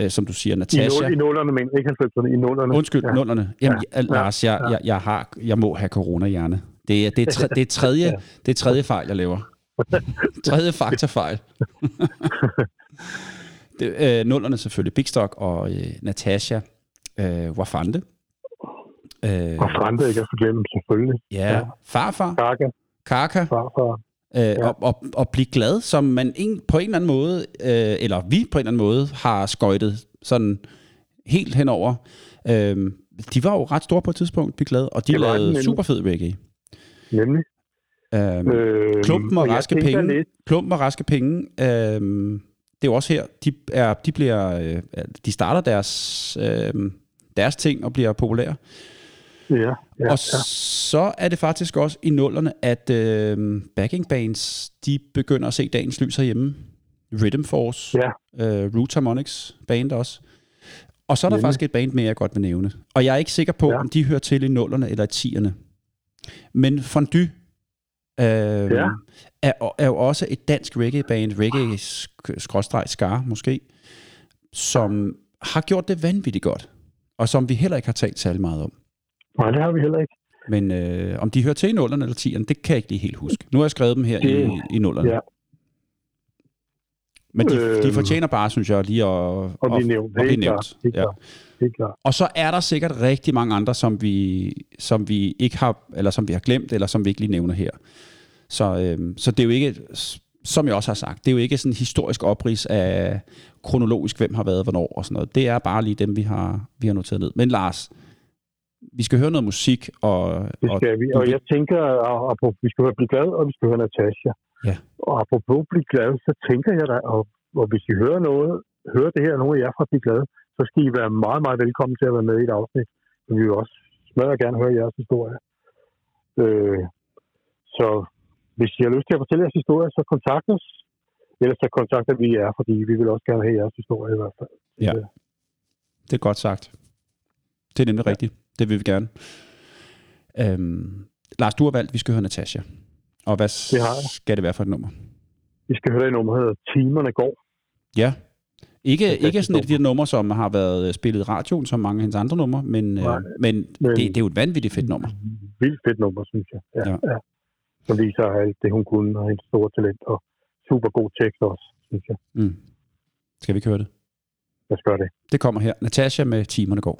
som 0.09 0.25
du 0.25 0.33
siger, 0.33 0.55
Natasha. 0.55 1.07
i 1.07 1.15
nullerne, 1.15 1.51
men 1.51 1.69
ikke 1.77 1.89
90'erne, 2.03 2.33
i 2.33 2.37
nullerne. 2.37 2.75
Undskyld, 2.75 3.01
ja. 3.05 3.11
nullerne. 3.11 3.53
Jamen, 3.61 3.79
ja. 3.93 3.97
Ja. 3.97 4.01
Lars, 4.01 4.43
jeg, 4.43 4.67
jeg, 4.71 4.79
jeg, 4.83 4.97
har, 4.97 5.29
jeg 5.43 5.59
må 5.59 5.73
have 5.73 5.89
corona-hjerne. 5.89 6.61
Det 6.87 7.05
er, 7.07 7.09
det, 7.09 7.27
er 7.27 7.31
tre, 7.31 7.47
det, 7.47 7.61
er 7.61 7.65
tredje, 7.65 8.17
det 8.45 8.51
er 8.51 8.55
tredje 8.55 8.83
fejl, 8.83 9.07
jeg 9.07 9.15
laver. 9.15 9.37
tredje 10.49 10.71
faktafejl. 10.71 11.39
det, 13.79 14.19
øh, 14.19 14.25
nullerne 14.25 14.57
selvfølgelig. 14.57 14.93
Big 14.93 15.07
Stock 15.07 15.33
og 15.37 15.71
øh, 15.71 15.87
Natasha 16.01 16.59
øh, 17.19 17.51
Wafande. 17.51 18.01
Øh, 19.25 19.57
Og 19.59 19.69
Frante 19.75 20.07
ikke 20.07 20.21
at 20.21 20.27
forglemme, 20.31 20.63
selvfølgelig. 20.73 21.21
ja, 21.31 21.53
ja. 21.53 21.61
farfar, 21.85 22.33
Kaka, 22.33 22.65
Kaka, 23.05 23.43
farfar. 23.43 23.99
Øh, 24.35 24.41
ja. 24.41 24.67
og, 24.67 24.75
og, 24.81 25.03
og 25.13 25.29
blive 25.29 25.45
glad, 25.45 25.81
som 25.81 26.03
man 26.03 26.33
en, 26.35 26.61
på 26.67 26.77
en 26.77 26.85
eller 26.85 26.97
anden 26.97 27.07
måde, 27.07 27.37
øh, 27.39 27.95
eller 27.99 28.21
vi 28.29 28.45
på 28.51 28.57
en 28.57 28.59
eller 28.59 28.71
anden 28.71 28.77
måde, 28.77 29.07
har 29.13 29.45
skøjtet 29.45 30.05
sådan 30.21 30.59
helt 31.25 31.55
henover. 31.55 31.95
Øh, 32.47 32.91
de 33.33 33.43
var 33.43 33.53
jo 33.53 33.63
ret 33.63 33.83
store 33.83 34.01
på 34.01 34.09
et 34.09 34.15
tidspunkt, 34.15 34.55
blive 34.55 34.65
glad, 34.65 34.87
og 34.91 35.07
de 35.07 35.11
Det 35.11 35.21
lavede 35.21 35.63
super 35.63 35.83
fed 35.83 36.05
reggae. 36.05 36.35
Nemlig. 37.11 37.43
Øh, 38.13 38.37
Øh, 38.39 39.03
Klumpen 39.03 39.37
og 39.37 39.49
raske 39.49 39.75
penge. 39.75 40.07
Lidt, 40.07 40.27
Klumpen 40.45 40.71
og 40.71 40.79
raske 40.79 41.03
penge. 41.03 41.47
Øh, 41.59 42.01
det 42.81 42.87
er 42.87 42.91
jo 42.91 42.93
også 42.93 43.13
her, 43.13 43.25
de, 43.45 43.53
er, 43.73 43.93
de 43.93 44.11
bliver, 44.11 44.59
øh, 44.59 45.03
de 45.25 45.31
starter 45.31 45.61
deres, 45.61 46.37
øh, 46.41 46.73
deres 47.37 47.55
ting 47.55 47.85
og 47.85 47.93
bliver 47.93 48.13
populære. 48.13 48.55
Ja, 49.55 49.73
ja, 49.99 50.05
og 50.05 50.09
ja. 50.11 50.15
så 50.45 51.13
er 51.17 51.27
det 51.27 51.39
faktisk 51.39 51.77
også 51.77 51.97
i 52.03 52.09
nullerne, 52.09 52.53
at 52.61 52.89
øh, 52.89 53.61
backing 53.75 54.07
bands, 54.07 54.69
de 54.85 54.99
begynder 55.13 55.47
at 55.47 55.53
se 55.53 55.67
dagens 55.69 56.01
lys 56.01 56.15
herhjemme. 56.15 56.55
Rhythm 57.21 57.43
Force, 57.43 57.97
Ja. 57.97 58.09
øh, 58.63 58.75
Root 58.75 58.93
Harmonics 58.93 59.55
band 59.67 59.91
også. 59.91 60.19
Og 61.07 61.17
så 61.17 61.27
er 61.27 61.29
der 61.29 61.35
Nemlig. 61.37 61.47
faktisk 61.47 61.63
et 61.63 61.71
band 61.71 61.91
mere, 61.91 62.05
jeg 62.05 62.15
godt 62.15 62.35
vil 62.35 62.41
nævne. 62.41 62.71
Og 62.95 63.05
jeg 63.05 63.13
er 63.13 63.17
ikke 63.17 63.31
sikker 63.31 63.53
på, 63.53 63.71
ja. 63.71 63.77
Om 63.79 63.89
de 63.89 64.05
hører 64.05 64.19
til 64.19 64.43
i 64.43 64.47
nullerne 64.47 64.89
eller 64.89 65.03
i 65.03 65.07
tierne. 65.07 65.53
Men 66.53 66.81
Fondue 66.81 67.21
øh, 68.19 68.71
Ja. 68.71 68.87
er, 69.41 69.51
er 69.77 69.85
jo 69.85 69.95
også 69.97 70.25
et 70.29 70.47
dansk 70.47 70.77
reggae-band, 70.77 71.31
reggae-skar 71.39 73.23
måske, 73.27 73.59
som 74.53 75.15
har 75.41 75.61
gjort 75.61 75.87
det 75.87 76.03
vanvittigt 76.03 76.43
godt. 76.43 76.69
Og 77.17 77.29
som 77.29 77.49
vi 77.49 77.53
heller 77.53 77.77
ikke 77.77 77.87
har 77.87 77.93
talt 77.93 78.19
særlig 78.19 78.41
meget 78.41 78.61
om. 78.63 78.73
Nej, 79.37 79.51
det 79.51 79.61
har 79.61 79.71
vi 79.71 79.79
heller 79.79 79.99
ikke. 79.99 80.13
Men 80.49 80.71
øh, 80.71 81.19
om 81.21 81.29
de 81.31 81.43
hører 81.43 81.53
til 81.53 81.69
i 81.69 81.71
nullerne 81.71 82.05
eller 82.05 82.15
tierne, 82.15 82.45
det 82.45 82.61
kan 82.61 82.73
jeg 82.73 82.77
ikke 82.77 82.89
lige 82.89 82.99
helt 82.99 83.15
huske. 83.17 83.45
Nu 83.51 83.59
har 83.59 83.63
jeg 83.63 83.71
skrevet 83.71 83.95
dem 83.97 84.03
her 84.03 84.19
i, 84.19 84.23
Det- 84.33 84.61
i 84.71 84.79
nullerne. 84.79 85.09
ja. 85.09 85.19
Men 87.33 87.47
de, 87.49 87.55
de 87.55 87.83
Øhm. 87.85 87.93
fortjener 87.93 88.27
bare, 88.27 88.49
synes 88.49 88.69
jeg, 88.69 88.85
lige 88.85 89.03
at, 89.03 89.07
Og 89.09 89.55
blive 89.75 89.87
nævnt. 89.87 90.17
at 90.17 90.21
blive 90.25 90.37
nævnt. 90.39 90.77
Helt 90.83 90.95
Ja. 90.95 91.01
klart. 91.01 91.15
Helt 91.61 91.75
klart. 91.75 91.95
Og 92.03 92.13
så 92.13 92.27
er 92.35 92.51
der 92.51 92.59
sikkert 92.59 93.01
rigtig 93.01 93.33
mange 93.33 93.55
andre, 93.55 93.73
som 93.75 94.01
vi, 94.01 94.53
som 94.79 95.09
vi 95.09 95.35
ikke 95.39 95.57
har, 95.57 95.83
eller 95.95 96.11
som 96.11 96.27
vi 96.27 96.33
har 96.33 96.39
glemt, 96.39 96.73
eller 96.73 96.87
som 96.87 97.05
vi 97.05 97.09
ikke 97.09 97.21
lige 97.21 97.31
nævner 97.31 97.53
her. 97.53 97.69
Så, 98.49 98.79
øhm, 98.79 99.17
så 99.17 99.31
det 99.31 99.39
er 99.39 99.43
jo 99.43 99.49
ikke, 99.49 99.75
som 100.43 100.67
jeg 100.67 100.75
også 100.75 100.89
har 100.89 100.95
sagt, 100.95 101.25
det 101.25 101.31
er 101.31 101.35
jo 101.35 101.37
ikke 101.37 101.57
sådan 101.57 101.71
en 101.71 101.75
historisk 101.75 102.23
oprids 102.23 102.65
af 102.65 103.19
kronologisk, 103.63 104.17
hvem 104.17 104.33
har 104.33 104.43
været 104.43 104.65
hvornår 104.65 104.87
og 104.97 105.05
sådan 105.05 105.13
noget. 105.13 105.35
Det 105.35 105.47
er 105.47 105.59
bare 105.59 105.81
lige 105.83 105.95
dem, 105.95 106.15
vi 106.15 106.21
har, 106.21 106.65
vi 106.79 106.87
har 106.87 106.93
noteret 106.93 107.19
ned. 107.19 107.31
Men 107.35 107.49
Lars, 107.49 107.89
vi 108.99 109.03
skal 109.07 109.19
høre 109.21 109.33
noget 109.35 109.49
musik, 109.51 109.81
og, 110.09 110.19
Det 110.61 110.69
og 110.71 110.77
skal 110.79 110.93
vi. 111.01 111.05
Og 111.17 111.23
jeg 111.33 111.41
tænker, 111.53 111.81
at 112.31 112.37
vi 112.65 112.69
skal 112.71 112.83
høre 112.85 112.97
Bliv 112.97 113.09
Glad, 113.13 113.29
og 113.39 113.43
vi 113.49 113.53
skal 113.55 113.67
høre 113.69 113.83
Natasha. 113.85 114.31
Ja. 114.69 114.75
Og 115.07 115.13
apropos 115.21 115.59
Bliv 115.69 115.85
Glad, 115.91 116.11
så 116.27 116.31
tænker 116.49 116.71
jeg 116.79 116.87
da, 116.93 116.97
og, 117.13 117.21
og 117.59 117.65
hvis 117.71 117.83
I 117.91 117.93
hører 118.03 118.21
noget, 118.29 118.51
hører 118.95 119.11
det 119.15 119.23
her, 119.27 119.35
nogle 119.41 119.53
af 119.55 119.61
jer 119.63 119.71
fra 119.77 119.85
Bliv 119.89 120.01
Glad, 120.05 120.21
så 120.57 120.61
skal 120.69 120.81
I 120.87 120.91
være 120.99 121.11
meget, 121.25 121.41
meget 121.45 121.59
velkommen 121.65 121.95
til 121.97 122.09
at 122.09 122.15
være 122.17 122.29
med 122.31 122.37
i 122.39 122.45
et 122.47 122.57
afsnit. 122.59 122.89
Vi 123.37 123.41
vil 123.45 123.59
også 123.61 123.75
smadrer 124.11 124.37
gerne 124.43 124.57
høre 124.61 124.77
jeres 124.79 124.97
historie. 125.01 125.37
Øh, 126.43 126.81
så 127.77 127.87
hvis 128.57 128.71
I 128.79 128.81
har 128.85 128.93
lyst 128.95 129.07
til 129.07 129.17
at 129.17 129.21
fortælle 129.23 129.43
jeres 129.45 129.59
historie, 129.61 129.87
så 129.97 130.01
kontakt 130.13 130.47
os. 130.55 130.65
Ellers 131.43 131.59
så 131.63 131.69
kontakter 131.79 132.13
vi 132.21 132.27
jer, 132.37 132.49
fordi 132.59 132.75
vi 132.89 132.93
vil 132.99 133.09
også 133.13 133.25
gerne 133.29 133.43
have 133.45 133.57
jeres 133.59 133.75
historie 133.81 134.11
i 134.15 134.19
hvert 134.21 134.35
fald. 134.39 134.53
Ja. 134.87 134.93
Det 136.07 136.15
er 136.19 136.23
godt 136.27 136.39
sagt. 136.47 136.63
Det 137.73 137.79
er 137.83 137.87
nemlig 137.89 138.05
ja. 138.05 138.11
rigtigt. 138.11 138.33
Det 138.61 138.69
vil 138.69 138.77
vi 138.79 138.83
gerne. 138.91 139.07
Øhm, 140.39 141.05
Lars, 141.39 141.55
du 141.55 141.63
har 141.63 141.71
valgt, 141.71 141.93
vi 141.93 141.97
skal 141.97 142.11
høre 142.13 142.21
Natasha. 142.21 142.59
Og 143.25 143.35
hvad 143.35 143.47
Det 143.71 143.81
har 143.87 143.93
jeg. 143.99 144.09
skal 144.19 144.33
det 144.37 144.43
være 144.43 144.53
for 144.53 144.63
et 144.63 144.69
nummer? 144.69 144.89
Vi 145.67 145.75
skal 145.79 145.91
høre 145.91 146.05
det 146.05 146.13
nummer, 146.13 146.31
der 146.35 146.41
hedder 146.41 146.55
Timerne 146.73 147.11
går. 147.11 147.33
Ja. 147.97 148.13
Ikke, 148.83 149.05
fantastisk 149.05 149.25
ikke 149.27 149.43
sådan 149.43 149.55
et 149.59 149.61
af 149.61 149.67
de 149.77 149.83
numre, 149.83 150.07
som 150.07 150.29
har 150.29 150.49
været 150.49 150.87
øh, 150.87 150.93
spillet 150.93 151.19
i 151.19 151.23
radioen, 151.23 151.65
som 151.65 151.79
mange 151.79 151.99
af 151.99 152.01
hendes 152.03 152.15
andre 152.15 152.37
numre, 152.37 152.63
men, 152.63 152.85
øh, 152.97 153.03
men, 153.39 153.55
men- 153.79 153.89
det, 153.97 153.97
det 153.97 154.17
er 154.17 154.21
jo 154.25 154.31
et 154.33 154.35
vanvittigt 154.35 154.73
fedt 154.73 154.89
nummer. 154.89 155.09
Vildt 155.59 155.79
fedt 155.87 155.99
nummer, 155.99 156.23
synes 156.31 156.47
jeg. 156.53 156.61
Ja, 156.75 156.83
Ja. 156.91 156.97
ja. 157.11 157.17
Som 157.87 157.97
viser 157.99 158.23
alt 158.41 158.57
det, 158.61 158.71
hun 158.71 158.83
kunne, 158.85 159.19
og 159.19 159.25
hendes 159.29 159.45
store 159.47 159.69
talent, 159.77 160.01
og 160.11 160.17
super 160.69 160.89
god 160.89 161.09
tekst 161.21 161.41
også, 161.41 161.65
synes 161.87 162.03
jeg. 162.09 162.17
Mm. 162.33 162.55
Skal 163.41 163.55
vi 163.55 163.57
ikke 163.57 163.69
høre 163.69 163.77
det? 163.77 163.87
Lad 164.69 164.77
os 164.77 164.83
gøre 164.83 164.97
det. 164.97 165.09
Det 165.31 165.39
kommer 165.39 165.61
her. 165.61 165.73
Natasha 165.81 166.23
med 166.23 166.45
Timerne 166.45 166.81
går. 166.81 166.99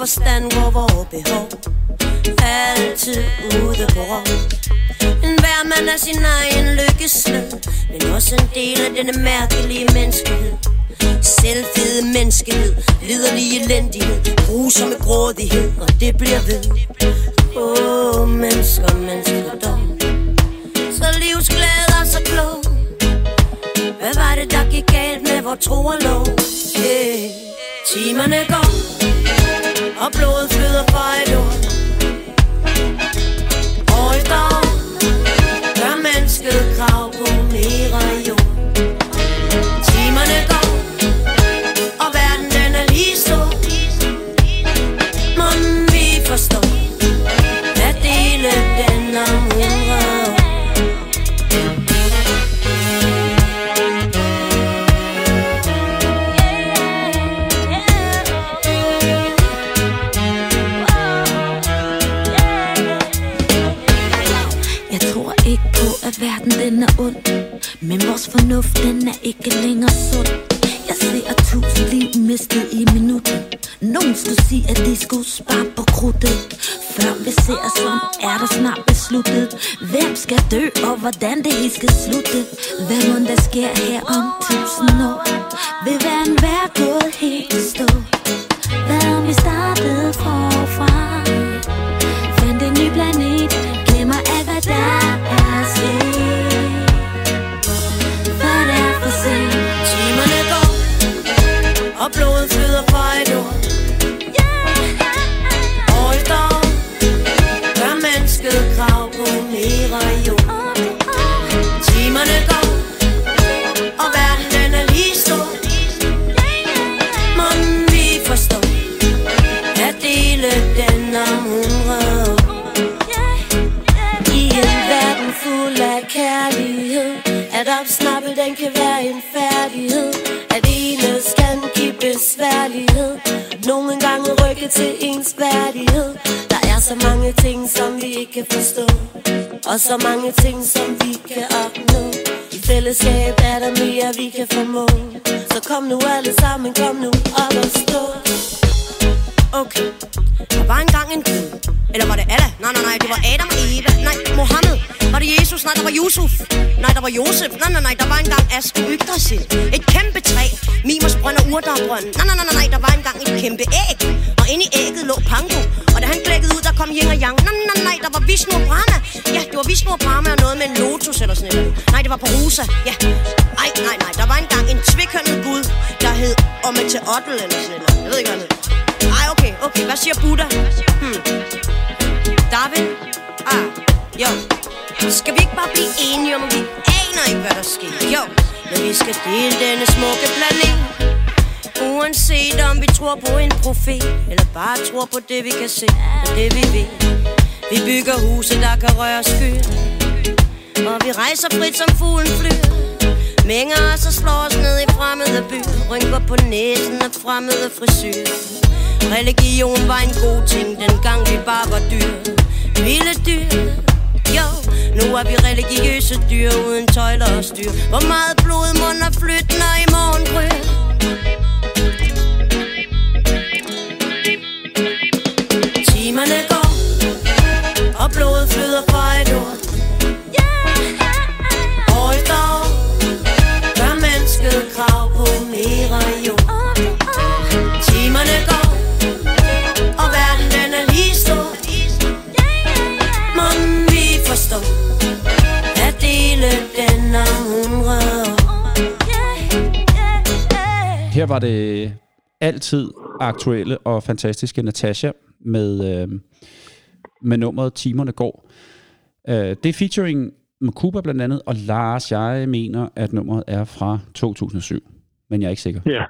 Forstand 0.00 0.50
går 0.50 0.70
vores 0.70 1.08
behov 1.10 1.48
Altid 2.42 3.22
ude 3.44 3.86
på 3.94 4.00
rov 4.10 4.26
En 5.26 5.34
hver 5.42 5.60
mand 5.70 5.88
er 5.94 5.98
sin 6.06 6.22
egen 6.36 6.66
lykkeslød 6.78 7.50
Men 7.90 8.10
også 8.14 8.34
en 8.34 8.48
del 8.54 8.80
af 8.86 8.90
denne 8.96 9.22
mærkelige 9.22 9.86
menneskehed. 9.94 10.52
Selvfede 11.22 12.02
menneskehed 12.14 12.74
Liderlig 13.02 13.60
elendighed 13.60 14.36
Grusomme 14.46 14.94
grådighed 15.00 15.72
Og 15.80 15.88
det 16.00 16.16
bliver 16.16 16.42
ved. 16.50 16.64
Åh, 17.56 18.20
oh, 18.20 18.28
mennesker, 18.28 18.94
mennesker 18.94 19.54
dog. 19.64 19.80
Så 20.98 21.06
livsglæde 21.22 21.90
og 22.00 22.06
så 22.06 22.20
klog 22.24 22.64
hvad 24.00 24.14
var 24.14 24.34
det, 24.34 24.50
der 24.50 24.70
gik 24.70 24.86
galt 24.86 25.22
med 25.22 25.42
vores 25.42 25.64
tro 25.64 25.84
og 25.84 25.96
lov? 26.00 26.26
Yeah. 26.26 27.30
Timerne 27.94 28.36
går, 28.48 28.68
og 30.00 30.12
blodet 30.12 30.52
flyder 30.52 30.84
fra 30.88 31.04
et 31.22 31.36
ord. 31.36 31.69
På, 66.20 66.24
verden 66.24 66.50
den 66.50 66.82
er 66.82 66.92
ond. 66.98 67.16
Men 67.80 68.00
vores 68.08 68.28
fornuft 68.28 68.82
den 68.82 69.08
er 69.08 69.18
ikke 69.22 69.50
længere 69.50 69.90
sund. 69.90 70.28
Jeg 70.88 70.96
ser 71.00 71.34
tusind 71.50 71.88
liv 71.88 72.08
mistet 72.22 72.66
i 72.72 72.86
minuttet. 72.94 73.68
Nogen 73.80 74.16
skulle 74.16 74.42
sige, 74.48 74.64
at 74.70 74.76
de 74.76 74.96
skulle 74.96 75.28
spare 75.28 75.64
på 75.76 75.82
krudtet. 75.82 76.38
Før 76.96 77.24
vi 77.24 77.30
ser 77.30 77.60
os 77.68 77.80
om, 77.92 78.00
er 78.22 78.38
der 78.38 78.46
snart 78.58 78.82
besluttet. 78.86 79.48
Hvem 79.90 80.16
skal 80.16 80.42
dø, 80.50 80.64
og 80.88 80.96
hvordan 80.96 81.36
det 81.44 81.52
hele 81.52 81.74
skal 81.74 81.92
slutte? 82.04 82.38
Hvad 82.86 83.02
må 83.08 83.26
der 83.28 83.40
sker 83.48 83.70
her 83.84 84.00
om 84.16 84.24
tusind 84.46 85.02
år? 85.10 85.20
Vil 85.84 85.98
verden 86.06 86.36
være 86.46 86.66
gået 86.80 87.14
helt 87.14 87.54
i 87.54 87.60
stå? 87.72 87.88
Hvad 88.86 89.04
om 89.16 89.26
vi 89.26 89.32
startede 89.32 90.12
forfra? 90.12 90.90
Fandt 92.38 92.62
en 92.62 92.72
ny 92.80 92.86
planet. 92.96 93.50
Glemmer 93.86 94.20
alt 94.34 94.44
hvad 94.48 94.62
der 94.62 94.84
er. 95.34 95.39
Og 102.00 102.12
blodet 102.12 102.50
flyder 102.50 102.82
fra 102.90 103.04
et 103.22 103.30
ord. 103.40 103.54
År 105.98 106.12
efter 106.18 106.38
år, 106.54 106.64
gør 107.78 107.94
mennesket 108.06 108.58
krav 108.76 109.02
på 109.18 109.26
mere 109.54 110.02
jord. 110.26 110.76
Timerne 111.86 112.38
går, 112.50 112.66
og 114.02 114.08
verden 114.18 114.46
den 114.56 114.70
er 114.80 114.86
lige 114.94 115.16
stor. 115.24 115.48
Må 117.38 117.48
vi 117.92 118.06
forstå, 118.30 118.60
at 119.86 119.94
dele 120.06 120.50
den 120.80 121.16
om 121.28 121.42
hundrede 121.52 122.30
år. 122.32 122.40
I 124.38 124.42
en 124.62 124.76
verden 124.92 125.30
fuld 125.42 125.80
af 125.80 126.02
kærlighed 126.08 127.12
At 127.52 127.66
opsnappe 127.80 128.28
den 128.28 128.56
kan 128.56 128.72
være 128.74 129.04
en 129.04 129.22
færdighed 129.34 129.99
kærlighed. 132.70 133.18
Nogle 133.66 134.00
gange 134.00 134.28
rykke 134.42 134.68
til 134.68 134.96
ens 135.00 135.34
værdighed. 135.38 136.08
Der 136.50 136.60
er 136.72 136.80
så 136.80 136.94
mange 137.08 137.32
ting, 137.32 137.70
som 137.70 138.02
vi 138.02 138.06
ikke 138.06 138.32
kan 138.32 138.46
forstå. 138.52 138.86
Og 139.70 139.80
så 139.80 139.96
mange 140.08 140.32
ting, 140.32 140.64
som 140.64 140.88
vi 141.00 141.12
kan 141.34 141.46
opnå. 141.64 142.02
I 142.52 142.58
fællesskab 142.58 143.34
er 143.50 143.58
der 143.58 143.70
mere, 143.84 144.14
vi 144.16 144.30
kan 144.36 144.48
formå. 144.52 144.86
Så 145.52 145.60
kom 145.68 145.82
nu 145.82 145.98
alle 146.16 146.34
sammen, 146.40 146.74
kom 146.74 146.96
nu 146.96 147.10
op 147.44 147.54
og 147.62 147.70
stå. 147.82 148.02
Okay, 149.52 149.88
eller 151.94 152.06
var 152.10 152.16
det 152.20 152.26
Allah? 152.34 152.50
Nej, 152.62 152.72
nej, 152.76 152.84
nej, 152.88 152.96
det 153.02 153.08
var 153.14 153.20
Adam 153.32 153.48
og 153.54 153.58
Eva. 153.74 153.90
Nej, 154.08 154.16
Mohammed. 154.40 154.76
Var 155.12 155.18
det 155.22 155.28
Jesus? 155.36 155.60
Nej, 155.66 155.74
der 155.78 155.84
var 155.88 155.94
Yusuf. 156.00 156.32
Nej, 156.84 156.92
der 156.96 157.02
var 157.06 157.12
Josef. 157.18 157.50
Nej, 157.62 157.70
nej, 157.74 157.82
nej, 157.88 157.94
der 158.00 158.06
var 158.12 158.18
engang 158.24 158.44
Ask 158.58 158.72
Yggdrasil. 158.92 159.42
Et 159.76 159.84
kæmpe 159.94 160.20
træ. 160.30 160.44
Mimers 160.88 161.16
brønd 161.22 161.36
og 161.40 161.44
urdarbrønd. 161.54 162.06
Nej, 162.18 162.24
nej, 162.28 162.36
nej, 162.38 162.46
nej, 162.48 162.56
nej, 162.60 162.66
der 162.74 162.80
var 162.86 162.92
engang 162.98 163.16
et 163.24 163.32
kæmpe 163.42 163.64
æg. 163.84 163.98
Og 164.40 164.46
inde 164.52 164.64
i 164.68 164.70
ægget 164.82 165.04
lå 165.10 165.16
Pango. 165.30 165.60
Og 165.94 165.98
da 166.02 166.06
han 166.12 166.18
klækkede 166.26 166.50
ud, 166.56 166.62
der 166.68 166.72
kom 166.80 166.88
yin 166.96 167.08
og 167.14 167.18
yang. 167.24 167.36
Nej, 167.46 167.56
nej, 167.70 167.78
nej, 167.88 167.96
der 168.04 168.10
var 168.14 168.22
Vishnu 168.30 168.52
og 168.58 168.64
Brahma. 168.70 168.96
Ja, 169.36 169.42
det 169.50 169.56
var 169.60 169.66
Vishnu 169.72 169.90
og 169.96 170.00
Brahma 170.06 170.28
og 170.34 170.38
noget 170.44 170.56
med 170.60 170.66
en 170.70 170.76
lotus 170.82 171.16
eller 171.24 171.36
sådan 171.40 171.50
noget. 171.54 171.70
Nej, 171.92 172.00
det 172.04 172.10
var 172.14 172.20
Perusa. 172.24 172.64
Ja. 172.88 172.94
Ej, 173.62 173.70
nej, 173.88 173.96
nej, 174.04 174.12
der 174.20 174.26
var 174.30 174.38
engang 174.44 174.64
en 174.72 174.78
tvikønnet 174.90 175.36
gud, 175.46 175.62
der 176.04 176.12
hed 176.20 176.34
Ometeotl 176.68 177.34
eller 177.44 177.58
sådan 177.66 177.80
noget. 177.82 177.96
Jeg 178.04 178.10
ved 178.10 178.18
ikke, 178.20 178.30
hvad 178.30 178.40
han 178.40 178.46
hed. 178.46 178.60
Ej, 179.18 179.26
okay, 179.34 179.52
okay. 179.66 179.84
Hvad 179.88 179.98
siger 180.04 180.14
Buddha? 180.22 180.46
Hmm. 181.00 181.59
David? 182.56 182.86
Ah, 183.46 183.64
jo. 184.22 184.30
Skal 185.10 185.32
vi 185.34 185.38
ikke 185.40 185.56
bare 185.56 185.70
blive 185.74 185.92
enige 186.08 186.36
om, 186.36 186.42
at 186.42 186.54
vi 186.54 186.60
aner 187.00 187.24
ikke, 187.28 187.40
hvad 187.40 187.50
der 187.50 187.66
sker? 187.76 187.92
Jo, 188.14 188.22
men 188.70 188.88
vi 188.88 188.94
skal 188.94 189.14
dele 189.24 189.54
denne 189.64 189.86
smukke 189.86 190.26
planet. 190.36 190.76
Uanset 191.90 192.60
om 192.70 192.80
vi 192.80 192.86
tror 192.86 193.18
på 193.26 193.38
en 193.38 193.50
profet, 193.62 194.04
eller 194.30 194.44
bare 194.54 194.76
tror 194.92 195.04
på 195.12 195.18
det, 195.28 195.44
vi 195.44 195.50
kan 195.60 195.68
se, 195.68 195.86
og 196.26 196.36
det 196.36 196.54
vi 196.56 196.64
ved. 196.76 196.88
Vi 197.70 197.78
bygger 197.84 198.16
huse, 198.26 198.54
der 198.60 198.76
kan 198.82 198.92
røre 198.98 199.22
skyer, 199.24 199.62
og 200.90 200.96
vi 201.04 201.12
rejser 201.12 201.48
frit 201.58 201.76
som 201.76 201.88
fuglen 201.98 202.32
flyr. 202.40 202.60
Mænger 203.46 203.76
os 203.94 204.06
og 204.06 204.12
slår 204.12 204.40
os 204.48 204.56
ned 204.56 204.76
i 204.80 204.86
fremmede 204.96 205.44
byer, 205.50 205.90
rynker 205.90 206.20
på 206.28 206.36
næsen 206.36 207.02
af 207.02 207.12
fremmede 207.22 207.70
frisyrer. 207.78 208.60
Religion 209.16 209.88
var 209.88 209.98
en 209.98 210.14
god 210.24 210.48
ting, 210.48 210.68
dengang 210.80 211.20
vi 211.30 211.38
bare 211.46 211.70
var 211.70 211.82
dyr 211.90 212.39
vilde 212.84 213.14
dyr. 213.26 213.70
Jo, 214.36 214.48
nu 214.98 215.16
er 215.16 215.24
vi 215.30 215.36
religiøse 215.48 216.20
dyr 216.30 216.50
uden 216.66 216.86
tøjler 216.86 217.36
og 217.36 217.44
styr. 217.44 217.70
Hvor 217.88 218.00
meget 218.12 218.36
blod 218.44 218.68
munder 218.80 219.10
flytner 219.20 219.72
i 219.84 219.86
morgen 219.90 220.24
morgengry 220.34 220.50
Timerne 225.88 226.40
går 226.48 226.68
Og 228.02 228.10
blodet 228.10 228.48
flyder 228.48 228.82
fra 228.88 229.20
et 229.22 229.34
ord. 229.34 229.69
Her 251.20 251.26
var 251.26 251.38
det 251.38 251.92
altid 252.40 252.84
aktuelle 253.20 253.78
og 253.78 254.02
fantastiske 254.02 254.62
Natasha 254.62 255.10
med, 255.40 255.70
øh, 255.90 256.08
med 257.22 257.38
nummeret 257.38 257.74
Timerne 257.74 258.12
går. 258.12 258.34
Øh, 259.28 259.34
det 259.62 259.66
er 259.66 259.72
featuring 259.72 260.32
Makuba 260.60 261.00
blandt 261.00 261.22
andet, 261.22 261.42
og 261.46 261.54
Lars, 261.54 262.12
jeg 262.12 262.48
mener, 262.48 262.88
at 262.96 263.12
nummeret 263.12 263.44
er 263.46 263.64
fra 263.64 263.98
2007, 264.14 264.80
men 265.30 265.40
jeg 265.40 265.46
er 265.46 265.50
ikke 265.50 265.62
sikker. 265.62 265.80
Ja, 265.86 266.04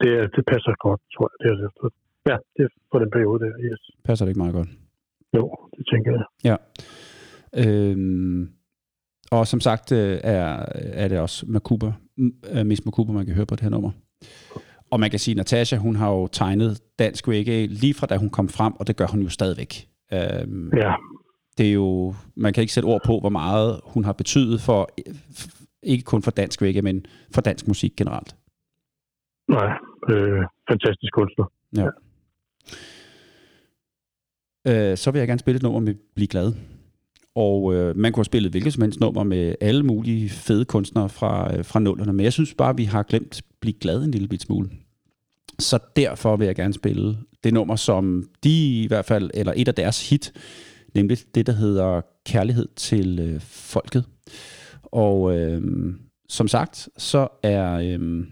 det, 0.00 0.10
det 0.36 0.44
passer 0.52 0.72
godt, 0.86 1.00
tror 1.14 1.30
jeg. 1.30 1.36
Det 1.42 1.48
er, 1.52 1.70
det. 1.82 1.92
Ja, 2.30 2.36
det 2.56 2.62
er 2.64 2.70
for 2.92 2.98
den 2.98 3.10
periode 3.10 3.38
der, 3.44 3.50
yes. 3.60 3.80
Passer 4.04 4.24
det 4.24 4.30
ikke 4.30 4.40
meget 4.40 4.54
godt? 4.54 4.68
Jo, 5.36 5.56
det 5.76 5.86
tænker 5.92 6.10
jeg. 6.18 6.24
Ja. 6.50 6.56
Øhm, 7.64 8.48
og 9.30 9.46
som 9.46 9.60
sagt 9.60 9.92
øh, 9.92 10.18
er, 10.24 10.66
er 11.02 11.08
det 11.08 11.20
også 11.20 11.46
Makuba, 11.48 11.92
øh, 12.54 12.66
Miss 12.66 12.84
Makuba, 12.84 13.12
man 13.12 13.26
kan 13.26 13.34
høre 13.34 13.46
på 13.46 13.54
det 13.54 13.62
her 13.62 13.70
nummer. 13.70 13.90
Og 14.90 15.00
man 15.00 15.10
kan 15.10 15.18
sige, 15.18 15.32
at 15.32 15.36
Natasha, 15.36 15.76
hun 15.76 15.96
har 15.96 16.10
jo 16.10 16.26
tegnet 16.26 16.80
dansk 16.98 17.28
reggae 17.28 17.66
lige 17.66 17.94
fra 17.94 18.06
da 18.06 18.16
hun 18.16 18.30
kom 18.30 18.48
frem, 18.48 18.72
og 18.72 18.86
det 18.86 18.96
gør 18.96 19.06
hun 19.06 19.22
jo 19.22 19.28
stadigvæk. 19.28 19.88
Øhm, 20.12 20.70
Ja, 20.76 20.94
det 21.58 21.68
er 21.68 21.72
jo, 21.72 22.14
man 22.36 22.52
kan 22.52 22.60
ikke 22.60 22.72
sætte 22.72 22.86
ord 22.86 23.00
på, 23.06 23.20
hvor 23.20 23.28
meget 23.28 23.80
hun 23.84 24.04
har 24.04 24.12
betydet 24.12 24.60
for, 24.60 24.90
ikke 25.82 26.04
kun 26.04 26.22
for 26.22 26.30
dansk 26.30 26.62
reggae, 26.62 26.82
men 26.82 27.06
for 27.34 27.40
dansk 27.40 27.68
musik 27.68 27.92
generelt. 27.96 28.36
nej, 29.48 29.72
øh, 30.10 30.42
fantastisk 30.70 31.12
kunstner. 31.12 31.44
Ja. 31.76 31.86
Øh, 34.66 34.96
så 34.96 35.10
vil 35.10 35.18
jeg 35.18 35.28
gerne 35.28 35.38
spille 35.38 35.56
et 35.56 35.62
nummer 35.62 35.80
med 35.80 35.94
Bliv 36.14 36.26
Glad. 36.28 36.52
Og 37.34 37.74
øh, 37.74 37.96
man 37.96 38.12
kunne 38.12 38.20
have 38.20 38.24
spillet 38.24 38.50
hvilket 38.50 38.72
som 38.72 38.82
helst 38.82 39.00
nummer 39.00 39.22
med 39.22 39.54
alle 39.60 39.82
mulige 39.82 40.28
fede 40.28 40.64
kunstnere 40.64 41.08
fra, 41.08 41.56
øh, 41.56 41.64
fra 41.64 41.80
nullerne, 41.80 42.12
men 42.12 42.24
jeg 42.24 42.32
synes 42.32 42.54
bare, 42.54 42.76
vi 42.76 42.84
har 42.84 43.02
glemt 43.02 43.38
at 43.38 43.44
blive 43.60 43.74
Glad 43.80 44.04
en 44.04 44.10
lille 44.10 44.28
bit 44.28 44.42
smule. 44.42 44.70
Så 45.58 45.78
derfor 45.96 46.36
vil 46.36 46.46
jeg 46.46 46.54
gerne 46.54 46.74
spille 46.74 47.18
det 47.44 47.54
nummer, 47.54 47.76
som 47.76 48.28
de 48.44 48.82
i 48.82 48.86
hvert 48.86 49.04
fald, 49.04 49.30
eller 49.34 49.52
et 49.56 49.68
af 49.68 49.74
deres 49.74 50.10
hit, 50.10 50.32
nemlig 50.94 51.18
det, 51.34 51.46
der 51.46 51.52
hedder 51.52 52.00
Kærlighed 52.26 52.68
til 52.76 53.18
øh, 53.18 53.40
folket. 53.40 54.04
Og 54.82 55.38
øh, 55.38 55.62
som 56.28 56.48
sagt, 56.48 56.88
så 56.98 57.28
er 57.42 57.72
øh, 57.74 58.26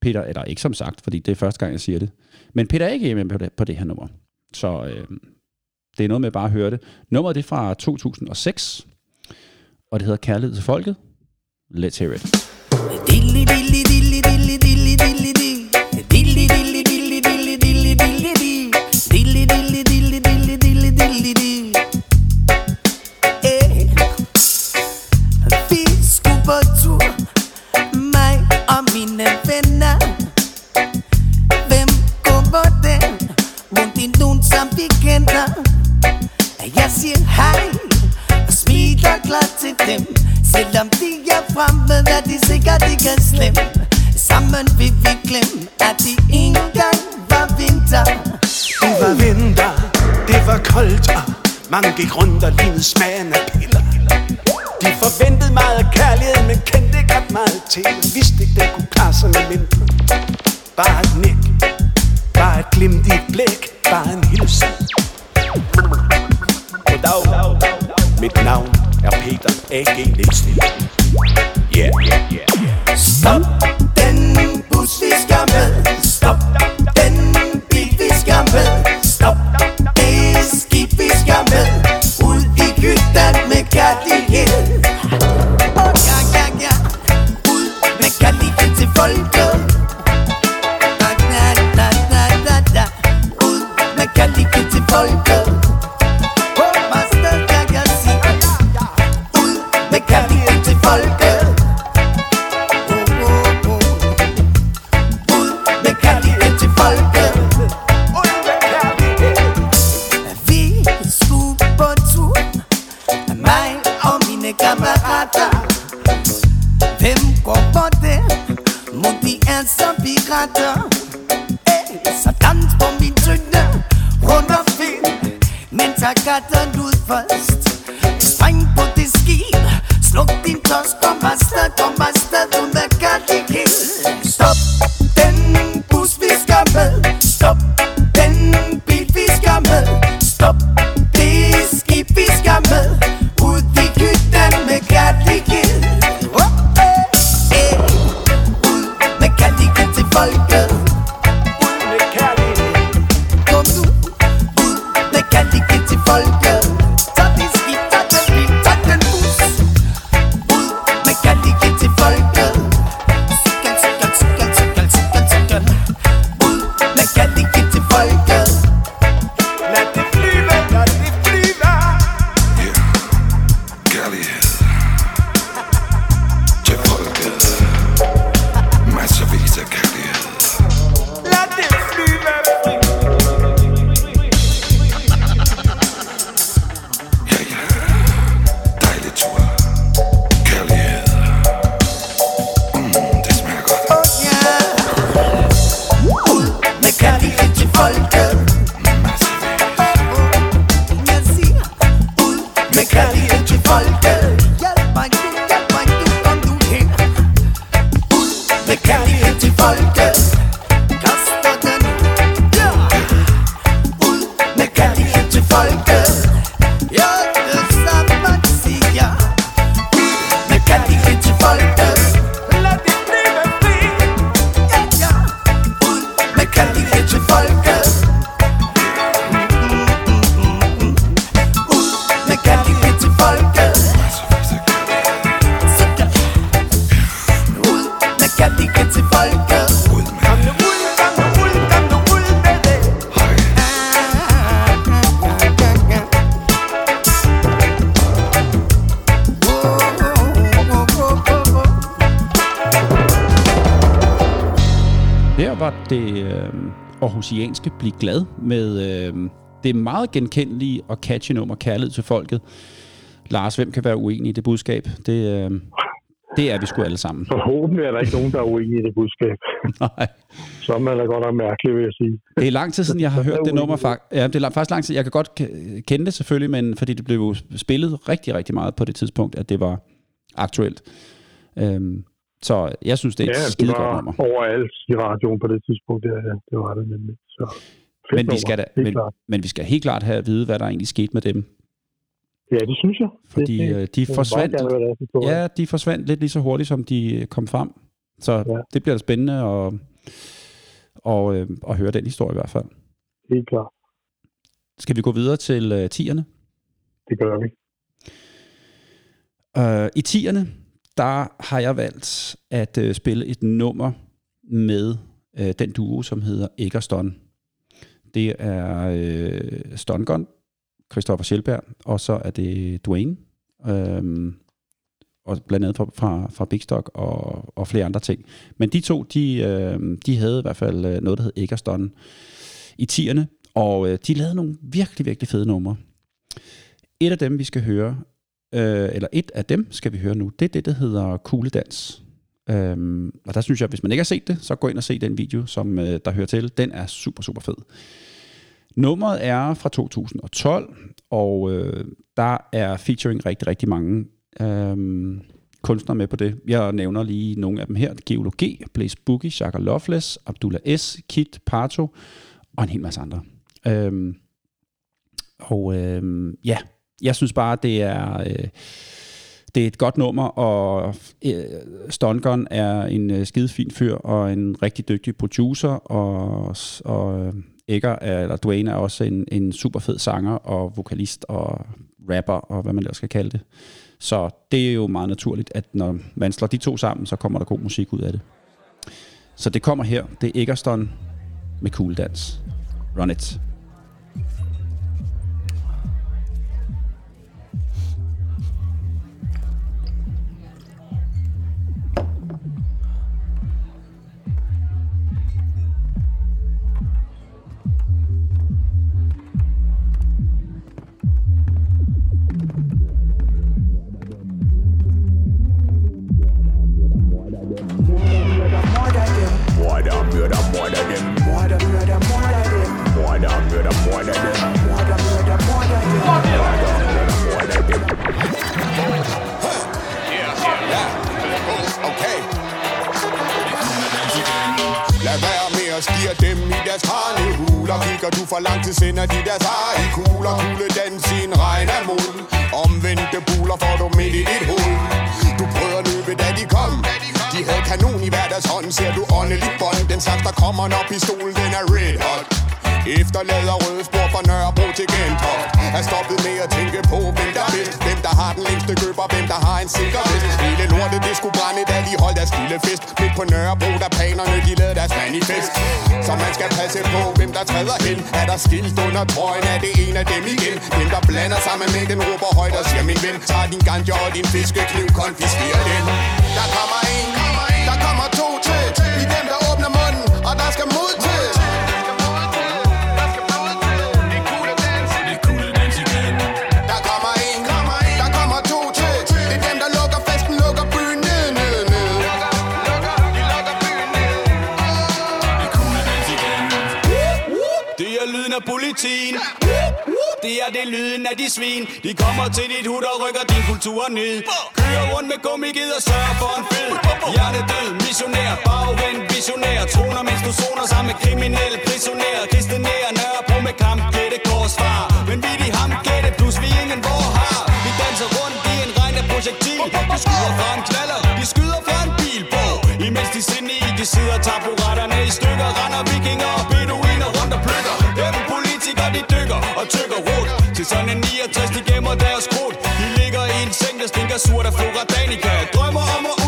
Peter, 0.00 0.22
eller 0.22 0.44
ikke 0.44 0.60
som 0.60 0.74
sagt, 0.74 1.00
fordi 1.00 1.18
det 1.18 1.32
er 1.32 1.36
første 1.36 1.58
gang, 1.58 1.72
jeg 1.72 1.80
siger 1.80 1.98
det, 1.98 2.10
men 2.52 2.66
Peter 2.66 2.86
er 2.86 2.90
ikke 2.90 3.06
hjemme 3.06 3.28
på 3.28 3.38
det, 3.38 3.52
på 3.52 3.64
det 3.64 3.76
her 3.76 3.84
nummer. 3.84 4.06
Så 4.54 4.84
øh, 4.84 5.18
det 5.98 6.04
er 6.04 6.08
noget 6.08 6.20
med 6.20 6.30
bare 6.30 6.44
at 6.44 6.50
høre 6.50 6.70
det. 6.70 6.80
Nummeret 7.10 7.34
det 7.34 7.42
er 7.42 7.48
fra 7.48 7.74
2006, 7.74 8.86
og 9.92 10.00
det 10.00 10.06
hedder 10.06 10.16
Kærlighed 10.16 10.54
til 10.54 10.64
folket. 10.64 10.96
Let's 11.74 11.98
hear 11.98 12.12
it. 12.12 12.22
Dilly 13.08 13.44
dilly 13.52 13.82
dilly 13.90 14.20
dilly 14.28 14.56
dilly 14.66 14.94
dilly 15.02 15.32
di. 15.40 15.50
Dilly 16.10 16.44
dilly 16.54 16.82
dilly 16.90 17.20
dilly 17.28 17.56
dilly 17.64 17.94
dilly 18.02 18.32
di. 18.42 18.52
Dilly 19.12 19.44
dilly 19.52 19.82
dilly 19.90 20.18
dilly 20.26 20.56
dilly 20.64 20.90
dilly 21.00 21.32
di. 21.40 21.52
Eh. 23.44 23.90
Vi 25.70 25.82
skulle 26.14 26.42
på 26.44 26.56
tur, 26.82 27.02
mig 28.14 28.34
og 28.74 28.80
mine 28.94 29.26
venner. 29.48 29.96
Hvem 31.68 31.88
går 32.26 32.42
på 32.54 32.62
den? 32.86 33.10
Rundt 33.78 33.98
i 33.98 34.06
nogen, 34.20 34.42
som 34.42 34.66
vi 34.76 34.86
kender. 35.06 35.46
Siger 37.02 37.18
hej 37.18 37.62
og 38.48 38.52
smiler 38.52 39.16
glad 39.26 39.48
til 39.60 39.74
dem 39.90 40.02
Selvom 40.54 40.88
de 40.88 41.10
er 41.36 41.42
fremmede, 41.54 42.04
er 42.16 42.20
de 42.30 42.46
sikkert 42.46 42.82
ikke 42.92 43.22
slem 43.30 43.54
Sammen 44.16 44.66
vil 44.78 44.94
vi 45.04 45.12
glemme, 45.28 45.60
at 45.80 45.96
de 46.04 46.12
engang 46.42 46.98
var 47.30 47.46
vinter 47.58 48.04
Det 48.82 48.94
var 49.02 49.14
vinter, 49.24 49.72
det 50.28 50.46
var 50.46 50.58
koldt, 50.74 51.10
og 51.10 51.22
mange 51.70 51.92
gik 51.96 52.16
rundt 52.16 52.44
og 52.44 52.52
lignede 52.52 52.82
smagen 52.82 53.32
af 53.32 53.42
piller. 53.52 53.82
De 54.82 54.88
forventede 55.02 55.52
meget 55.52 55.76
af 55.82 55.86
kærlighed, 55.94 56.46
men 56.46 56.58
kendte 56.70 56.98
ikke 56.98 57.14
ret 57.14 57.30
meget 57.30 57.60
til. 57.70 57.84
Vidste 58.14 58.42
ikke, 58.42 58.54
den 58.60 58.68
kunne 58.74 58.90
klare 58.90 59.12
sig 59.12 59.28
med 59.28 59.44
mindre. 59.50 59.78
Bare 60.76 61.00
et 61.00 61.16
nik, 61.24 61.40
bare 62.34 62.60
et 62.60 62.70
glimt 62.70 63.06
i 63.06 63.10
et 63.10 63.26
blik, 63.32 63.60
bare 63.90 64.12
en 64.12 64.24
hilsen. 64.24 64.68
Mit 68.22 68.44
navn 68.44 68.70
er 69.02 69.10
Peter 69.10 69.50
A.G. 69.72 70.12
Nielsen. 70.16 70.56
Yeah, 71.74 71.90
yeah, 72.00 72.30
yeah, 72.30 72.46
yeah. 72.62 72.96
Stop 72.96 73.71
aarhusianske 257.22 257.70
Bliv 257.78 257.92
Glad 258.00 258.24
med 258.42 258.68
øh, 258.88 259.30
det 259.64 259.76
meget 259.76 260.10
genkendelige 260.10 260.82
og 260.88 260.96
catchy 260.96 261.32
nummer 261.32 261.54
Kærlighed 261.54 261.90
til 261.90 262.02
Folket. 262.02 262.40
Lars, 263.30 263.56
hvem 263.56 263.72
kan 263.72 263.84
være 263.84 263.96
uenig 263.96 264.28
i 264.28 264.32
det 264.32 264.44
budskab? 264.44 264.84
Det, 265.06 265.18
øh, 265.34 265.50
det 266.36 266.52
er 266.52 266.60
vi 266.60 266.66
sgu 266.66 266.82
alle 266.82 266.96
sammen. 266.96 267.26
Forhåbentlig 267.26 267.84
er 267.84 267.90
der 267.90 268.00
ikke 268.00 268.12
nogen, 268.12 268.32
der 268.32 268.38
er 268.38 268.42
uenige 268.42 268.78
i 268.80 268.82
det 268.82 268.94
budskab. 268.94 269.36
Nej. 269.98 270.06
Så 270.60 270.72
er 270.74 270.78
man 270.78 270.98
da 270.98 271.04
godt 271.04 271.24
nok 271.26 271.34
mærkelig, 271.34 271.74
vil 271.76 271.82
jeg 271.82 271.92
sige. 271.92 272.18
Det 272.36 272.46
er 272.46 272.50
lang 272.50 272.74
tid 272.74 272.84
siden, 272.84 273.00
jeg 273.00 273.12
har 273.12 273.22
hørt 273.30 273.38
det 273.44 273.54
nummer. 273.54 273.96
Ja, 274.12 274.26
det 274.26 274.44
er 274.44 274.50
faktisk 274.50 274.70
lang 274.70 274.84
tid. 274.84 274.94
Jeg 274.94 275.04
kan 275.04 275.10
godt 275.10 275.30
ke- 275.40 275.80
kende 275.88 276.04
det 276.04 276.14
selvfølgelig, 276.14 276.50
men 276.50 276.76
fordi 276.76 276.94
det 276.94 277.04
blev 277.04 277.34
spillet 277.56 278.08
rigtig, 278.08 278.34
rigtig 278.34 278.54
meget 278.54 278.74
på 278.74 278.84
det 278.84 278.94
tidspunkt, 278.94 279.38
at 279.38 279.48
det 279.48 279.60
var 279.60 279.80
aktuelt. 280.36 280.82
Øhm, 281.58 282.04
så 282.42 282.74
jeg 282.90 282.98
synes, 282.98 283.16
det 283.16 283.24
er 283.26 283.30
et 283.30 283.34
Ja, 283.36 283.44
det 283.44 283.52
skide 283.52 283.72
godt 283.72 284.04
nummer. 284.04 284.12
overalt 284.28 284.72
i 284.88 284.94
radioen 285.04 285.38
på 285.40 285.46
det 285.52 285.60
tidspunkt. 285.66 286.02
Der, 286.04 286.16
ja, 286.28 286.34
det 286.50 286.56
var 286.64 286.74
det 286.74 286.88
nemlig. 286.88 287.16
Så, 287.28 287.44
Men 288.16 288.26
vi, 288.30 288.38
skal 288.38 288.58
da, 288.58 288.64
helt 288.76 288.84
men, 288.86 288.92
klart. 288.92 289.14
men 289.28 289.42
vi 289.42 289.48
skal 289.48 289.64
helt 289.64 289.82
klart 289.82 290.02
have 290.02 290.18
at 290.18 290.26
vide, 290.26 290.46
hvad 290.46 290.58
der 290.58 290.64
egentlig 290.66 290.88
skete 290.88 291.10
med 291.12 291.22
dem. 291.22 291.38
Ja, 292.52 292.56
det 292.70 292.76
synes 292.82 293.00
jeg. 293.00 293.08
Fordi 293.28 293.58
det, 293.58 293.74
øh, 293.74 293.80
det, 293.80 293.96
de 293.96 294.06
forsvandt, 294.14 294.56
gerne 294.56 294.84
deres 294.84 294.98
historie. 294.98 295.28
ja, 295.40 295.46
de 295.56 295.66
forsvandt 295.66 296.06
lidt 296.06 296.20
lige 296.20 296.30
så 296.30 296.40
hurtigt, 296.40 296.68
som 296.68 296.84
de 296.84 297.20
øh, 297.20 297.26
kom 297.26 297.46
frem. 297.46 297.68
Så 298.18 298.32
Ja. 298.32 298.60
det 298.74 298.82
bliver 298.82 298.94
da 298.94 298.98
spændende 298.98 299.32
at, 299.32 299.72
og, 300.94 301.36
øh, 301.36 301.46
at 301.68 301.76
høre 301.76 301.90
den 301.90 302.04
historie 302.04 302.32
i 302.34 302.38
hvert 302.40 302.50
fald. 302.50 302.64
Helt 303.32 303.48
klart. 303.48 303.70
Skal 304.78 304.96
vi 304.96 305.00
gå 305.02 305.12
videre 305.12 305.36
til 305.36 305.72
øh, 305.72 305.88
tierne? 305.90 306.24
Det 307.08 307.18
gør 307.18 307.38
vi. 307.42 307.48
Uh, 309.58 309.88
I 309.96 310.02
tierne, 310.02 310.46
der 310.96 311.42
har 311.42 311.58
jeg 311.58 311.76
valgt 311.76 312.36
at 312.50 312.78
øh, 312.78 312.94
spille 312.94 313.26
et 313.26 313.42
nummer 313.42 313.92
med 314.52 314.96
øh, 315.38 315.52
den 315.58 315.72
duo, 315.72 316.02
som 316.02 316.22
hedder 316.22 316.48
Eggerston. 316.58 317.16
Det 318.14 318.34
er 318.38 318.88
øh, 318.92 319.76
Stongon, 319.76 320.26
Christoffer 320.92 321.24
Sjælberg, 321.24 321.64
og 321.84 322.00
så 322.00 322.20
er 322.24 322.30
det 322.30 322.86
Dwayne, 322.86 323.16
øh, 323.68 324.32
og 325.24 325.42
blandt 325.48 325.64
andet 325.64 325.76
fra, 325.76 325.90
fra, 325.94 326.30
fra 326.30 326.44
Big 326.44 326.62
Stock 326.62 326.90
og, 326.94 327.58
og 327.58 327.68
flere 327.68 327.84
andre 327.84 328.00
ting. 328.00 328.24
Men 328.56 328.68
de 328.68 328.80
to, 328.80 329.02
de, 329.02 329.36
øh, 329.36 329.98
de 330.06 330.16
havde 330.16 330.38
i 330.38 330.42
hvert 330.42 330.56
fald 330.56 330.84
øh, 330.84 331.02
noget, 331.02 331.18
der 331.18 331.24
hed 331.24 331.32
Eggerston 331.36 331.92
i 332.78 332.86
tierne, 332.86 333.28
og 333.54 333.88
øh, 333.88 333.98
de 334.06 334.14
lavede 334.14 334.34
nogle 334.34 334.56
virkelig, 334.62 335.06
virkelig 335.06 335.28
fede 335.28 335.46
numre. 335.46 335.76
Et 337.00 337.12
af 337.12 337.18
dem, 337.18 337.38
vi 337.38 337.44
skal 337.44 337.62
høre, 337.62 338.00
øh, 338.52 338.88
eller 338.92 339.08
et 339.12 339.30
af 339.34 339.44
dem 339.44 339.66
skal 339.70 339.92
vi 339.92 339.98
høre 339.98 340.14
nu, 340.14 340.32
det 340.38 340.44
er 340.44 340.48
det, 340.48 340.64
der 340.64 340.74
hedder 340.74 341.16
Kugledans. 341.16 342.02
Øhm, 342.50 343.12
og 343.26 343.34
der 343.34 343.40
synes 343.40 343.60
jeg, 343.60 343.68
hvis 343.68 343.82
man 343.82 343.92
ikke 343.92 344.00
har 344.00 344.04
set 344.04 344.28
det, 344.28 344.38
så 344.40 344.54
gå 344.54 344.68
ind 344.68 344.76
og 344.76 344.84
se 344.84 344.98
den 344.98 345.18
video, 345.18 345.46
som 345.46 345.78
øh, 345.78 346.00
der 346.04 346.10
hører 346.10 346.26
til. 346.26 346.52
Den 346.56 346.72
er 346.72 346.86
super, 346.86 347.22
super 347.22 347.40
fed. 347.40 347.54
Nummeret 348.76 349.26
er 349.26 349.54
fra 349.54 349.68
2012, 349.68 350.76
og 351.10 351.52
øh, 351.52 351.84
der 352.16 352.36
er 352.52 352.76
featuring 352.76 353.26
rigtig, 353.26 353.48
rigtig 353.48 353.68
mange 353.68 354.04
øh, 354.40 354.76
kunstnere 355.62 355.94
med 355.94 356.06
på 356.06 356.16
det. 356.16 356.40
Jeg 356.48 356.72
nævner 356.72 357.02
lige 357.02 357.40
nogle 357.40 357.60
af 357.60 357.66
dem 357.66 357.76
her. 357.76 357.94
Geologi, 358.06 358.62
Blaze 358.74 358.96
Boogie, 359.06 359.30
Shaka 359.30 359.58
Loveless, 359.58 360.18
Abdullah 360.26 360.76
S., 360.76 360.98
Kit, 361.08 361.40
Pato 361.46 361.94
og 362.56 362.64
en 362.64 362.70
hel 362.70 362.80
masse 362.80 363.00
andre. 363.00 363.22
Øhm, 363.66 364.14
og 365.38 365.76
øh, 365.76 366.32
ja, 366.44 366.58
jeg 367.02 367.16
synes 367.16 367.32
bare, 367.32 367.56
det 367.62 367.82
er, 367.82 368.20
øh, 368.20 368.48
det 369.54 369.62
er 369.62 369.66
et 369.66 369.78
godt 369.78 369.98
nummer, 369.98 370.24
og 370.24 370.94
øh, 371.24 371.44
Stongun 371.90 372.46
er 372.50 372.82
en 372.82 373.10
øh, 373.10 373.26
skide 373.26 373.48
fin 373.48 373.70
fyr, 373.70 373.94
og 373.94 374.32
en 374.32 374.56
rigtig 374.62 374.88
dygtig 374.88 375.16
producer, 375.16 375.68
og, 375.68 376.56
og 376.84 377.26
øh, 377.26 377.34
Egger, 377.68 377.96
eller 377.96 378.36
Dwayne 378.36 378.70
er 378.70 378.74
også 378.74 379.04
en, 379.04 379.24
en 379.32 379.52
super 379.52 379.80
fed 379.80 379.98
sanger, 379.98 380.32
og 380.32 380.72
vokalist, 380.76 381.24
og 381.28 381.66
rapper, 382.10 382.32
og 382.32 382.62
hvad 382.62 382.72
man 382.72 382.82
ellers 382.82 382.96
skal 382.96 383.08
kalde 383.08 383.30
det. 383.30 383.40
Så 383.98 384.30
det 384.52 384.68
er 384.68 384.72
jo 384.72 384.86
meget 384.86 385.08
naturligt, 385.08 385.52
at 385.54 385.64
når 385.72 385.98
man 386.14 386.32
slår 386.32 386.48
de 386.48 386.56
to 386.56 386.76
sammen, 386.76 387.06
så 387.06 387.16
kommer 387.16 387.38
der 387.38 387.46
god 387.46 387.58
musik 387.58 387.92
ud 387.92 388.00
af 388.00 388.12
det. 388.12 388.20
Så 389.36 389.50
det 389.50 389.62
kommer 389.62 389.84
her. 389.84 390.04
Det 390.20 390.26
er 390.26 390.40
Eggerston 390.40 390.90
med 391.60 391.70
Cool 391.70 391.94
Dance. 391.94 392.40
Run 392.98 393.10
it. 393.10 393.40
For 438.32 438.40
langt 438.48 438.64
til 438.66 438.74
sender 438.80 439.06
de 439.12 439.18
deres 439.28 439.44
ar 439.56 439.72
i 439.84 439.86
kugler 439.96 440.36
Kugle 440.42 440.68
den 440.78 440.92
sin 441.06 441.30
regn 441.44 441.68
af 441.76 441.82
mod. 441.88 442.06
Omvendte 442.64 443.18
buler 443.28 443.56
får 443.62 443.74
du 443.80 443.86
midt 443.98 444.14
i 444.20 444.22
dit 444.30 444.44
hoved 444.50 444.76
Du 445.38 445.44
prøver 445.54 445.78
at 445.82 445.86
løbe 445.90 446.12
da 446.22 446.28
de 446.38 446.44
kom. 446.54 446.72
De 447.32 447.38
havde 447.48 447.62
kanon 447.70 448.00
i 448.06 448.08
hver 448.14 448.26
deres 448.32 448.46
hånd 448.52 448.72
Ser 448.78 448.92
du 448.96 449.02
åndeligt 449.18 449.56
bånd. 449.60 449.88
Den 449.92 450.00
slags 450.06 450.22
der 450.26 450.34
kommer 450.42 450.64
når 450.72 450.82
pistolen 450.90 451.34
den 451.40 451.50
er 451.60 451.64
red 451.74 451.94
hot. 452.04 452.41
Efterlader 452.86 453.56
rødspor 453.64 454.06
fra 454.12 454.22
Nørrebro 454.28 454.66
til 454.78 454.86
Gentoft 454.94 455.46
Er 455.76 455.82
stoppet 455.90 456.18
med 456.26 456.36
at 456.44 456.48
tænke 456.56 456.78
på, 456.92 456.98
hvem 457.16 457.30
der 457.38 457.46
vil. 457.54 457.66
Hvem 457.86 457.98
der 458.06 458.12
har 458.20 458.30
den 458.36 458.42
længste 458.48 458.72
køber, 458.82 459.04
hvem 459.12 459.26
der 459.32 459.40
har 459.46 459.58
en 459.64 459.70
sikker 459.78 460.02
Hele 460.44 460.64
lortet, 460.72 461.00
det 461.06 461.14
skulle 461.18 461.34
brænde, 461.38 461.62
da 461.72 461.76
de 461.86 461.92
holdt 462.02 462.16
deres 462.20 462.32
lille 462.38 462.58
fest. 462.66 462.82
Midt 463.00 463.14
på 463.18 463.24
Nørrebro, 463.32 463.70
der 463.82 463.90
panerne, 463.98 464.36
de 464.46 464.52
lavede 464.60 464.76
deres 464.80 464.92
manifest. 465.02 465.52
Så 466.06 466.12
man 466.24 466.30
skal 466.36 466.48
passe 466.58 466.78
på, 466.94 467.02
hvem 467.18 467.30
der 467.36 467.44
træder 467.50 467.76
hen 467.86 467.98
Er 468.20 468.26
der 468.30 468.38
skilt 468.46 468.76
under 468.86 469.02
trøjen, 469.14 469.44
er 469.54 469.58
det 469.64 469.72
en 469.84 469.94
af 470.00 470.06
dem 470.12 470.22
igen? 470.34 470.56
Hvem 470.76 470.88
der 470.94 471.02
blander 471.10 471.40
sig 471.46 471.54
med 471.62 471.68
mængden, 471.74 471.98
råber 472.08 472.30
højt 472.40 472.54
og 472.60 472.64
siger 472.70 472.84
Min 472.90 473.00
ven, 473.04 473.16
tag 473.30 473.44
din 473.52 473.62
ganja 473.68 473.94
og 474.04 474.10
din 474.16 474.26
fiskekniv, 474.34 474.88
konfisker 475.00 475.60
den. 475.70 475.84
Der 476.38 476.46
kommer 476.56 476.80
en, 476.96 477.08
der 477.68 477.76
kommer 477.86 478.06
to 478.20 478.28
til. 478.46 478.64
I 479.02 479.04
dem, 479.14 479.24
der 479.32 479.38
åbner 479.50 479.70
munden, 479.78 480.04
og 480.28 480.34
der 480.40 480.48
skal 480.56 480.66
mod 480.76 480.92
til. 481.04 481.11
Politien 498.72 499.14
Det 500.24 500.34
er 500.44 500.50
det 500.56 500.64
lyden 500.74 501.04
af 501.10 501.16
de 501.20 501.26
svin. 501.36 501.62
De 501.86 501.90
kommer 502.02 502.26
til 502.36 502.46
dit 502.54 502.66
hud 502.72 502.84
og 502.92 502.96
rykker 503.02 503.24
din 503.32 503.42
kultur 503.50 503.82
ned. 503.98 504.14
Kører 504.58 504.84
rundt 504.92 505.08
med 505.12 505.18
gummigid 505.26 505.70
og 505.78 505.82
sørger 505.88 506.14
for 506.22 506.32
en 506.38 506.44
fed. 506.50 506.70
Hjernedød, 507.14 507.68
missionær, 507.84 508.32
bagvendt, 508.48 509.02
visionær. 509.14 509.60
Troner 509.74 510.02
mens 510.08 510.22
du 510.26 510.32
soner 510.40 510.66
sammen 510.72 510.88
med 510.90 510.96
kriminelle 511.02 511.58
Prisonær, 511.66 512.18
kristne 512.32 512.58
nørre 513.00 513.22
på 513.30 513.36
med 513.46 513.54
kamp 513.62 513.80
Gætte 513.94 514.18
korsfar, 514.28 514.82
men 515.08 515.18
vi 515.24 515.32
de 515.42 515.48
ham 515.58 515.70
gætte 515.86 516.10
Plus 516.18 516.36
vi 516.42 516.48
ingen 516.62 516.80
vor 516.86 517.06
har? 517.18 517.40
Vi 517.64 517.70
danser 517.80 518.08
rundt 518.18 518.38
i 518.52 518.54
en 518.64 518.70
regn 518.78 518.96
af 519.02 519.06
projektil 519.12 519.60
De 519.92 519.98
skyder 520.04 520.32
fra 520.38 520.48
en 520.56 520.62
knaller, 520.68 521.00
de 521.18 521.24
skyder 521.32 521.60
fra 521.66 521.76
en 521.86 521.90
bil 522.00 522.22
på 522.34 522.44
Imens 522.86 523.10
de 523.16 523.22
sinde 523.30 523.52
i, 523.58 523.68
de 523.80 523.84
sidder 523.94 524.18
taburetterne 524.28 524.98
i 525.08 525.10
stykker 525.18 525.48
Render 525.60 525.82
tykker 529.74 530.00
rundt 530.08 530.28
Til 530.56 530.64
sådan 530.70 530.88
en 530.94 531.00
69, 531.00 531.50
de 531.56 531.60
gemmer 531.70 531.94
deres 532.04 532.26
krudt. 532.32 532.56
De 532.80 532.86
ligger 533.00 533.24
i 533.34 533.36
en 533.46 533.52
seng, 533.60 533.74
der 533.80 533.88
stinker 533.92 534.18
surt 534.26 534.46
af 534.50 534.54
flora 534.58 534.82
danica 534.94 535.32
Drømmer 535.54 535.84
om 535.96 536.04
at 536.10 536.21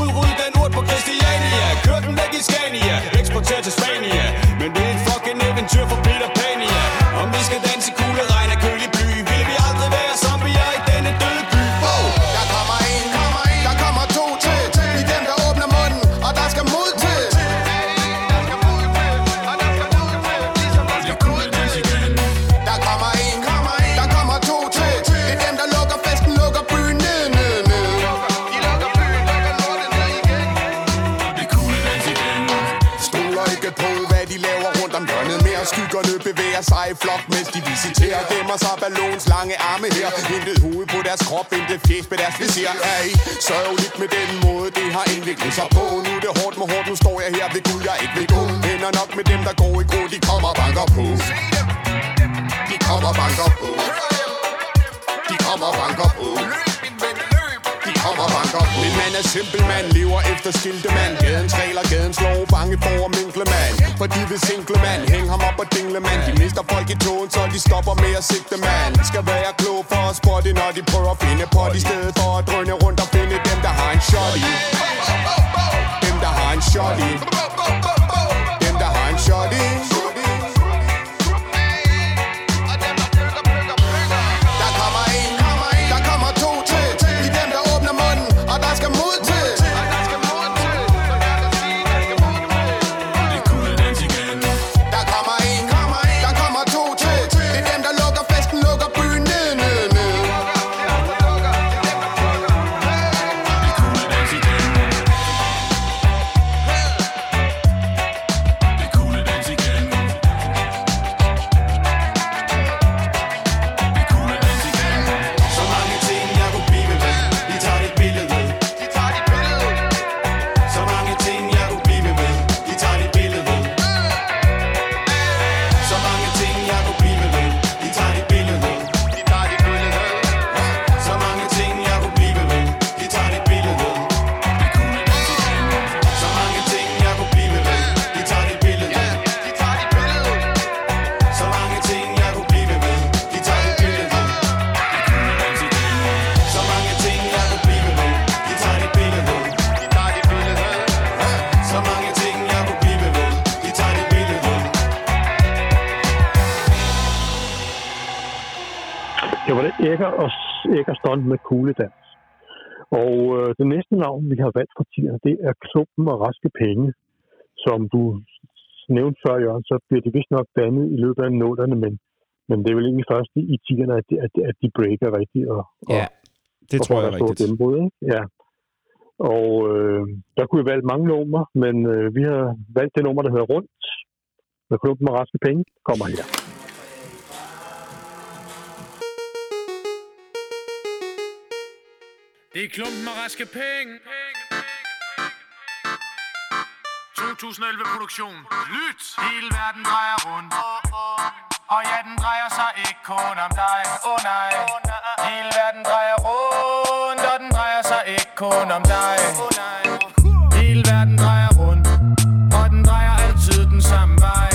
visiterer 38.55 38.55
Gemmer 38.55 38.59
sig 38.59 38.77
ballons 38.81 39.29
lange 39.29 39.55
arme 39.61 39.89
her. 39.93 40.11
Intet 40.35 40.59
hoved 40.63 40.87
på 40.87 40.99
deres 41.05 41.23
krop, 41.29 41.53
intet 41.53 41.81
fjes 41.87 42.11
med 42.11 42.19
deres 42.19 42.35
visir. 42.41 42.69
Hey, 42.85 43.11
sørgeligt 43.41 43.99
med 43.99 44.09
den 44.09 44.31
måde, 44.45 44.71
det 44.71 44.93
har 44.93 45.05
indviklet 45.15 45.55
sig 45.55 45.69
på? 45.71 45.85
Nu 46.05 46.11
er 46.17 46.21
det 46.21 46.33
hårdt 46.41 46.57
med 46.59 46.67
hårdt, 46.73 46.89
nu 46.89 46.97
står 46.97 47.21
jeg 47.25 47.31
her 47.39 47.47
ved 47.55 47.63
Gud, 47.69 47.81
jeg 47.89 47.97
ikke 48.03 48.15
vil 48.19 48.27
gå. 48.35 48.43
Ender 48.73 48.93
nok 49.01 49.11
med 49.19 49.25
dem, 49.25 49.41
der 49.49 49.55
går 49.63 49.75
i 49.83 49.85
gro, 49.91 50.01
de 50.15 50.19
kommer 50.29 50.49
og 50.53 50.57
banker 50.61 50.87
på. 50.97 51.05
De 52.71 52.77
kommer 52.87 53.09
og 53.13 53.17
banker 53.21 53.49
på. 53.61 53.71
De 55.29 55.37
kommer 55.47 55.67
og 55.71 55.75
banker 55.81 56.09
på 56.19 56.29
kommer 58.55 58.75
banker 58.75 58.83
Min 58.83 58.95
mand 59.01 59.15
er 59.21 59.27
simpel 59.35 59.61
mand, 59.71 59.87
lever 59.97 60.21
efter 60.33 60.51
skilte 60.59 60.89
mand 60.97 61.13
Gadens 61.25 61.55
regler, 61.61 61.85
gadens 61.93 62.21
lov, 62.25 62.39
bange 62.55 62.77
for 62.85 62.97
at 63.07 63.11
minkle 63.19 63.45
mand. 63.55 63.75
For 63.99 64.07
de 64.15 64.21
vil 64.31 64.41
sinkle 64.51 64.77
mand, 64.87 65.01
hæng 65.13 65.27
ham 65.33 65.41
op 65.49 65.59
og 65.63 65.67
dingle 65.77 66.01
mand. 66.07 66.21
De 66.27 66.33
mister 66.43 66.63
folk 66.73 66.89
i 66.95 66.97
togen, 67.05 67.29
så 67.35 67.41
de 67.55 67.59
stopper 67.67 67.95
med 68.03 68.13
at 68.21 68.25
sigte 68.31 68.57
mand. 68.67 68.93
Skal 69.11 69.23
være 69.33 69.51
klog 69.61 69.81
for 69.91 70.03
at 70.11 70.17
spotte, 70.21 70.51
når 70.61 70.71
de 70.77 70.83
prøver 70.93 71.11
at 71.17 71.21
finde 71.25 71.45
på 71.55 71.61
I 71.79 71.81
stedet 71.87 72.13
for 72.19 72.31
at 72.39 72.43
drøne 72.49 72.75
rundt 72.83 72.99
og 73.05 73.09
finde 73.15 73.37
dem, 73.49 73.59
der 73.67 73.73
har 73.81 73.91
en 73.97 74.03
shot 74.09 74.35
i. 74.43 74.45
Dem, 76.05 76.17
der 76.25 76.33
har 76.39 76.51
en 76.57 76.63
shot 76.73 76.99
i. 77.09 78.04
Det 159.95 160.01
det 160.01 160.07
Ægger 160.07 160.23
og 160.25 160.31
Ægger 160.79 160.95
Stunt 161.01 161.27
med 161.27 161.39
kugledans. 161.49 162.05
Og 163.03 163.15
øh, 163.39 163.49
det 163.59 163.67
næste 163.75 163.95
navn, 164.05 164.23
vi 164.31 164.37
har 164.45 164.51
valgt 164.59 164.75
for 164.79 164.87
tierne, 164.95 165.19
det 165.29 165.37
er 165.49 165.53
Klumpen 165.67 166.05
og 166.13 166.21
Raske 166.25 166.51
Penge. 166.63 166.93
Som 167.67 167.89
du 167.95 168.03
nævnte 168.89 169.19
før, 169.27 169.37
Jørgen, 169.45 169.65
så 169.71 169.77
bliver 169.89 170.03
de 170.03 170.13
vist 170.19 170.31
nok 170.31 170.47
dannet 170.61 170.87
i 170.95 170.97
løbet 171.05 171.23
af 171.23 171.33
nullerne, 171.33 171.77
men, 171.85 171.93
men 172.49 172.57
det 172.63 172.71
er 172.71 172.75
vel 172.75 172.85
egentlig 172.87 173.11
først 173.15 173.31
i 173.37 173.59
tierne, 173.67 173.95
at 174.01 174.05
de, 174.11 174.15
at, 174.25 174.31
at 174.51 174.57
de 174.63 174.71
breaker 174.79 175.19
rigtigt. 175.21 175.47
Og, 175.49 175.63
Ja, 175.99 176.07
det 176.71 176.81
og 176.81 176.87
tror 176.87 176.95
får 176.95 177.01
jeg 177.03 177.09
er 177.11 177.17
rigtigt. 177.19 177.39
gennembrud, 177.41 177.75
ikke? 177.85 177.97
Ja. 178.15 178.23
Og 179.19 179.49
øh, 179.73 180.03
der 180.37 180.45
kunne 180.47 180.63
vi 180.65 180.71
valgt 180.73 180.87
mange 180.93 181.07
numre, 181.15 181.47
men 181.63 181.75
øh, 181.95 182.15
vi 182.17 182.23
har 182.31 182.57
valgt 182.79 182.95
det 182.97 183.05
nummer, 183.05 183.23
der 183.23 183.31
hedder 183.31 183.49
Rundt 183.55 183.85
med 184.71 184.79
Klumpen 184.83 185.09
og 185.09 185.15
Raske 185.19 185.39
Penge. 185.47 185.65
Kommer 185.89 186.07
her. 186.15 186.44
Det 192.55 192.65
er 192.65 192.69
klumpen 192.69 193.09
og 193.09 193.17
raske 193.23 193.47
penge. 193.47 193.93
2011-produktion. 197.21 198.37
Lyt! 198.75 199.03
Hele 199.25 199.49
verden 199.59 199.83
drejer 199.91 200.19
rundt. 200.27 200.53
Og 201.75 201.81
ja, 201.91 201.99
den 202.09 202.17
drejer 202.23 202.49
sig 202.59 202.71
ikke 202.79 203.03
kun 203.05 203.37
om 203.47 203.53
dig. 203.63 203.81
Åh 204.07 204.13
oh, 204.13 204.19
nej. 204.31 204.51
Hele 205.29 205.51
verden 205.59 205.83
drejer 205.91 206.19
rundt, 206.27 207.25
og 207.33 207.37
den 207.41 207.51
drejer 207.57 207.83
sig 207.91 208.03
ikke 208.07 208.33
kun 208.37 208.67
om 208.79 208.83
dig. 208.95 209.17
Hele 210.59 210.83
verden 210.91 211.17
drejer 211.19 211.51
rundt, 211.61 211.87
og 212.59 212.71
den 212.71 212.85
drejer 212.85 213.15
altid 213.27 213.67
den 213.75 213.83
samme 213.83 214.17
vej. 214.29 214.51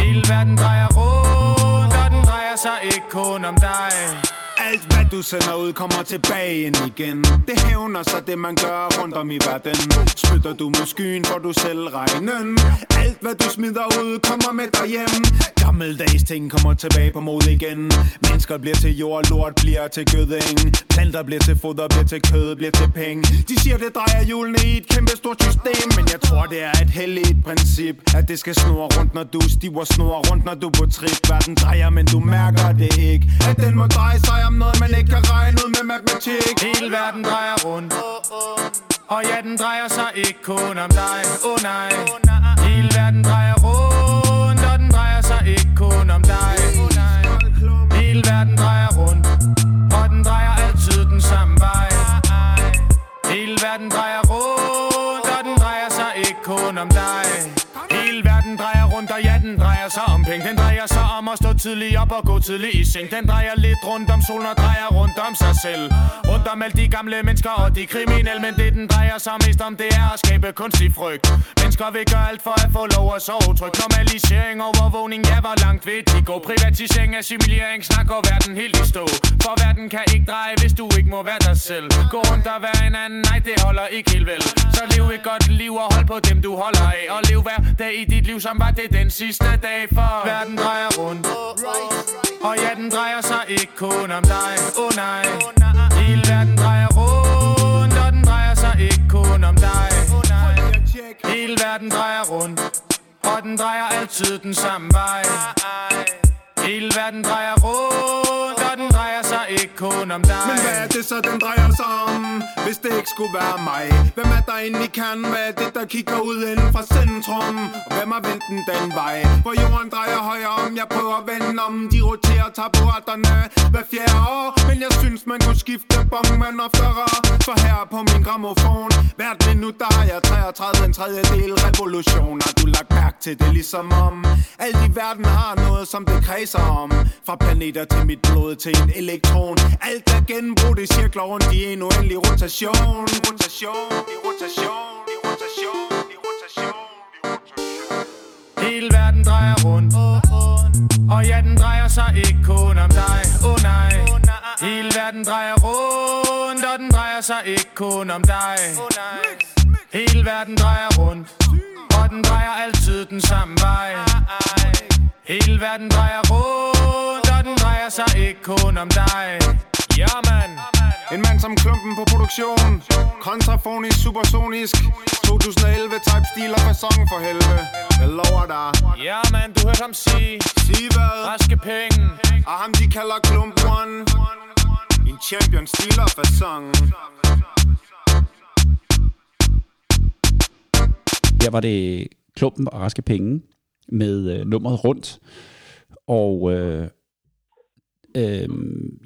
Hele 0.00 0.22
verden 0.32 0.56
drejer 0.62 0.88
rundt, 0.98 1.94
og 2.02 2.10
den 2.10 2.22
drejer 2.30 2.56
sig 2.56 2.78
ikke 2.82 3.08
kun 3.10 3.44
om 3.44 3.56
dig. 3.56 4.29
Alt 4.70 4.94
hvad 4.94 5.06
du 5.12 5.22
sender 5.22 5.54
ud 5.54 5.72
kommer 5.72 6.02
tilbage 6.02 6.60
ind 6.60 6.76
igen. 6.86 7.24
Det 7.48 7.60
hævner 7.60 8.02
sig 8.02 8.26
det 8.26 8.38
man 8.38 8.54
gør 8.54 8.88
rundt 9.00 9.14
om 9.14 9.30
i 9.30 9.38
verden. 9.46 9.76
Spytter 10.16 10.52
du 10.52 10.64
mod 10.64 10.86
skyen 10.86 11.24
får 11.24 11.38
du 11.38 11.52
selv 11.52 11.86
regnen. 11.86 12.58
Alt 13.02 13.18
hvad 13.20 13.34
du 13.34 13.50
smider 13.50 13.86
ud 14.02 14.18
kommer 14.28 14.52
med 14.52 14.68
dig 14.78 14.88
hjem. 14.88 15.24
Gammeldags 15.56 16.24
ting 16.24 16.50
kommer 16.50 16.74
tilbage 16.74 17.12
på 17.12 17.20
mod 17.20 17.46
igen. 17.46 17.90
Mennesker 18.26 18.58
bliver 18.58 18.76
til 18.76 18.98
jord, 18.98 19.30
lort 19.30 19.54
bliver 19.54 19.88
til 19.88 20.04
gøding 20.12 20.58
Planter 20.90 21.22
bliver 21.22 21.40
til 21.40 21.56
foder, 21.58 21.88
bliver 21.88 22.04
til 22.04 22.22
kød, 22.22 22.56
bliver 22.56 22.70
til 22.70 22.90
penge. 22.94 23.22
De 23.48 23.60
siger 23.60 23.76
det 23.76 23.94
drejer 23.94 24.24
hjulene 24.24 24.58
i 24.64 24.76
et 24.76 24.86
kæmpe 24.88 25.12
stort 25.16 25.42
system. 25.42 25.88
Men 25.96 26.04
jeg 26.12 26.20
tror 26.20 26.44
det 26.46 26.62
er 26.62 26.70
et 26.84 26.90
heldigt 26.90 27.44
princip 27.44 27.96
At 28.14 28.28
det 28.28 28.38
skal 28.38 28.54
snurre 28.54 28.88
rundt 28.98 29.14
når 29.14 29.24
du 29.24 29.40
stiver 29.48 29.84
Snurre 29.84 30.20
rundt 30.30 30.44
når 30.44 30.54
du 30.54 30.66
er 30.66 30.76
på 30.80 30.86
trip. 30.96 31.18
Verden 31.28 31.54
drejer 31.54 31.90
men 31.90 32.06
du 32.06 32.20
mærker 32.20 32.72
det 32.72 32.98
ikke 32.98 33.26
At 33.48 33.56
den 33.56 33.76
må 33.76 33.86
dreje 33.86 34.18
sig 34.18 34.44
om 34.46 34.52
noget 34.60 34.80
man 34.80 34.92
ikke 34.98 35.10
kan 35.16 35.24
regne 35.34 35.56
ud 35.64 35.70
med 35.76 35.84
matematik. 35.92 36.54
Hele 36.66 36.90
verden 36.98 37.22
drejer 37.24 37.56
rundt. 37.66 37.92
Og 39.14 39.20
ja, 39.30 39.38
den 39.46 39.56
drejer 39.62 39.88
sig 39.88 40.10
ikke 40.14 40.40
kun 40.50 40.74
om 40.84 40.90
dig. 41.02 41.20
Åh 41.44 41.52
oh, 41.52 41.58
nej. 41.70 41.90
Hele 42.66 42.88
verden 42.96 43.22
drejer 43.24 43.56
rundt 43.66 44.60
Og 44.72 44.78
den 44.78 44.90
drejer 44.96 45.20
sig 45.30 45.42
ikke 45.46 45.72
kun 45.76 46.10
om 46.16 46.22
dig. 46.22 46.56
Hele 48.00 48.22
verden 48.30 48.56
drejer 48.62 48.90
rundt 49.00 49.26
Og 49.98 50.04
den 50.12 50.22
drejer 50.28 50.52
altid 50.64 51.04
den 51.12 51.20
samme 51.20 51.54
vej. 51.66 51.88
Hele 53.32 53.56
verden 53.64 53.88
drejer 53.90 54.22
rundt 54.32 55.26
Og 55.38 55.40
den 55.46 55.56
drejer 55.62 55.90
sig 55.98 56.10
ikke 56.16 56.42
kun 56.44 56.78
om 56.78 56.88
dig 56.88 57.29
sig 59.90 60.02
om 60.14 60.24
penge. 60.24 60.48
Den 60.48 60.56
drejer 60.56 60.86
sig 60.86 61.06
om 61.18 61.28
at 61.28 61.36
stå 61.42 61.52
tidligt 61.52 61.96
op 61.96 62.12
og 62.12 62.22
gå 62.30 62.38
tidligt 62.38 62.74
i 62.74 62.84
seng. 62.92 63.10
Den 63.10 63.28
drejer 63.28 63.54
lidt 63.56 63.82
rundt 63.90 64.10
om 64.10 64.22
solen 64.22 64.46
og 64.46 64.56
drejer 64.56 64.88
rundt 64.98 65.18
om 65.28 65.34
sig 65.34 65.54
selv. 65.64 65.84
Rundt 66.30 66.46
om 66.52 66.62
alle 66.62 66.76
de 66.82 66.88
gamle 66.88 67.22
mennesker 67.22 67.50
og 67.50 67.76
de 67.76 67.86
kriminelle 67.86 68.40
Men 68.46 68.54
det 68.60 68.72
den 68.74 68.86
drejer 68.86 69.18
sig 69.18 69.32
mest 69.46 69.60
om, 69.60 69.76
det 69.76 69.88
er 70.00 70.06
at 70.14 70.18
skabe 70.24 70.52
kunstig 70.52 70.94
frygt 70.94 71.24
Mennesker 71.60 71.90
vil 71.96 72.04
gøre 72.12 72.28
alt 72.30 72.42
for 72.42 72.56
at 72.64 72.70
få 72.76 72.82
lov 72.96 73.06
at 73.16 73.22
sove 73.28 73.50
trygt. 73.58 73.76
Normalisering, 73.82 74.56
overvågning, 74.68 75.20
ja, 75.30 75.38
hvor 75.46 75.56
langt 75.64 75.82
vil 75.86 76.00
de 76.10 76.18
gå? 76.30 76.34
Privatisering, 76.48 77.10
assimilering, 77.20 77.80
snakker 77.90 78.14
verden 78.30 78.52
helt 78.62 78.76
i 78.82 78.84
stå. 78.92 79.04
For 79.44 79.54
verden 79.64 79.86
kan 79.94 80.04
ikke 80.14 80.26
dreje, 80.32 80.54
hvis 80.60 80.72
du 80.80 80.84
ikke 80.98 81.10
må 81.14 81.20
være 81.30 81.40
dig 81.48 81.56
selv. 81.68 81.86
Gå 82.14 82.18
rundt 82.30 82.46
og 82.54 82.58
være 82.66 82.80
en 82.88 82.94
anden, 83.04 83.20
nej, 83.28 83.38
det 83.48 83.54
holder 83.64 83.86
ikke 83.96 84.10
helt 84.14 84.26
vel. 84.32 84.42
Så 84.76 84.82
lev 84.92 85.04
et 85.16 85.22
godt 85.30 85.44
liv 85.62 85.72
og 85.84 85.88
hold 85.94 86.06
på 86.12 86.16
dem, 86.28 86.36
du 86.46 86.50
holder 86.62 86.86
af. 86.98 87.04
Og 87.14 87.20
lev 87.30 87.40
hver 87.46 87.60
dag 87.78 87.92
i 88.02 88.04
dit 88.04 88.24
liv, 88.30 88.38
som 88.40 88.56
var 88.62 88.70
det 88.70 88.88
den 88.98 89.10
sidste 89.10 89.50
dag. 89.66 89.79
For. 89.88 90.24
Verden 90.24 90.56
drejer 90.56 90.88
rundt. 90.98 91.26
Og 92.42 92.56
ja, 92.56 92.74
den 92.76 92.90
drejer 92.90 93.20
sig 93.20 93.44
ikke 93.48 93.72
kun 93.76 94.10
om 94.10 94.22
dig. 94.22 94.54
Åh 94.78 94.84
oh, 94.84 94.96
nej. 94.96 95.26
Hele 95.92 96.22
verden 96.28 96.56
drejer 96.56 96.88
rundt 96.96 97.94
Og 98.06 98.12
den 98.12 98.24
drejer 98.24 98.54
sig 98.54 98.76
ikke 98.80 99.04
kun 99.08 99.44
om 99.44 99.56
dig. 99.56 99.90
Hele 101.24 101.56
verden 101.64 101.90
drejer 101.90 102.24
rundt 102.30 102.60
Og 103.22 103.42
den 103.42 103.56
drejer 103.56 103.84
altid 103.84 104.38
den 104.38 104.54
samme 104.54 104.88
vej. 104.92 105.22
Hele 106.66 106.90
verden 106.96 107.24
drejer 107.24 107.54
rundt 107.64 108.62
Og 108.72 108.78
den 108.78 108.90
drejer 108.90 109.22
sig 109.22 109.29
ikke 109.50 109.76
kun 109.76 110.10
om 110.10 110.22
dig. 110.22 110.42
Men 110.50 110.58
hvad 110.64 110.76
er 110.82 110.88
det 110.88 111.04
så, 111.04 111.16
den 111.28 111.40
drejer 111.40 111.70
sig 111.80 111.90
om? 112.14 112.42
hvis 112.70 112.78
det 112.84 112.92
ikke 112.98 113.10
skulle 113.14 113.34
være 113.40 113.58
mig 113.70 113.84
Hvem 114.16 114.30
er 114.38 114.42
der 114.50 114.58
inde 114.66 114.80
i 114.88 114.90
kernen, 114.98 115.24
hvad 115.32 115.44
er 115.50 115.54
det 115.62 115.70
der 115.76 115.84
kigger 115.94 116.18
ud 116.30 116.38
inden 116.50 116.68
fra 116.74 116.82
centrum? 116.96 117.56
Og 117.86 117.92
hvem 117.96 118.10
har 118.14 118.22
vendt 118.28 118.44
den 118.50 118.60
den 118.70 118.86
vej? 119.00 119.16
For 119.44 119.52
jorden 119.62 119.88
drejer 119.94 120.20
højere 120.30 120.54
om, 120.64 120.70
jeg 120.80 120.86
prøver 120.94 121.16
at 121.20 121.24
vende 121.30 121.62
om. 121.68 121.74
De 121.92 121.98
roterer 122.08 122.48
taburetterne 122.58 123.34
hver 123.72 123.84
fjerde 123.92 124.18
år. 124.38 124.48
Men 124.68 124.76
jeg 124.84 124.92
synes 125.00 125.20
man 125.30 125.38
kunne 125.44 125.60
skifte 125.64 125.96
bongen 126.12 126.56
oftere 126.66 127.06
For 127.46 127.56
her 127.64 127.78
på 127.94 127.98
min 128.10 128.22
gramofon 128.26 128.90
Hvert 129.18 129.38
minut 129.48 129.76
der 129.82 129.90
har 129.96 130.04
jeg 130.12 130.18
33 130.22 130.86
en 130.88 130.92
tredjedel 130.98 131.52
revolution. 131.66 132.36
Har 132.46 132.54
du 132.60 132.66
lagt 132.76 132.90
mærke 133.00 133.18
til 133.24 133.34
det 133.40 133.50
ligesom 133.58 133.86
om? 134.06 134.16
Alt 134.64 134.78
i 134.86 134.90
verden 135.00 135.24
har 135.24 135.52
noget 135.66 135.88
som 135.92 136.02
det 136.10 136.18
kredser 136.26 136.64
om. 136.82 136.90
Fra 137.26 137.34
planeter 137.42 137.84
til 137.92 138.02
mit 138.10 138.22
blod 138.28 138.52
til 138.64 138.72
en 138.82 138.90
elektron. 139.02 139.39
Alt 139.82 140.08
er 140.16 140.22
genbrug, 140.26 140.76
det 140.76 140.92
cirkler 140.94 141.22
rundt 141.22 141.52
i 141.52 141.72
en 141.72 141.82
uendelig 141.82 142.18
rotation. 142.18 142.74
Rotation, 143.28 143.90
i 144.14 144.16
rotation, 144.26 144.92
i 145.12 145.16
rotation, 145.26 145.90
i 146.14 146.16
rotation 146.26 146.90
Hele 148.58 148.88
verden 148.92 149.24
drejer 149.24 149.54
rundt. 149.64 149.94
Og 151.10 151.26
ja, 151.26 151.40
den 151.44 151.56
drejer 151.56 151.88
sig 151.88 152.12
ikke 152.16 152.40
kun 152.44 152.78
om 152.78 152.90
dig. 152.90 153.20
Åh 153.44 153.50
oh, 153.50 153.62
nej. 153.62 153.92
Hele 154.60 154.90
verden 154.96 155.24
drejer 155.24 155.54
rundt 155.54 156.64
Og 156.64 156.78
den 156.78 156.90
drejer 156.90 157.20
sig 157.20 157.42
ikke 157.46 157.70
kun 157.74 158.10
om 158.10 158.22
dig. 158.22 158.56
Hele 159.92 160.24
verden 160.24 160.56
drejer 160.56 160.88
rundt 160.98 161.28
den 162.10 162.24
drejer 162.24 162.50
altid 162.64 163.06
den 163.06 163.20
samme 163.20 163.54
vej. 163.60 163.94
Hele 165.24 165.60
verden 165.60 165.88
drejer 165.90 166.22
rundt 166.30 167.30
Og 167.38 167.44
den 167.44 167.56
drejer 167.56 167.88
sig 167.88 168.10
ikke 168.26 168.42
kun 168.42 168.78
om 168.78 168.88
dig. 168.88 169.38
Ja, 169.98 170.12
mand. 170.30 170.52
En 171.12 171.20
mand 171.26 171.40
som 171.40 171.56
klumpen 171.56 171.92
på 171.96 172.04
produktion. 172.12 172.82
Kontrafonisk, 173.20 174.02
supersonisk. 174.02 174.76
2011 175.24 175.94
type 176.08 176.26
stil 176.32 176.50
og 176.56 176.60
fasong 176.60 177.00
for 177.10 177.18
helvede. 177.26 177.64
Jeg 178.00 178.08
lover 178.18 178.46
dig. 178.54 178.68
Ja, 179.08 179.18
mand, 179.32 179.54
du 179.54 179.60
hørte 179.66 179.82
ham 179.82 179.94
sige. 179.94 180.40
Sige 180.66 180.88
hvad? 180.94 181.14
Raske 181.30 181.56
penge. 181.56 182.02
Og 182.46 182.56
ham 182.62 182.72
de 182.78 182.86
kalder 182.96 183.18
klump 183.22 183.54
one. 183.78 183.96
En 185.10 185.18
champion 185.28 185.66
stil 185.66 186.00
og 186.00 186.10
fasong 186.18 186.64
Her 191.40 191.50
var 191.50 191.60
det 191.60 192.08
klumpen 192.36 192.68
og 192.72 192.80
raske 192.80 193.02
penge 193.02 193.42
med 193.92 194.30
øh, 194.30 194.46
nummeret 194.46 194.84
rundt. 194.84 195.20
Og 196.06 196.52
øh, 196.52 196.88
øh, 198.16 198.48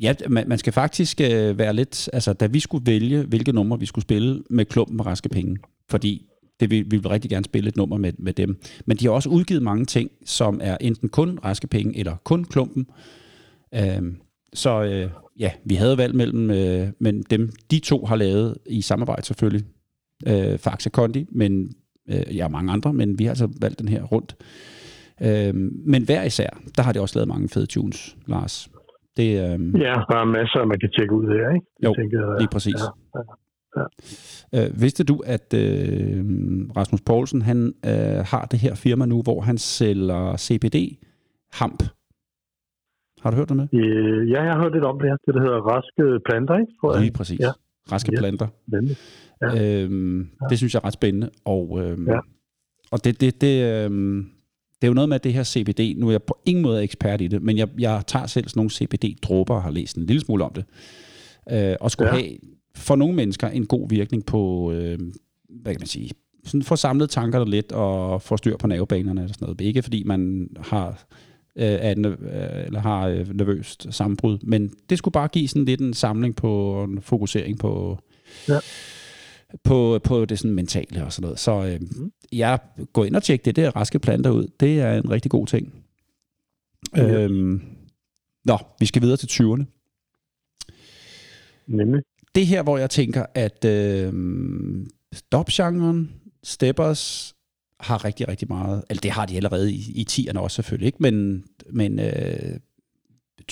ja, 0.01 0.15
man, 0.29 0.49
man 0.49 0.59
skal 0.59 0.73
faktisk 0.73 1.21
øh, 1.21 1.59
være 1.59 1.75
lidt... 1.75 2.11
Altså, 2.13 2.33
da 2.33 2.47
vi 2.47 2.61
skulle 2.61 2.87
vælge, 2.87 3.23
hvilke 3.23 3.53
numre 3.53 3.81
vi 3.81 3.87
skulle 3.87 4.03
spille 4.03 4.43
med 4.51 4.65
klumpen 4.65 5.01
og 5.01 5.07
raske 5.07 5.29
penge, 5.29 5.57
fordi 5.91 6.27
det 6.61 6.71
vi, 6.71 6.83
vi 6.83 6.97
vil 6.97 7.09
rigtig 7.09 7.31
gerne 7.31 7.45
spille 7.45 7.69
et 7.69 7.77
nummer 7.77 7.97
med, 7.97 8.13
med 8.19 8.33
dem. 8.33 8.61
Men 8.87 8.97
de 8.97 9.05
har 9.05 9.13
også 9.13 9.29
udgivet 9.29 9.63
mange 9.63 9.85
ting, 9.85 10.11
som 10.25 10.61
er 10.63 10.77
enten 10.81 11.09
kun 11.09 11.39
raske 11.45 11.67
penge 11.67 11.99
eller 11.99 12.17
kun 12.25 12.45
klumpen. 12.45 12.87
Øh, 13.75 14.03
så 14.55 14.83
øh, 14.83 15.11
ja, 15.39 15.51
vi 15.65 15.75
havde 15.75 15.99
valgt 15.99 16.17
mellem 16.17 16.51
øh, 16.51 16.89
men 16.99 17.23
dem, 17.23 17.53
de 17.71 17.79
to 17.79 18.05
har 18.05 18.17
lavet 18.17 18.57
i 18.67 18.83
samarbejde 18.83 19.27
selvfølgelig. 19.27 19.67
Øh, 20.27 20.59
Faxe 20.59 20.91
Kondi, 20.91 21.27
men 21.33 21.75
øh, 22.13 22.37
ja, 22.37 22.49
mange 22.49 22.73
andre, 22.73 22.93
men 22.93 23.19
vi 23.19 23.25
har 23.25 23.31
altså 23.31 23.49
valgt 23.61 23.79
den 23.79 23.89
her 23.89 24.03
rundt. 24.03 24.37
Øh, 25.23 25.55
men 25.93 26.05
hver 26.05 26.23
især, 26.23 26.51
der 26.77 26.83
har 26.83 26.93
de 26.93 27.01
også 27.01 27.19
lavet 27.19 27.29
mange 27.29 27.49
fede 27.49 27.67
tunes, 27.67 28.17
Lars. 28.27 28.69
Det, 29.17 29.29
øh, 29.29 29.59
Ja, 29.87 29.95
der 30.11 30.17
er 30.23 30.25
masser, 30.25 30.65
man 30.65 30.79
kan 30.81 30.91
tjekke 30.97 31.15
ud 31.15 31.27
her, 31.27 31.55
ikke? 31.55 31.67
Jo, 31.85 31.89
Jeg 31.89 31.97
tænker, 31.99 32.39
lige 32.39 32.49
præcis. 32.53 32.75
Ja, 33.15 33.21
ja, 33.77 33.85
ja. 34.53 34.65
Øh, 34.67 34.81
vidste 34.83 35.05
du, 35.05 35.17
at 35.27 35.55
øh, 35.55 36.25
Rasmus 36.77 37.01
Poulsen 37.01 37.43
han 37.43 37.73
øh, 37.87 38.21
har 38.33 38.45
det 38.51 38.59
her 38.59 38.75
firma 38.75 39.07
nu, 39.07 39.23
hvor 39.23 39.41
han 39.41 39.59
sælger 39.59 40.37
CBD-hamp? 40.37 41.83
Har 43.23 43.31
du 43.31 43.37
hørt 43.37 43.49
det 43.49 43.57
med? 43.57 43.67
Øh, 43.73 44.31
ja, 44.31 44.43
jeg 44.43 44.53
har 44.53 44.63
hørt 44.63 44.73
lidt 44.73 44.85
om 44.85 44.99
det 45.01 45.09
her. 45.11 45.17
Det, 45.27 45.35
der 45.35 45.41
hedder 45.41 45.61
raske 45.73 46.05
planter, 46.29 46.55
ikke? 46.59 46.73
Tror 46.81 46.93
jeg. 46.93 47.01
Lige 47.03 47.13
præcis. 47.19 47.41
Ja. 47.41 47.53
Raske 47.93 48.11
Ja, 48.15 48.19
planter. 48.21 48.47
nemlig. 48.67 48.97
Ja. 49.43 49.83
Øhm, 49.83 50.29
Det 50.51 50.59
synes 50.59 50.75
jeg 50.75 50.81
er 50.81 50.85
ret 50.87 50.93
spændende. 50.93 51.31
Og, 51.45 51.81
øhm, 51.83 52.09
Ja. 52.09 52.19
og 52.91 53.05
det, 53.05 53.21
det, 53.21 53.41
det, 53.41 53.63
øhm, 53.85 54.27
det 54.83 54.87
er 54.87 54.89
jo 54.89 54.95
noget 54.95 55.09
med 55.09 55.19
det 55.19 55.33
her 55.33 55.45
CBD. 55.45 55.95
Nu 55.99 56.07
er 56.07 56.11
jeg 56.11 56.23
på 56.23 56.39
ingen 56.47 56.63
måde 56.63 56.83
ekspert 56.83 57.21
i 57.21 57.27
det, 57.29 57.43
men 57.43 57.59
jeg, 57.59 57.69
jeg 57.79 58.03
tager 58.07 58.27
selv 58.27 58.49
sådan 58.49 58.59
nogle 58.59 58.71
CBD-dråber 58.71 59.55
og 59.55 59.63
har 59.63 59.71
læst 59.71 59.97
en 59.97 60.07
lille 60.07 60.21
smule 60.21 60.45
om 60.45 60.53
det. 60.53 60.65
Øh, 61.53 61.77
og 61.81 61.91
skulle 61.91 62.11
Ja. 62.11 62.17
ja. 62.17 62.23
have 62.23 62.37
for 62.77 62.97
nogle 62.97 63.15
mennesker 63.17 63.49
en 63.49 63.67
god 63.67 63.89
virkning 63.89 64.27
på, 64.27 64.73
øh, 64.73 64.99
hvad 65.63 65.73
kan 65.75 65.81
man 65.81 65.87
sige, 65.87 66.11
sådan 66.45 66.63
få 66.63 66.77
samlet 66.77 67.11
tankerne 67.11 67.51
lidt 67.51 67.73
og 67.73 68.23
få 68.23 68.37
styr 68.37 68.57
på 68.57 68.67
nervebanerne 68.67 69.21
eller 69.21 69.35
sådan 69.35 69.47
noget. 69.47 69.61
Ikke 69.61 69.83
fordi 69.83 70.03
man 70.07 70.49
har 70.61 71.07
øh, 71.57 71.65
er 71.67 71.95
øh, 72.09 72.67
eller 72.67 72.81
har 72.81 73.09
øh, 73.09 73.29
nervøst 73.29 73.87
sammenbrud, 73.91 74.39
men 74.43 74.73
det 74.91 74.99
skulle 74.99 75.13
bare 75.13 75.29
give 75.29 75.49
sådan 75.49 75.65
lidt 75.65 75.81
en 75.81 75.95
samling 75.95 76.37
på 76.37 76.83
en 76.89 77.03
fokusering 77.03 77.59
på 77.59 77.99
Ja. 78.49 78.59
på, 79.65 80.01
på 80.05 80.25
det 80.25 80.39
sådan 80.39 80.55
mentale 80.55 81.05
og 81.05 81.13
sådan 81.13 81.23
noget. 81.23 81.39
Så 81.39 81.65
øh, 81.67 81.81
mm. 81.81 82.13
jeg 82.33 82.59
går 82.93 83.05
ind 83.05 83.17
og 83.17 83.23
tjekker 83.23 83.45
det 83.45 83.57
der 83.57 83.77
raske 83.77 83.99
planter 83.99 84.31
ud. 84.31 84.49
Det 84.61 84.81
er 84.81 84.99
en 84.99 85.11
rigtig 85.11 85.31
god 85.31 85.47
ting. 85.47 85.85
Ja. 86.97 87.23
Øhm, 87.23 87.63
nå, 88.45 88.59
vi 88.81 88.87
skal 88.87 89.03
videre 89.03 89.17
til 89.17 89.27
20'erne. 89.27 89.65
Nemlig. 91.67 92.03
Det 92.35 92.47
her, 92.47 92.63
hvor 92.63 92.79
jeg 92.79 92.91
tænker, 92.91 93.27
at 93.35 93.65
øh, 93.65 94.13
stopgenren, 95.13 96.13
steppers, 96.43 97.34
har 97.81 98.05
rigtig, 98.05 98.29
rigtig 98.29 98.49
meget. 98.57 98.85
Eller 98.91 99.01
det 99.01 99.11
har 99.11 99.27
de 99.27 99.37
allerede 99.37 99.73
i, 99.73 99.81
i 100.01 100.05
10'erne 100.11 100.39
også 100.39 100.55
selvfølgelig, 100.55 100.87
ikke? 100.87 100.99
Men, 101.07 101.45
men 101.81 101.91
øh, 102.01 102.55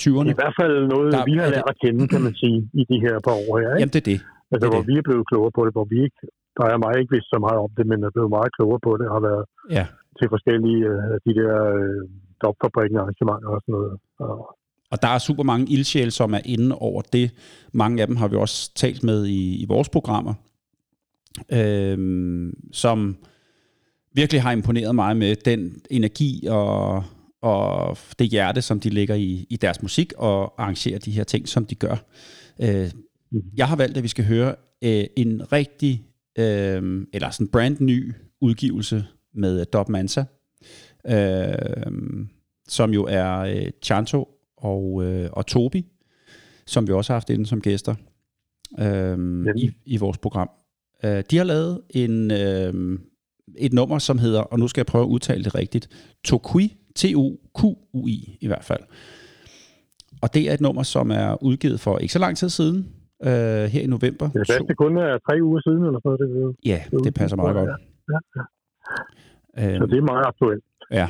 20'erne... 0.01 0.29
I 0.33 0.39
hvert 0.41 0.55
fald 0.61 0.75
noget, 0.93 1.07
Der- 1.13 1.25
vi 1.31 1.33
har 1.39 1.45
det- 1.45 1.55
lært 1.55 1.67
at 1.73 1.77
kende, 1.85 2.07
kan 2.13 2.21
man 2.27 2.35
sige, 2.41 2.57
i 2.81 2.83
de 2.91 2.97
her 3.05 3.15
par 3.27 3.35
år 3.43 3.51
her. 3.61 3.69
Ikke? 3.69 3.79
Jamen, 3.81 3.93
det 3.95 4.01
er 4.03 4.09
det. 4.13 4.19
Altså, 4.51 4.65
det 4.65 4.73
hvor 4.73 4.81
det. 4.83 4.87
vi 4.91 4.95
er 5.01 5.05
blevet 5.09 5.25
klogere 5.31 5.51
på 5.57 5.61
det, 5.65 5.73
hvor 5.77 5.87
vi 5.93 5.97
ikke, 6.07 6.19
der 6.57 6.65
er 6.73 6.77
mig 6.83 6.93
ikke 6.99 7.11
vidst 7.15 7.29
så 7.33 7.37
meget 7.45 7.59
om 7.65 7.71
det, 7.77 7.85
men 7.91 7.97
er 8.07 8.11
blevet 8.17 8.31
meget 8.37 8.51
klogere 8.57 8.81
på 8.87 8.91
det, 8.99 9.05
og 9.09 9.13
har 9.17 9.23
været 9.29 9.43
Ja. 9.77 9.85
til 10.19 10.27
forskellige 10.35 10.81
øh, 10.93 11.13
de 11.25 11.31
der 11.39 11.53
øh, 11.81 12.01
dopfabrikken 12.43 12.97
arrangementer 13.03 13.49
og 13.55 13.61
sådan 13.63 13.73
noget. 13.77 13.93
Og, 14.25 14.35
Og 14.93 14.97
der 15.03 15.09
er 15.15 15.19
super 15.29 15.43
mange 15.51 15.65
ildsjæle, 15.75 16.11
som 16.11 16.29
er 16.39 16.43
inde 16.55 16.69
over 16.89 17.01
det. 17.15 17.27
Mange 17.81 17.95
af 18.01 18.07
dem 18.09 18.15
har 18.21 18.27
vi 18.31 18.35
også 18.45 18.57
talt 18.83 19.01
med 19.09 19.19
i, 19.39 19.41
i 19.63 19.65
vores 19.73 19.89
programmer, 19.95 20.33
øhm, 21.59 22.53
som 22.73 23.17
virkelig 24.13 24.41
har 24.41 24.51
imponeret 24.51 24.95
mig 24.95 25.17
med 25.17 25.35
den 25.35 25.81
energi 25.89 26.45
og, 26.49 27.03
og 27.41 27.97
det 28.19 28.29
hjerte, 28.29 28.61
som 28.61 28.79
de 28.79 28.89
lægger 28.89 29.15
i, 29.15 29.47
i 29.49 29.55
deres 29.55 29.81
musik 29.81 30.13
og 30.17 30.61
arrangerer 30.61 30.99
de 30.99 31.11
her 31.11 31.23
ting, 31.23 31.47
som 31.47 31.65
de 31.65 31.75
gør. 31.75 31.95
Øh, 32.61 32.91
jeg 33.57 33.67
har 33.67 33.75
valgt, 33.75 33.97
at 33.97 34.03
vi 34.03 34.07
skal 34.07 34.25
høre 34.25 34.55
øh, 34.83 35.05
en 35.17 35.51
rigtig, 35.51 36.05
øh, 36.39 37.07
eller 37.13 37.29
sådan 37.29 37.47
brand 37.47 37.77
ny 37.79 38.13
udgivelse 38.41 39.05
med 39.33 39.65
Dob 39.65 39.89
Mansa, 39.89 40.23
øh, 41.07 42.25
som 42.67 42.93
jo 42.93 43.05
er 43.09 43.39
øh, 43.39 43.71
Chanto 43.81 44.27
og, 44.57 45.03
øh, 45.05 45.29
og 45.33 45.45
Tobi, 45.45 45.85
som 46.65 46.87
vi 46.87 46.93
også 46.93 47.13
har 47.13 47.15
haft 47.15 47.29
inde 47.29 47.45
som 47.45 47.61
gæster 47.61 47.95
øh, 48.79 49.47
i, 49.55 49.71
i 49.85 49.97
vores 49.97 50.17
program. 50.17 50.49
Øh, 51.03 51.23
de 51.31 51.37
har 51.37 51.43
lavet 51.43 51.81
en, 51.89 52.31
øh, 52.31 52.99
et 53.57 53.73
nummer, 53.73 53.99
som 53.99 54.17
hedder, 54.17 54.41
og 54.41 54.59
nu 54.59 54.67
skal 54.67 54.81
jeg 54.81 54.85
prøve 54.85 55.03
at 55.03 55.07
udtale 55.07 55.43
det 55.43 55.55
rigtigt, 55.55 55.89
Tokui, 56.25 56.77
T-O-Q-U-I 56.95 58.37
i 58.41 58.47
hvert 58.47 58.63
fald. 58.63 58.83
Og 60.21 60.33
det 60.33 60.49
er 60.49 60.53
et 60.53 60.61
nummer, 60.61 60.83
som 60.83 61.11
er 61.11 61.43
udgivet 61.43 61.79
for 61.79 61.97
ikke 61.97 62.13
så 62.13 62.19
lang 62.19 62.37
tid 62.37 62.49
siden, 62.49 62.77
øh, 63.23 63.31
her 63.73 63.81
i 63.81 63.87
november. 63.87 64.29
det 64.29 64.49
er 64.49 64.59
det 64.59 64.77
kun 64.77 64.97
er 64.97 65.17
tre 65.29 65.43
uger 65.43 65.61
siden, 65.61 65.83
eller 65.85 65.99
sådan 66.05 66.27
noget. 66.35 66.55
Det, 66.63 66.69
Ja, 66.69 66.83
det 67.03 67.13
passer 67.13 67.37
meget 67.37 67.55
godt. 67.55 67.69
Ja, 67.69 68.17
ja. 69.59 69.73
Øh, 69.73 69.79
Så 69.79 69.85
det 69.85 69.97
er 69.97 70.01
meget 70.01 70.25
aktuelt. 70.25 70.63
Ja. 70.91 71.09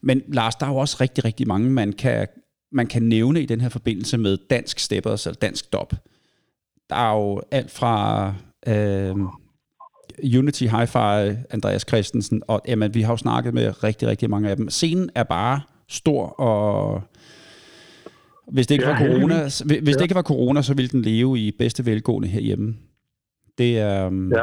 Men 0.00 0.22
Lars, 0.28 0.56
der 0.56 0.66
er 0.66 0.70
jo 0.70 0.76
også 0.76 0.96
rigtig, 1.00 1.24
rigtig 1.24 1.48
mange, 1.48 1.70
man 1.70 1.92
kan, 1.92 2.26
man 2.72 2.86
kan 2.86 3.02
nævne 3.02 3.42
i 3.42 3.46
den 3.46 3.60
her 3.60 3.68
forbindelse 3.68 4.18
med 4.18 4.38
dansk 4.50 4.78
steppers 4.78 5.26
eller 5.26 5.38
dansk 5.42 5.72
dop. 5.72 5.92
Der 6.90 6.96
er 6.96 7.14
jo 7.16 7.42
alt 7.50 7.70
fra 7.70 8.26
øh, 8.66 9.14
Unity 10.38 10.62
Hi-Fi, 10.62 11.36
Andreas 11.50 11.84
Christensen, 11.88 12.42
og 12.48 12.60
jamen, 12.68 12.94
vi 12.94 13.02
har 13.02 13.12
jo 13.12 13.16
snakket 13.16 13.54
med 13.54 13.84
rigtig, 13.84 14.08
rigtig 14.08 14.30
mange 14.30 14.50
af 14.50 14.56
dem. 14.56 14.70
Scenen 14.70 15.10
er 15.14 15.22
bare 15.22 15.60
stor, 15.88 16.26
og 16.26 17.02
hvis 18.52 18.66
det 18.66 18.74
ikke, 18.74 18.86
Ja, 18.88 18.92
var, 18.92 18.98
corona, 18.98 19.42
hvis 19.42 19.58
hvis 19.58 19.78
det 19.80 19.96
Ja. 19.96 20.02
ikke 20.02 20.14
var 20.14 20.22
corona, 20.22 20.62
så 20.62 20.74
ville 20.74 20.88
den 20.88 21.02
leve 21.02 21.38
i 21.38 21.50
bedste 21.58 21.86
velgående 21.86 22.28
herhjemme. 22.28 22.76
Det 23.58 23.78
er, 23.78 24.06
um, 24.06 24.32
Ja. 24.32 24.42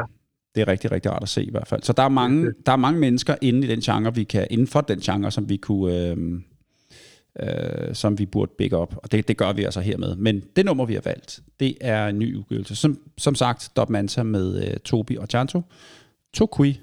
det 0.54 0.60
er 0.60 0.68
rigtig, 0.68 0.92
rigtig 0.92 1.10
rart 1.12 1.22
at 1.22 1.28
se 1.28 1.44
i 1.44 1.50
hvert 1.50 1.66
fald. 1.68 1.82
Så 1.82 1.92
der 1.92 2.02
er 2.02 2.08
mange, 2.08 2.52
der 2.66 2.72
er 2.72 2.76
mange 2.76 3.00
mennesker 3.00 3.34
inde 3.42 3.66
i 3.66 3.70
den 3.70 3.80
genre, 3.80 4.14
vi 4.14 4.24
kan, 4.24 4.46
inden 4.50 4.66
for 4.66 4.80
den 4.80 4.98
genre, 5.00 5.30
som 5.30 5.48
vi 5.48 5.56
kunne, 5.56 6.08
øhm, 6.10 6.42
øh, 7.40 7.94
som 7.94 8.18
vi 8.18 8.26
burde 8.26 8.52
big 8.58 8.72
op, 8.72 8.94
og 9.02 9.12
det, 9.12 9.28
det 9.28 9.36
gør 9.36 9.52
vi 9.52 9.64
altså 9.64 9.80
hermed. 9.80 10.16
Men 10.16 10.42
det 10.56 10.64
nummer, 10.64 10.84
vi 10.84 10.94
har 10.94 11.00
valgt, 11.00 11.40
det 11.60 11.76
er 11.80 12.06
en 12.06 12.18
ny 12.18 12.36
udgivelse. 12.36 12.76
Som, 12.76 12.98
som 13.18 13.34
sagt, 13.34 13.70
Dub 13.76 13.90
Manta 13.90 14.22
med 14.22 14.64
øh, 14.64 14.76
Tobi 14.76 15.16
og 15.16 15.26
Chanto. 15.26 15.62
Tokui. 16.34 16.80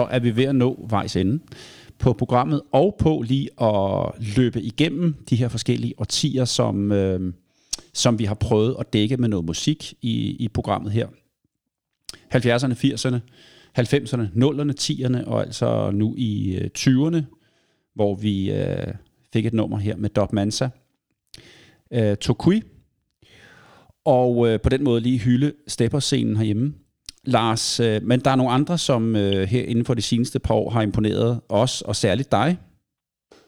Så 0.00 0.06
er 0.10 0.18
vi 0.18 0.36
ved 0.36 0.44
at 0.44 0.54
nå 0.54 0.86
vejs 0.88 1.16
ende 1.16 1.42
på 1.98 2.12
programmet, 2.12 2.62
og 2.72 2.96
på 2.98 3.22
lige 3.26 3.62
at 3.62 4.12
løbe 4.36 4.62
igennem 4.62 5.14
de 5.30 5.36
her 5.36 5.48
forskellige 5.48 5.94
årtier, 5.98 6.44
som, 6.44 6.92
øh, 6.92 7.32
som 7.92 8.18
vi 8.18 8.24
har 8.24 8.34
prøvet 8.34 8.76
at 8.78 8.92
dække 8.92 9.16
med 9.16 9.28
noget 9.28 9.44
musik 9.44 9.94
i, 10.02 10.36
i 10.44 10.48
programmet 10.48 10.92
her. 10.92 11.06
70'erne, 12.34 12.74
80'erne, 12.74 13.18
90'erne, 13.78 14.26
0'erne, 14.36 14.72
10'erne, 14.80 15.26
og 15.26 15.40
altså 15.42 15.90
nu 15.90 16.14
i 16.18 16.56
øh, 16.56 16.70
20'erne, 16.78 17.22
hvor 17.94 18.14
vi 18.14 18.52
øh, 18.52 18.94
fik 19.32 19.46
et 19.46 19.52
nummer 19.52 19.78
her 19.78 19.96
med 19.96 20.10
Dob 20.10 20.32
Mansa, 20.32 20.68
øh, 21.90 22.16
Tokui, 22.16 22.62
og 24.04 24.48
øh, 24.48 24.60
på 24.60 24.68
den 24.68 24.84
måde 24.84 25.00
lige 25.00 25.18
hylde 25.18 25.52
stepperscenen 25.66 26.36
herhjemme. 26.36 26.74
Lars, 27.24 27.80
øh, 27.80 28.02
men 28.02 28.20
der 28.20 28.30
er 28.30 28.36
nogle 28.36 28.52
andre, 28.52 28.78
som 28.78 29.16
øh, 29.16 29.42
her 29.52 29.64
inden 29.72 29.84
for 29.84 29.94
de 29.94 30.02
seneste 30.02 30.38
par 30.40 30.54
år 30.54 30.70
har 30.70 30.82
imponeret 30.82 31.40
os, 31.48 31.82
og 31.82 31.94
særligt 31.96 32.32
dig. 32.32 32.58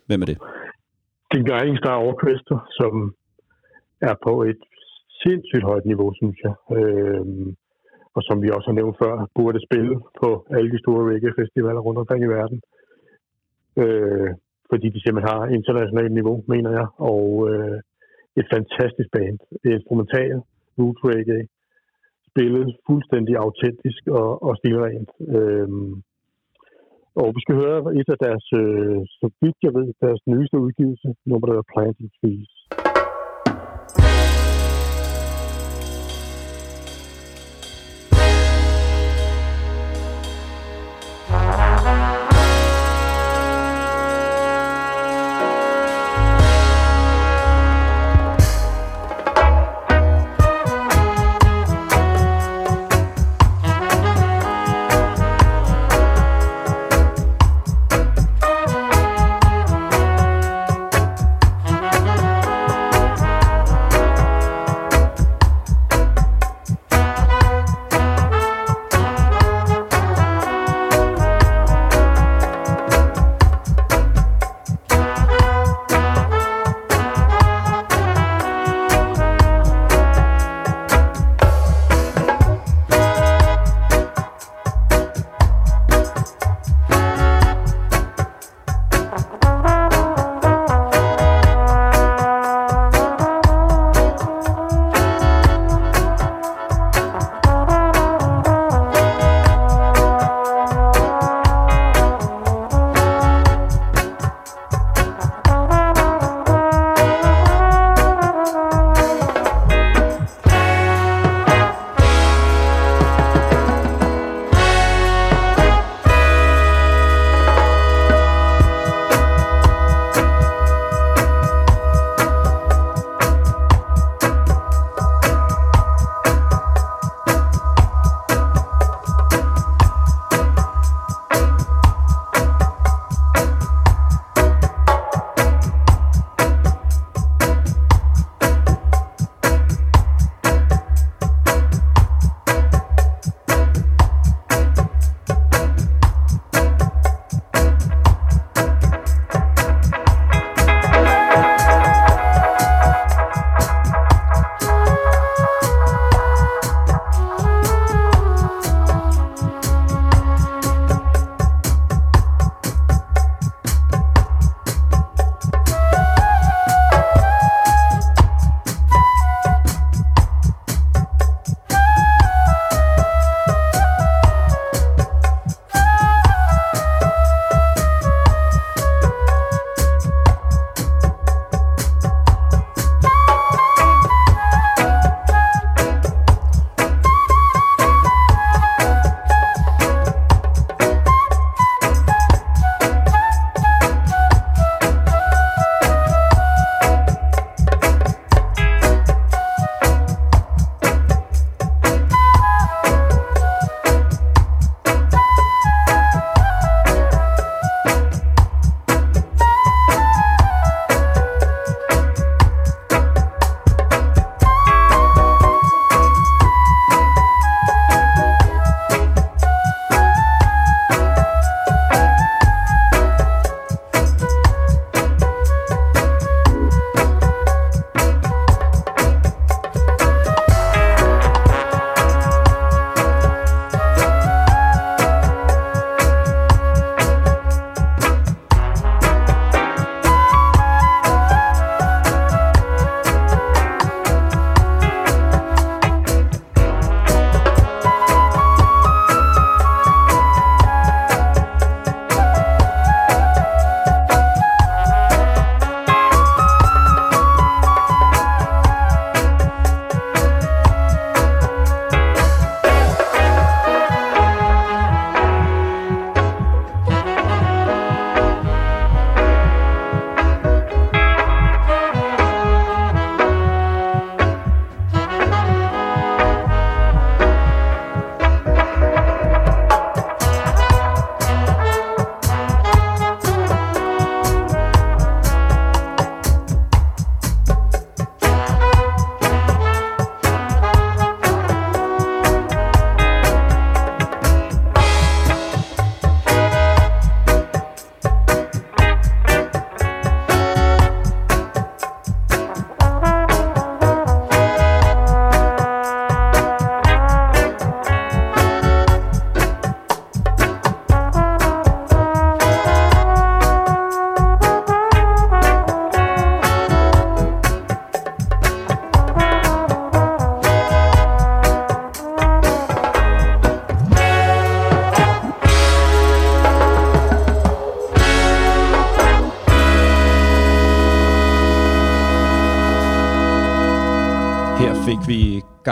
Hvem 0.06 0.22
er 0.22 0.26
det? 0.26 0.38
Det 1.30 1.38
er 1.40 1.48
Guiding 1.50 1.78
Star 1.78 1.98
Orchestra, 2.10 2.56
som 2.70 3.14
er 4.00 4.14
på 4.26 4.42
et 4.42 4.60
sindssygt 5.22 5.64
højt 5.70 5.86
niveau, 5.86 6.12
synes 6.20 6.38
jeg. 6.46 6.54
Øhm, 6.76 7.56
og 8.16 8.22
som 8.22 8.42
vi 8.42 8.48
også 8.56 8.66
har 8.70 8.78
nævnt 8.80 8.96
før, 9.02 9.28
burde 9.34 9.60
spille 9.66 9.94
på 10.20 10.46
alle 10.56 10.70
de 10.72 10.78
store 10.78 11.02
reggae-festivaler 11.10 11.80
rundt 11.80 11.98
omkring 11.98 12.22
i 12.24 12.32
verden. 12.38 12.58
Øh, 13.82 14.30
fordi 14.70 14.86
de 14.94 15.00
simpelthen 15.02 15.32
har 15.34 15.46
internationalt 15.58 16.12
niveau, 16.12 16.44
mener 16.48 16.70
jeg. 16.78 16.86
Og 17.12 17.24
øh, 17.50 17.78
et 18.40 18.46
fantastisk 18.54 19.08
band. 19.16 19.38
Instrumental, 19.64 20.36
root 20.78 20.98
reggae, 21.04 21.46
spillet 22.32 22.68
fuldstændig 22.88 23.34
autentisk 23.44 24.02
og, 24.20 24.42
og 24.46 24.52
stilrent. 24.60 25.10
Øhm, 25.36 25.92
og 27.20 27.28
vi 27.36 27.40
skal 27.44 27.56
høre 27.62 27.78
et 28.00 28.08
af 28.14 28.18
deres, 28.26 28.46
øh, 28.62 29.00
så 29.20 29.26
vidt 29.40 29.58
jeg 29.66 29.72
ved, 29.78 29.86
deres 30.04 30.22
nyeste 30.32 30.56
udgivelse, 30.66 31.08
nummer 31.28 31.46
der 31.46 31.52
hedder 31.54 31.72
Planting 31.72 32.10
Trees. 32.18 32.52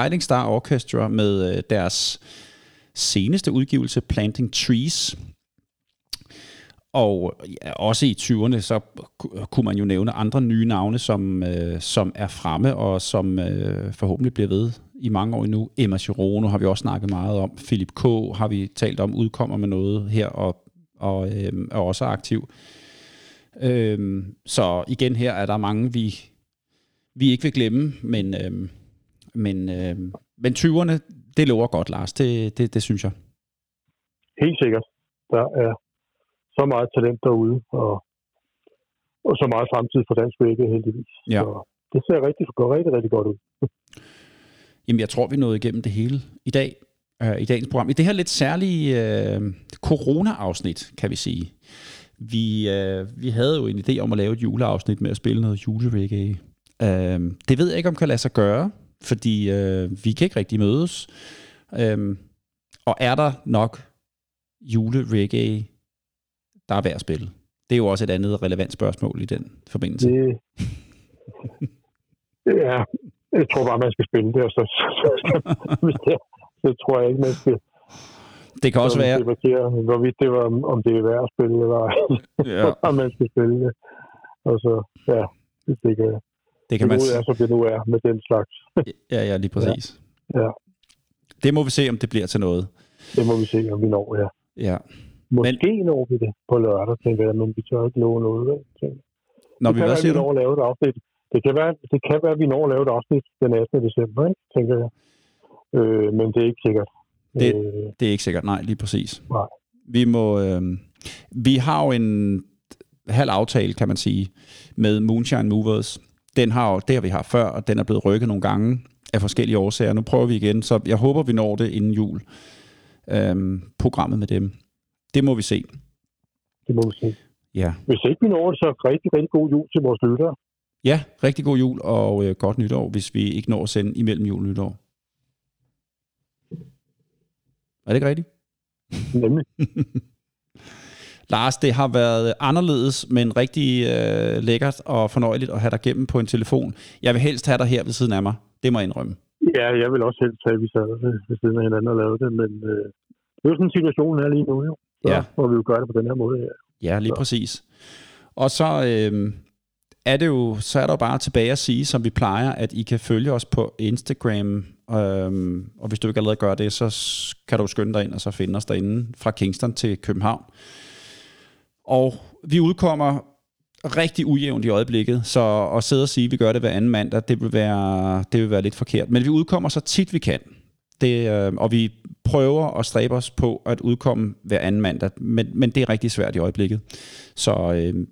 Guiding 0.00 0.22
Star 0.22 0.46
Orchestra 0.46 1.08
med 1.08 1.56
øh, 1.56 1.62
deres 1.70 2.20
seneste 2.94 3.52
udgivelse, 3.52 4.00
Planting 4.00 4.52
Trees. 4.52 5.18
Og 6.92 7.36
ja, 7.64 7.72
også 7.72 8.06
i 8.06 8.16
20'erne, 8.20 8.60
så 8.60 8.80
kunne 9.50 9.64
man 9.64 9.76
jo 9.76 9.84
nævne 9.84 10.12
andre 10.12 10.40
nye 10.40 10.64
navne, 10.64 10.98
som, 10.98 11.42
øh, 11.42 11.80
som 11.80 12.12
er 12.14 12.26
fremme, 12.26 12.76
og 12.76 13.02
som 13.02 13.38
øh, 13.38 13.92
forhåbentlig 13.92 14.34
bliver 14.34 14.48
ved 14.48 14.72
i 15.00 15.08
mange 15.08 15.36
år 15.36 15.44
endnu. 15.44 15.70
Emma 15.76 15.98
Chirono 15.98 16.48
har 16.48 16.58
vi 16.58 16.66
også 16.66 16.82
snakket 16.82 17.10
meget 17.10 17.38
om. 17.38 17.58
Philip 17.66 17.92
K. 17.94 18.02
har 18.34 18.48
vi 18.48 18.68
talt 18.76 19.00
om, 19.00 19.14
udkommer 19.14 19.56
med 19.56 19.68
noget 19.68 20.10
her, 20.10 20.26
og, 20.26 20.56
og 20.98 21.28
øh, 21.28 21.52
er 21.70 21.78
også 21.78 22.04
aktiv. 22.04 22.48
Øh, 23.62 24.24
så 24.46 24.84
igen 24.88 25.16
her 25.16 25.32
er 25.32 25.46
der 25.46 25.56
mange, 25.56 25.92
vi, 25.92 26.20
vi 27.14 27.30
ikke 27.30 27.42
vil 27.42 27.52
glemme, 27.52 27.92
men, 28.02 28.34
øh, 28.34 28.68
men, 29.34 29.56
øh, 29.68 29.96
men 30.44 30.52
20'erne, 30.60 30.94
det 31.36 31.48
lover 31.48 31.66
godt, 31.66 31.90
Lars. 31.90 32.12
Det, 32.12 32.58
det, 32.58 32.74
det 32.74 32.82
synes 32.82 33.04
jeg. 33.04 33.12
Helt 34.42 34.58
sikkert. 34.62 34.84
Der 35.34 35.44
er 35.62 35.72
så 36.58 36.62
meget 36.72 36.88
talent 36.96 37.20
derude, 37.26 37.56
og, 37.80 37.92
og 39.28 39.34
så 39.40 39.46
meget 39.54 39.68
fremtid 39.72 40.02
for 40.08 40.14
dansk 40.20 40.36
reggae, 40.40 40.72
heldigvis. 40.74 41.12
Ja. 41.34 41.40
Så 41.42 41.50
det 41.92 42.00
ser 42.06 42.18
rigtig, 42.28 42.46
rigtig, 42.76 42.92
rigtig 42.96 43.10
godt 43.16 43.26
ud. 43.30 43.38
Jamen, 44.86 45.00
jeg 45.00 45.08
tror, 45.08 45.26
vi 45.26 45.36
nåede 45.36 45.56
igennem 45.56 45.82
det 45.82 45.92
hele 45.92 46.18
i 46.44 46.50
dag, 46.50 46.70
øh, 47.22 47.40
i 47.40 47.44
dagens 47.44 47.68
program. 47.70 47.88
I 47.88 47.92
det 47.92 48.04
her 48.04 48.12
lidt 48.12 48.28
særlige 48.28 48.86
øh, 49.02 49.40
corona-afsnit, 49.88 50.92
kan 50.98 51.10
vi 51.10 51.16
sige. 51.16 51.52
Vi, 52.32 52.46
øh, 52.70 53.06
vi 53.22 53.28
havde 53.28 53.56
jo 53.60 53.66
en 53.66 53.78
idé 53.78 53.98
om 53.98 54.12
at 54.12 54.18
lave 54.18 54.32
et 54.32 54.42
juleafsnit 54.42 55.00
med 55.00 55.10
at 55.10 55.16
spille 55.16 55.42
noget 55.42 55.66
julereggae. 55.66 56.36
Øh, 56.82 57.20
det 57.48 57.58
ved 57.58 57.68
jeg 57.68 57.76
ikke, 57.76 57.88
om 57.88 57.94
kan 57.94 58.08
lade 58.08 58.18
sig 58.18 58.32
gøre, 58.32 58.70
fordi 59.02 59.50
øh, 59.50 59.90
vi 60.04 60.12
kan 60.12 60.24
ikke 60.24 60.38
rigtig 60.38 60.58
mødes. 60.58 61.06
Øh, 61.80 62.16
og 62.86 62.94
er 63.00 63.14
der 63.14 63.32
nok 63.44 63.78
julereggae, 64.60 65.64
der 66.68 66.74
er 66.74 66.82
værd 66.82 66.94
at 66.94 67.00
spille? 67.00 67.26
Det 67.70 67.74
er 67.74 67.82
jo 67.84 67.86
også 67.86 68.04
et 68.04 68.10
andet 68.10 68.42
relevant 68.42 68.72
spørgsmål 68.72 69.22
i 69.22 69.24
den 69.24 69.52
forbindelse. 69.70 70.08
Det, 70.08 70.38
ja, 72.66 72.76
jeg 73.32 73.46
tror 73.52 73.64
bare, 73.68 73.78
man 73.78 73.92
skal 73.92 74.06
spille 74.10 74.32
det, 74.32 74.42
og 74.46 74.50
så, 74.50 74.62
så, 74.78 74.86
så, 75.00 75.10
så, 76.06 76.16
så, 76.62 76.68
tror 76.82 77.00
jeg 77.00 77.08
ikke, 77.10 77.20
man 77.20 77.34
skal 77.40 77.56
Det 78.62 78.72
kan 78.72 78.82
også 78.82 78.98
så 78.98 79.02
være... 79.04 79.18
debattere, 79.18 79.70
hvorvidt 79.88 80.16
det 80.22 80.30
var, 80.32 80.44
om 80.72 80.82
det 80.82 80.92
er 80.96 81.02
værd 81.10 81.22
at 81.26 81.32
spille, 81.34 81.56
eller 81.64 81.82
Ja. 82.54 82.64
om 82.88 82.94
man 82.94 83.10
skal 83.14 83.26
spille 83.32 83.56
det. 83.64 83.72
Og 84.44 84.54
så, 84.64 84.72
ja, 85.08 85.22
det 85.66 85.74
tænker 85.84 86.04
jeg. 86.10 86.20
Det 86.70 86.78
kan 86.78 86.88
man 86.88 86.98
nu 86.98 87.04
s- 87.04 87.14
er, 87.16 87.22
som 87.28 87.36
det 87.40 87.50
nu 87.50 87.58
er, 87.72 87.78
med 87.92 88.00
den 88.08 88.20
slags. 88.28 88.52
Ja, 89.14 89.20
ja, 89.30 89.36
lige 89.36 89.52
præcis. 89.56 89.84
Ja, 90.34 90.48
Det 91.44 91.54
må 91.54 91.60
vi 91.68 91.70
se, 91.78 91.82
om 91.92 91.96
det 92.02 92.08
bliver 92.10 92.26
til 92.26 92.40
noget. 92.40 92.62
det 93.16 93.26
må 93.26 93.34
vi 93.42 93.46
se, 93.54 93.60
om 93.72 93.78
vi 93.82 93.88
når, 93.88 94.06
ja. 94.22 94.28
Ja. 94.70 94.76
Måske 95.30 95.70
men, 95.76 95.86
når 95.90 96.06
vi 96.10 96.14
det 96.24 96.32
på 96.50 96.56
lørdag, 96.58 96.96
tænker 97.04 97.22
jeg, 97.28 97.34
men 97.40 97.48
vi 97.56 97.62
tør 97.70 97.86
ikke 97.88 98.00
love 98.04 98.20
noget. 98.28 98.58
Tænker. 98.80 99.00
Når 99.60 99.70
det 99.70 99.74
vi, 99.76 99.78
kan 99.80 99.86
hvad 99.88 99.94
være, 99.96 99.96
siger 100.02 100.12
vi 100.12 100.18
du? 100.18 100.22
når 100.22 100.30
at 100.30 100.36
lave 100.42 100.52
et 100.58 100.62
afsnit. 100.68 100.96
Det 101.32 101.40
kan, 101.44 101.54
være, 101.60 101.72
det 101.92 102.00
kan 102.08 102.18
være, 102.22 102.32
at 102.36 102.38
vi 102.42 102.46
når 102.52 102.62
at 102.66 102.70
lave 102.74 102.82
et 102.88 102.92
afsnit 102.96 103.24
den 103.42 103.50
18. 103.54 103.84
december, 103.86 104.22
ikke? 104.30 104.40
tænker 104.56 104.74
jeg. 104.82 104.88
Øh, 105.78 106.08
men 106.18 106.26
det 106.32 106.40
er 106.44 106.48
ikke 106.52 106.62
sikkert. 106.68 106.88
Det, 107.40 107.48
Øh, 107.56 107.86
det 108.00 108.04
er 108.08 108.12
ikke 108.14 108.22
sikkert, 108.28 108.44
nej, 108.44 108.60
lige 108.62 108.76
præcis. 108.82 109.10
Nej. 109.30 109.48
Vi 109.96 110.02
må... 110.04 110.24
Øh, 110.40 110.62
vi 111.48 111.54
har 111.66 111.84
jo 111.84 111.90
en 111.92 112.08
halv 113.08 113.30
aftale, 113.30 113.72
kan 113.74 113.88
man 113.88 113.96
sige, 113.96 114.28
med 114.76 115.00
Moonshine 115.00 115.48
Movers. 115.48 116.00
Den 116.36 116.50
har 116.50 116.72
jo, 116.72 116.80
det 116.88 116.96
har 116.96 117.02
vi 117.02 117.08
haft 117.08 117.30
før, 117.30 117.44
og 117.44 117.68
den 117.68 117.78
er 117.78 117.84
blevet 117.84 118.04
rykket 118.04 118.28
nogle 118.28 118.40
gange 118.40 118.78
af 119.14 119.20
forskellige 119.20 119.58
årsager. 119.58 119.92
Nu 119.92 120.02
prøver 120.02 120.26
vi 120.26 120.36
igen, 120.36 120.62
så 120.62 120.80
jeg 120.86 120.96
håber, 120.96 121.22
vi 121.22 121.32
når 121.32 121.56
det 121.56 121.70
inden 121.70 121.90
jul. 121.90 122.20
Øhm, 123.10 123.62
programmet 123.78 124.18
med 124.18 124.26
dem. 124.26 124.52
Det 125.14 125.24
må 125.24 125.34
vi 125.34 125.42
se. 125.42 125.64
Det 126.66 126.74
må 126.74 126.82
vi 126.90 126.96
se. 127.00 127.16
Ja. 127.54 127.74
Hvis 127.86 128.00
ikke 128.08 128.20
vi 128.20 128.28
når 128.28 128.50
det, 128.50 128.58
så 128.58 128.68
rigtig, 128.84 129.12
rigtig 129.12 129.30
god 129.30 129.50
jul 129.50 129.66
til 129.72 129.80
vores 129.82 130.00
lyttere. 130.02 130.34
Ja, 130.84 131.00
rigtig 131.24 131.44
god 131.44 131.58
jul 131.58 131.80
og 131.84 132.24
øh, 132.24 132.34
godt 132.38 132.58
nytår, 132.58 132.88
hvis 132.88 133.14
vi 133.14 133.30
ikke 133.30 133.50
når 133.50 133.62
at 133.62 133.68
sende 133.68 133.92
imellem 133.92 134.26
jul 134.26 134.42
og 134.42 134.48
nytår. 134.48 134.76
Er 137.86 137.88
det 137.88 137.94
ikke 137.94 138.08
rigtigt? 138.08 138.28
Nemlig. 139.14 139.46
Lars, 141.30 141.56
det 141.56 141.72
har 141.72 141.88
været 141.88 142.34
anderledes, 142.40 143.06
men 143.10 143.36
rigtig 143.36 143.70
øh, 143.94 144.42
lækkert 144.48 144.76
og 144.96 145.10
fornøjeligt 145.10 145.50
at 145.50 145.60
have 145.60 145.70
dig 145.70 145.80
gennem 145.82 146.06
på 146.06 146.18
en 146.18 146.26
telefon. 146.26 146.74
Jeg 147.02 147.14
vil 147.14 147.20
helst 147.28 147.46
have 147.46 147.58
dig 147.58 147.66
her 147.66 147.82
ved 147.84 147.92
siden 147.92 148.12
af 148.12 148.22
mig. 148.22 148.34
Det 148.62 148.72
må 148.72 148.78
jeg 148.78 148.84
indrømme. 148.88 149.14
Ja, 149.58 149.66
jeg 149.82 149.92
vil 149.92 150.02
også 150.02 150.18
helst 150.24 150.40
have, 150.46 150.54
at 150.54 150.62
vi 150.64 150.68
sad 150.74 150.86
ved, 151.04 151.14
ved 151.28 151.36
siden 151.40 151.56
af 151.58 151.62
hinanden 151.66 151.88
og 151.92 151.96
lavede 152.02 152.18
det, 152.24 152.30
men 152.40 152.50
øh, 152.70 152.84
det 153.38 153.44
er 153.44 153.48
jo 153.52 153.56
sådan, 153.56 153.76
situationen 153.78 154.18
er 154.24 154.28
lige 154.34 154.46
nu, 154.50 154.56
jo. 154.68 154.76
Så 155.02 155.08
Ja. 155.12 155.22
må 155.38 155.48
vi 155.48 155.54
jo 155.54 155.62
gøre 155.66 155.80
det 155.80 155.88
på 155.92 155.96
den 155.98 156.06
her 156.06 156.14
måde. 156.14 156.36
Ja. 156.46 156.52
Ja, 156.88 156.98
lige 156.98 157.12
præcis. 157.16 157.64
Og 158.36 158.50
så 158.50 158.68
øh, 158.90 159.32
er 160.04 160.16
det 160.16 160.26
jo, 160.26 160.56
så 160.60 160.80
er 160.80 160.86
der 160.86 160.92
jo 160.92 160.96
bare 160.96 161.18
tilbage 161.18 161.52
at 161.52 161.58
sige, 161.58 161.84
som 161.84 162.04
vi 162.04 162.10
plejer, 162.10 162.52
at 162.52 162.72
I 162.72 162.82
kan 162.82 163.00
følge 163.00 163.32
os 163.32 163.44
på 163.44 163.74
Instagram. 163.78 164.56
Øh, 164.90 165.30
og 165.80 165.88
hvis 165.88 165.98
du 165.98 166.08
ikke 166.08 166.18
allerede 166.18 166.36
gør 166.36 166.54
det, 166.54 166.72
så 166.72 166.86
kan 167.48 167.58
du 167.58 167.66
skynde 167.66 167.94
dig 167.94 168.04
ind 168.04 168.12
og 168.14 168.20
så 168.20 168.30
finde 168.30 168.56
os 168.56 168.64
derinde 168.64 169.06
fra 169.16 169.30
Kingston 169.30 169.72
til 169.72 169.98
København. 169.98 170.42
Og 171.86 172.14
vi 172.48 172.60
udkommer 172.60 173.24
rigtig 173.84 174.26
ujævnt 174.26 174.64
i 174.64 174.68
øjeblikket, 174.68 175.26
så 175.26 175.70
at 175.76 175.84
sidde 175.84 176.02
og 176.02 176.08
sige, 176.08 176.24
at 176.24 176.30
vi 176.30 176.36
gør 176.36 176.52
det 176.52 176.62
hver 176.62 176.70
anden 176.70 176.90
mandag, 176.90 177.22
det 177.28 177.40
vil 177.40 177.52
være, 177.52 178.24
det 178.32 178.40
vil 178.40 178.50
være 178.50 178.62
lidt 178.62 178.74
forkert. 178.74 179.10
Men 179.10 179.24
vi 179.24 179.28
udkommer 179.28 179.68
så 179.68 179.80
tit 179.80 180.12
vi 180.12 180.18
kan. 180.18 180.40
Det, 181.00 181.30
øh, 181.30 181.52
og 181.56 181.72
vi 181.72 181.92
prøver 182.24 182.78
at 182.78 182.86
stræbe 182.86 183.14
os 183.14 183.30
på 183.30 183.62
at 183.66 183.80
udkomme 183.80 184.34
hver 184.44 184.58
anden 184.58 184.80
mandag, 184.80 185.10
men, 185.16 185.46
men 185.54 185.70
det 185.70 185.82
er 185.82 185.88
rigtig 185.88 186.10
svært 186.10 186.36
i 186.36 186.38
øjeblikket. 186.38 186.80
Så, 187.36 187.72
øh, 187.72 188.06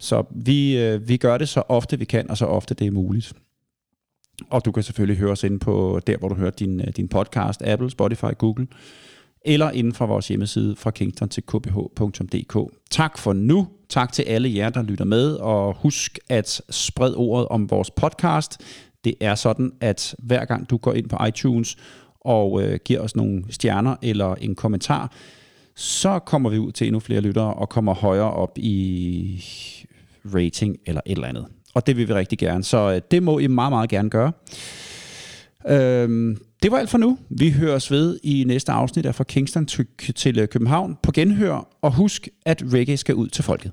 så 0.00 0.24
vi, 0.30 0.78
øh, 0.78 1.08
vi 1.08 1.16
gør 1.16 1.38
det 1.38 1.48
så 1.48 1.62
ofte 1.68 1.98
vi 1.98 2.04
kan, 2.04 2.30
og 2.30 2.36
så 2.36 2.46
ofte 2.46 2.74
det 2.74 2.86
er 2.86 2.90
muligt. 2.90 3.32
Og 4.50 4.64
du 4.64 4.72
kan 4.72 4.82
selvfølgelig 4.82 5.18
høre 5.18 5.30
os 5.30 5.44
inde 5.44 5.58
på 5.58 6.00
der, 6.06 6.16
hvor 6.16 6.28
du 6.28 6.34
hører 6.34 6.50
din, 6.50 6.80
øh, 6.80 6.86
din 6.96 7.08
podcast, 7.08 7.62
Apple, 7.62 7.90
Spotify, 7.90 8.32
Google, 8.38 8.66
eller 9.44 9.70
inden 9.70 9.94
fra 9.94 10.06
vores 10.06 10.28
hjemmeside 10.28 10.76
fra 10.76 10.90
kingston 10.90 11.28
til 11.28 11.42
kbh.dk. 11.42 12.72
Tak 12.90 13.18
for 13.18 13.32
nu. 13.32 13.68
Tak 13.88 14.12
til 14.12 14.22
alle 14.22 14.54
jer, 14.54 14.68
der 14.68 14.82
lytter 14.82 15.04
med, 15.04 15.34
og 15.34 15.74
husk 15.74 16.18
at 16.28 16.62
sprede 16.70 17.16
ordet 17.16 17.48
om 17.48 17.70
vores 17.70 17.90
podcast. 17.90 18.60
Det 19.04 19.14
er 19.20 19.34
sådan, 19.34 19.72
at 19.80 20.14
hver 20.18 20.44
gang 20.44 20.70
du 20.70 20.76
går 20.76 20.92
ind 20.92 21.08
på 21.08 21.24
iTunes 21.24 21.76
og 22.20 22.62
øh, 22.62 22.78
giver 22.84 23.00
os 23.00 23.16
nogle 23.16 23.44
stjerner 23.50 23.96
eller 24.02 24.34
en 24.34 24.54
kommentar, 24.54 25.12
så 25.76 26.18
kommer 26.18 26.50
vi 26.50 26.58
ud 26.58 26.72
til 26.72 26.86
endnu 26.86 27.00
flere 27.00 27.20
lyttere 27.20 27.54
og 27.54 27.68
kommer 27.68 27.94
højere 27.94 28.30
op 28.30 28.58
i 28.58 29.44
rating 30.34 30.76
eller 30.86 31.00
et 31.06 31.12
eller 31.12 31.28
andet. 31.28 31.46
Og 31.74 31.86
det 31.86 31.96
vil 31.96 32.08
vi 32.08 32.14
rigtig 32.14 32.38
gerne. 32.38 32.64
Så 32.64 32.92
øh, 32.94 33.00
det 33.10 33.22
må 33.22 33.38
I 33.38 33.46
meget, 33.46 33.72
meget 33.72 33.90
gerne 33.90 34.10
gøre. 34.10 34.32
Øhm, 35.68 36.36
det 36.62 36.70
var 36.70 36.78
alt 36.78 36.90
for 36.90 36.98
nu. 36.98 37.18
Vi 37.30 37.50
høres 37.50 37.90
ved 37.90 38.18
i 38.22 38.44
næste 38.44 38.72
afsnit 38.72 39.06
af 39.06 39.14
Fra 39.14 39.24
Kingston 39.24 39.66
til, 39.66 40.38
øh, 40.38 40.48
København 40.48 40.98
på 41.02 41.12
genhør. 41.12 41.68
Og 41.82 41.94
husk, 41.94 42.28
at 42.46 42.62
reggae 42.72 42.96
skal 42.96 43.14
ud 43.14 43.28
til 43.28 43.44
folket. 43.44 43.72